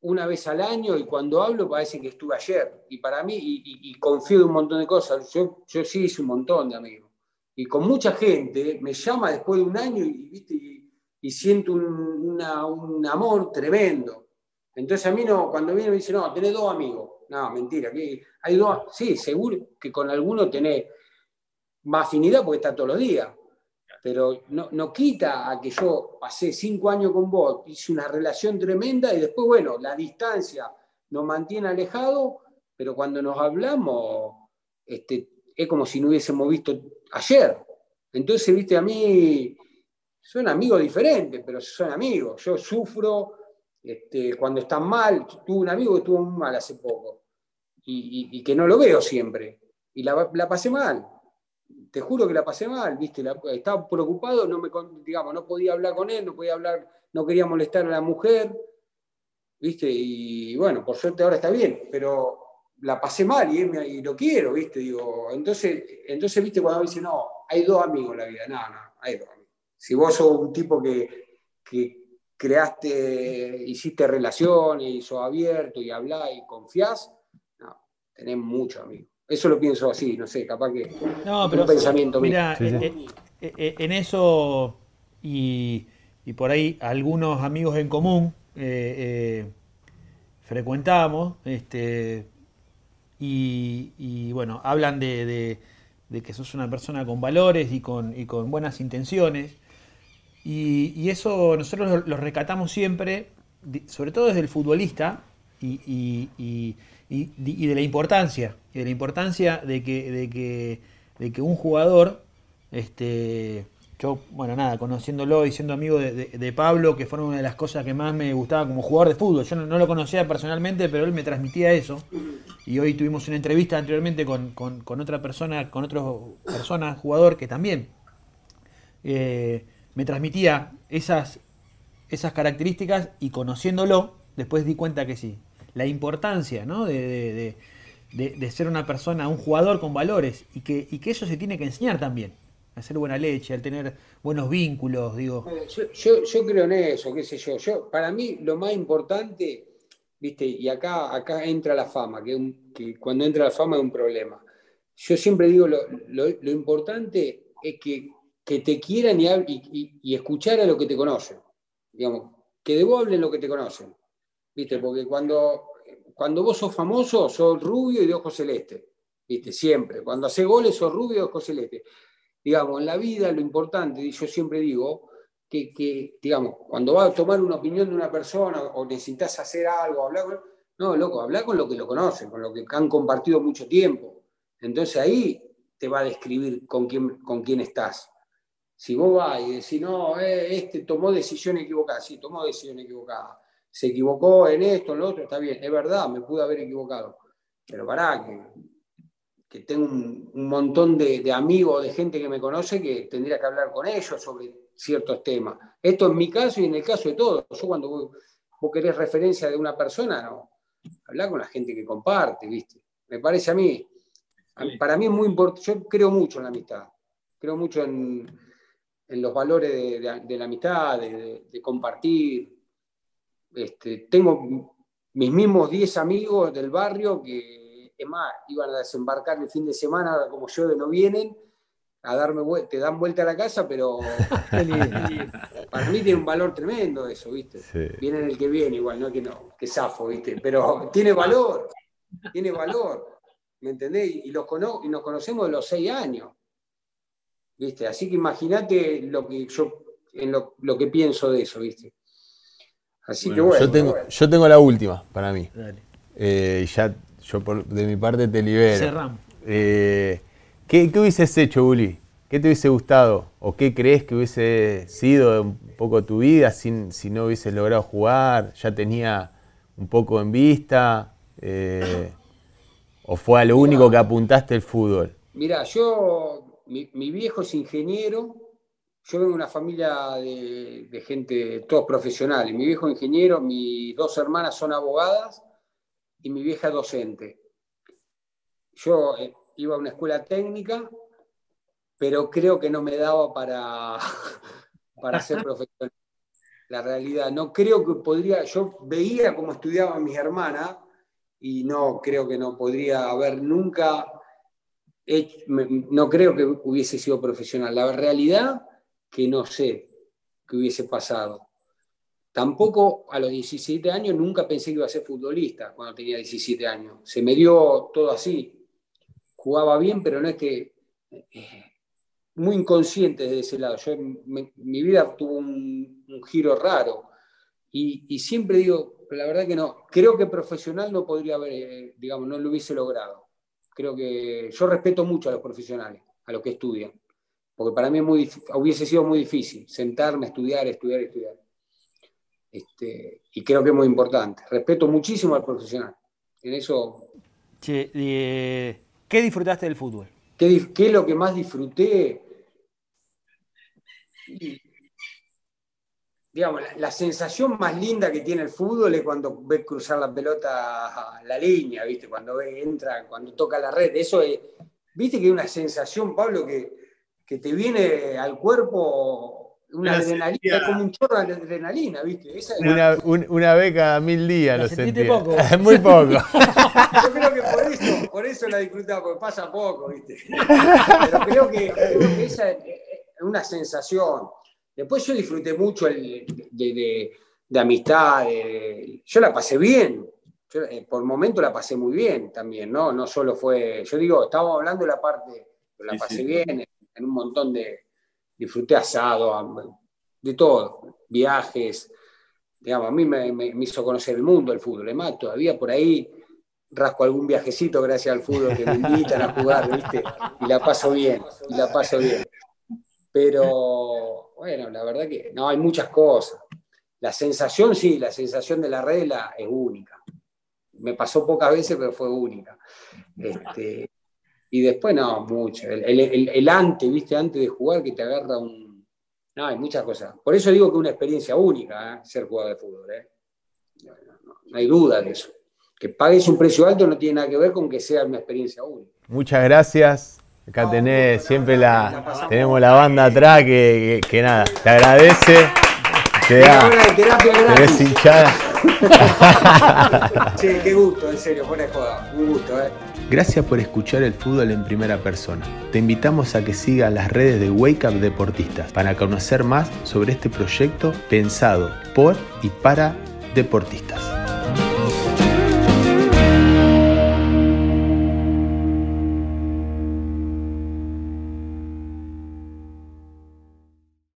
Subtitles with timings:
[0.00, 2.86] una vez al año y cuando hablo parece que estuve ayer.
[2.88, 5.32] Y para mí, y, confío en un montón de cosas.
[5.32, 7.12] Yo, yo sí hice un montón de amigos
[7.54, 10.88] y con mucha gente me llama después de un año y,
[11.20, 12.40] y, siento un,
[13.06, 14.21] amor tremendo.
[14.74, 17.10] Entonces a mí no, cuando viene me dice, no, tenés dos amigos.
[17.28, 17.90] No, mentira,
[18.42, 20.84] hay dos, sí, seguro que con alguno tenés
[21.84, 23.28] más afinidad porque está todos los días.
[24.02, 28.58] Pero no, no quita a que yo pasé cinco años con vos, hice una relación
[28.58, 30.70] tremenda y después, bueno, la distancia
[31.10, 32.34] nos mantiene alejados,
[32.76, 34.34] pero cuando nos hablamos,
[34.84, 36.80] este, es como si no hubiésemos visto
[37.12, 37.56] ayer.
[38.12, 39.56] Entonces, viste, a mí
[40.20, 42.42] son amigos diferentes, pero son amigos.
[42.44, 43.41] Yo sufro
[43.82, 45.26] este, cuando están mal.
[45.26, 47.22] Tuve un amigo que estuvo muy mal hace poco
[47.84, 49.60] y, que no lo veo siempre.
[49.94, 51.06] Y la, pasé mal.
[51.90, 53.22] Te juro que la pasé mal, viste.
[53.52, 54.70] estaba preocupado, no, me,
[55.04, 58.56] digamos, no podía hablar con él, no podía hablar, no quería molestar a la mujer.
[59.58, 59.88] ¿Viste?
[59.88, 62.42] Y bueno, por suerte ahora está bien, pero
[62.82, 64.80] la pasé mal y, lo quiero, ¿viste?
[64.80, 66.60] Digo, entonces, entonces, ¿viste?
[66.60, 68.42] Cuando dice, no, hay dos amigos en la vida.
[68.48, 69.50] No, no, hay dos amigos.
[69.76, 72.01] Si vos sos un tipo que,
[72.42, 77.08] creaste, hiciste relaciones y sos abierto y hablás y confiás,
[78.12, 79.06] tenés muchos amigos.
[79.28, 80.92] Eso lo pienso así, no sé, capaz que
[81.24, 82.92] no, pero, un pensamiento mira, eh,
[83.40, 84.76] eh, eh, en eso
[85.22, 85.86] y,
[86.36, 88.34] por ahí algunos amigos en común
[90.42, 92.26] frecuentamos, este,
[93.20, 95.58] y, bueno, hablan de,
[96.24, 99.61] que sos una persona con valores y con, con buenas intenciones.
[100.44, 103.28] Y, eso nosotros lo, rescatamos siempre,
[103.86, 105.20] sobre todo desde el futbolista
[105.60, 106.28] y,
[107.08, 110.80] de la importancia, de la importancia de que, de que,
[111.18, 112.24] de que un jugador
[112.72, 113.66] este,
[114.02, 117.84] yo, bueno, nada, conociéndolo y siendo amigo de, Pablo, que fue una de las cosas
[117.84, 119.44] que más me gustaba como jugador de fútbol.
[119.44, 122.02] Yo no, lo conocía personalmente, pero él me transmitía eso.
[122.66, 127.86] Y hoy tuvimos una entrevista anteriormente con, otra persona, con otro persona, jugador, que también
[129.04, 131.40] eh, me transmitía esas,
[132.08, 135.38] esas características y conociéndolo, después di cuenta que sí.
[135.74, 136.84] La importancia ¿no?
[136.84, 137.56] de,
[138.50, 141.64] ser una persona, un jugador con valores y que, y que eso se tiene que
[141.64, 142.32] enseñar también
[142.74, 145.44] hacer buena leche, al tener buenos vínculos, digo.
[145.94, 147.56] Yo, creo en eso, qué sé yo.
[147.58, 147.90] yo.
[147.90, 149.66] Para mí lo más importante,
[150.18, 154.42] viste, y acá, acá entra la fama, que, cuando entra la fama es un problema.
[154.96, 158.10] Yo siempre digo, lo, importante es que,
[158.44, 161.40] te quieran y, y, escuchar a lo que te conocen.
[161.92, 162.30] Digamos,
[162.62, 163.94] que de vos hablen lo que te conocen.
[164.54, 164.78] ¿Viste?
[164.78, 165.68] Porque cuando,
[166.14, 168.90] cuando vos sos famoso, sos rubio y de ojos celeste.
[169.28, 169.52] ¿Viste?
[169.52, 170.02] Siempre.
[170.02, 171.82] Cuando haces goles, sos rubio y de ojos celeste
[172.44, 175.10] digamos, en la vida lo importante, y yo siempre digo,
[175.48, 180.06] que, digamos, cuando vas a tomar una opinión de una persona o necesitas hacer algo,
[180.06, 180.40] hablar con...
[180.78, 184.22] No, loco, habla con lo que lo conocen, con lo que han compartido mucho tiempo.
[184.60, 185.40] Entonces ahí
[185.76, 188.10] te va a describir con quién, con quién estás.
[188.82, 193.40] Si vos vas y decís, no, eh, este tomó decisión equivocada, sí, tomó decisión equivocada.
[193.70, 197.16] Se equivocó en esto, en lo otro, está bien, es verdad, me pude haber equivocado.
[197.64, 198.42] Pero pará, que
[199.48, 203.70] que tengo un, montón de, amigos, de gente que me conoce, que tendría que hablar
[203.70, 205.58] con ellos sobre ciertos temas.
[205.80, 207.44] Esto en mi caso y en el caso de todos.
[207.50, 210.50] Yo cuando vos, querés referencia de una persona, no.
[211.06, 212.80] Hablar con la gente que comparte, ¿viste?
[213.06, 213.86] Me parece a mí,
[214.76, 216.88] para mí es muy importante, yo creo mucho en la amistad,
[217.38, 218.26] creo mucho en,
[219.20, 222.58] los valores de, la amistad, de, compartir.
[223.54, 224.76] Este, tengo
[225.14, 230.26] mis mismos 10 amigos del barrio que más, iban a desembarcar el fin de semana,
[230.30, 231.36] como yo de no vienen,
[232.04, 234.00] a darme te dan vuelta a la casa, pero
[235.70, 237.60] para mí tiene un valor tremendo eso, ¿viste?
[238.00, 240.40] Viene el que viene, igual, no que no, que zafo, ¿viste?
[240.40, 241.68] Pero tiene valor,
[242.32, 243.20] tiene valor,
[243.60, 244.10] ¿me entendés?
[244.10, 244.46] Y, los
[244.82, 246.30] y nos conocemos de los seis años,
[247.58, 247.86] ¿viste?
[247.86, 251.92] Así que imagínate lo que yo, en lo, que pienso de eso, ¿viste?
[253.06, 253.64] Así que bueno.
[253.64, 255.48] Yo tengo, yo tengo la última para mí.
[256.16, 258.78] Eh, ya yo de mi parte te libero.
[258.78, 259.18] Cerramos.
[259.46, 260.20] Eh,
[260.66, 261.98] ¿qué, hubieses hecho, Uli?
[262.28, 263.26] ¿Qué te hubiese gustado?
[263.40, 267.82] ¿O qué crees que hubiese sido un poco tu vida sin, si no hubieses logrado
[267.82, 268.54] jugar?
[268.54, 269.30] ¿Ya tenía
[269.76, 271.14] un poco en vista?
[271.40, 272.12] Eh,
[273.04, 275.14] ¿O fue a lo único que apuntaste el fútbol?
[275.34, 276.41] Mira, yo,
[276.72, 278.34] mi, viejo es ingeniero,
[279.04, 282.54] yo vengo de una familia de, de, gente, todos profesionales.
[282.54, 285.42] Mi viejo es ingeniero, mis dos hermanas son abogadas
[286.20, 287.40] y mi vieja docente.
[288.72, 290.88] Yo eh, iba a una escuela técnica,
[291.98, 293.98] pero creo que no me daba para,
[295.00, 295.92] para ser profesional.
[296.68, 300.78] La realidad, no creo que podría, yo veía cómo estudiaban mis hermanas
[301.38, 304.06] y no creo que no podría haber nunca,
[305.06, 307.74] no creo que hubiese sido profesional.
[307.74, 308.62] La realidad
[309.10, 309.90] que no sé
[310.46, 311.48] qué hubiese pasado.
[312.32, 316.66] Tampoco a los 17 años nunca pensé que iba a ser futbolista cuando tenía 17
[316.66, 317.00] años.
[317.04, 318.66] Se me dio todo así.
[319.36, 320.74] Jugaba bien, pero no es que...
[321.10, 321.72] Eh,
[322.34, 323.76] muy inconsciente de ese lado.
[323.76, 327.10] Yo, mi vida tuvo un, giro raro.
[327.70, 329.86] Y, siempre digo, la verdad que no.
[329.90, 333.28] Creo que profesional no podría haber, eh, digamos, no lo hubiese logrado.
[333.74, 336.92] Creo que yo respeto mucho a los profesionales, a los que estudian.
[337.54, 341.34] Porque para mí hubiese sido muy difícil sentarme, estudiar, estudiar, estudiar.
[342.50, 344.42] Este, y creo que es muy importante.
[344.50, 345.94] Respeto muchísimo al profesional.
[346.42, 347.08] En eso.
[347.60, 350.08] ¿Qué disfrutaste del fútbol?
[350.36, 352.20] ¿Qué, es lo que más disfruté?
[356.32, 361.18] Digamos, la, sensación más linda que tiene el fútbol es cuando ves cruzar la pelota
[361.18, 362.08] a la línea, ¿viste?
[362.08, 363.94] Cuando entra, cuando toca la red.
[363.94, 364.40] Eso es.
[364.94, 366.74] ¿Viste que hay una sensación, Pablo, que,
[367.26, 372.30] que te viene al cuerpo una adrenalina, como un chorro de adrenalina, ¿viste?
[372.60, 375.04] una, una vez cada mil días lo sentí.
[375.04, 375.36] poco?
[375.60, 376.12] Muy poco.
[376.12, 380.16] Yo creo que por eso, por eso la disfrutaba, porque pasa poco, ¿viste?
[381.10, 382.58] Pero creo que, esa es
[383.20, 384.28] una sensación.
[384.74, 387.12] Después yo disfruté mucho el, de,
[387.48, 388.26] de, amistad,
[389.04, 390.06] yo la pasé bien.
[390.54, 392.92] Eh, por momento la pasé muy bien también, ¿no?
[392.92, 395.48] No solo fue, yo digo, estábamos hablando de la parte,
[395.78, 396.64] la pasé bien
[396.94, 397.86] en un montón de,
[398.36, 399.74] disfruté asado,
[400.20, 401.90] de todo, viajes,
[402.60, 406.10] digamos, a mí me, hizo conocer el mundo el fútbol, además todavía por ahí
[406.70, 410.02] rasco algún viajecito gracias al fútbol que me invitan a jugar, ¿viste?
[410.40, 412.24] Y la paso bien, y la paso bien.
[413.12, 416.40] Pero, bueno, la verdad que no, hay muchas cosas.
[417.00, 420.02] La sensación, sí, la sensación de la regla es única.
[420.74, 422.56] Me pasó pocas veces, pero fue única.
[423.18, 423.90] Este,
[424.50, 425.68] y después, no, mucho.
[425.68, 428.86] El, antes, viste, antes de jugar que te agarra un...
[429.34, 430.14] No, hay muchas cosas.
[430.22, 432.00] Por eso digo que es una experiencia única ¿eh?
[432.04, 432.90] ser jugador de fútbol.
[432.92, 433.08] ¿eh?
[433.84, 435.30] No, hay duda de eso.
[435.78, 438.62] Que pagues un precio alto no tiene nada que ver con que sea una experiencia
[438.62, 438.92] única.
[439.08, 440.21] Muchas gracias.
[440.48, 445.48] Acá tenés, siempre la, tenemos la banda atrás que, que, nada, te agradece.
[446.26, 448.32] Te da, terapia hinchada.
[450.36, 452.12] sí, qué gusto, en serio, fuera de joda.
[452.16, 452.70] Un gusto, eh.
[453.08, 455.44] Gracias por escuchar el fútbol en primera persona.
[455.70, 460.12] Te invitamos a que sigas las redes de Wake Up Deportistas para conocer más sobre
[460.12, 462.96] este proyecto pensado por y para
[463.34, 464.21] deportistas.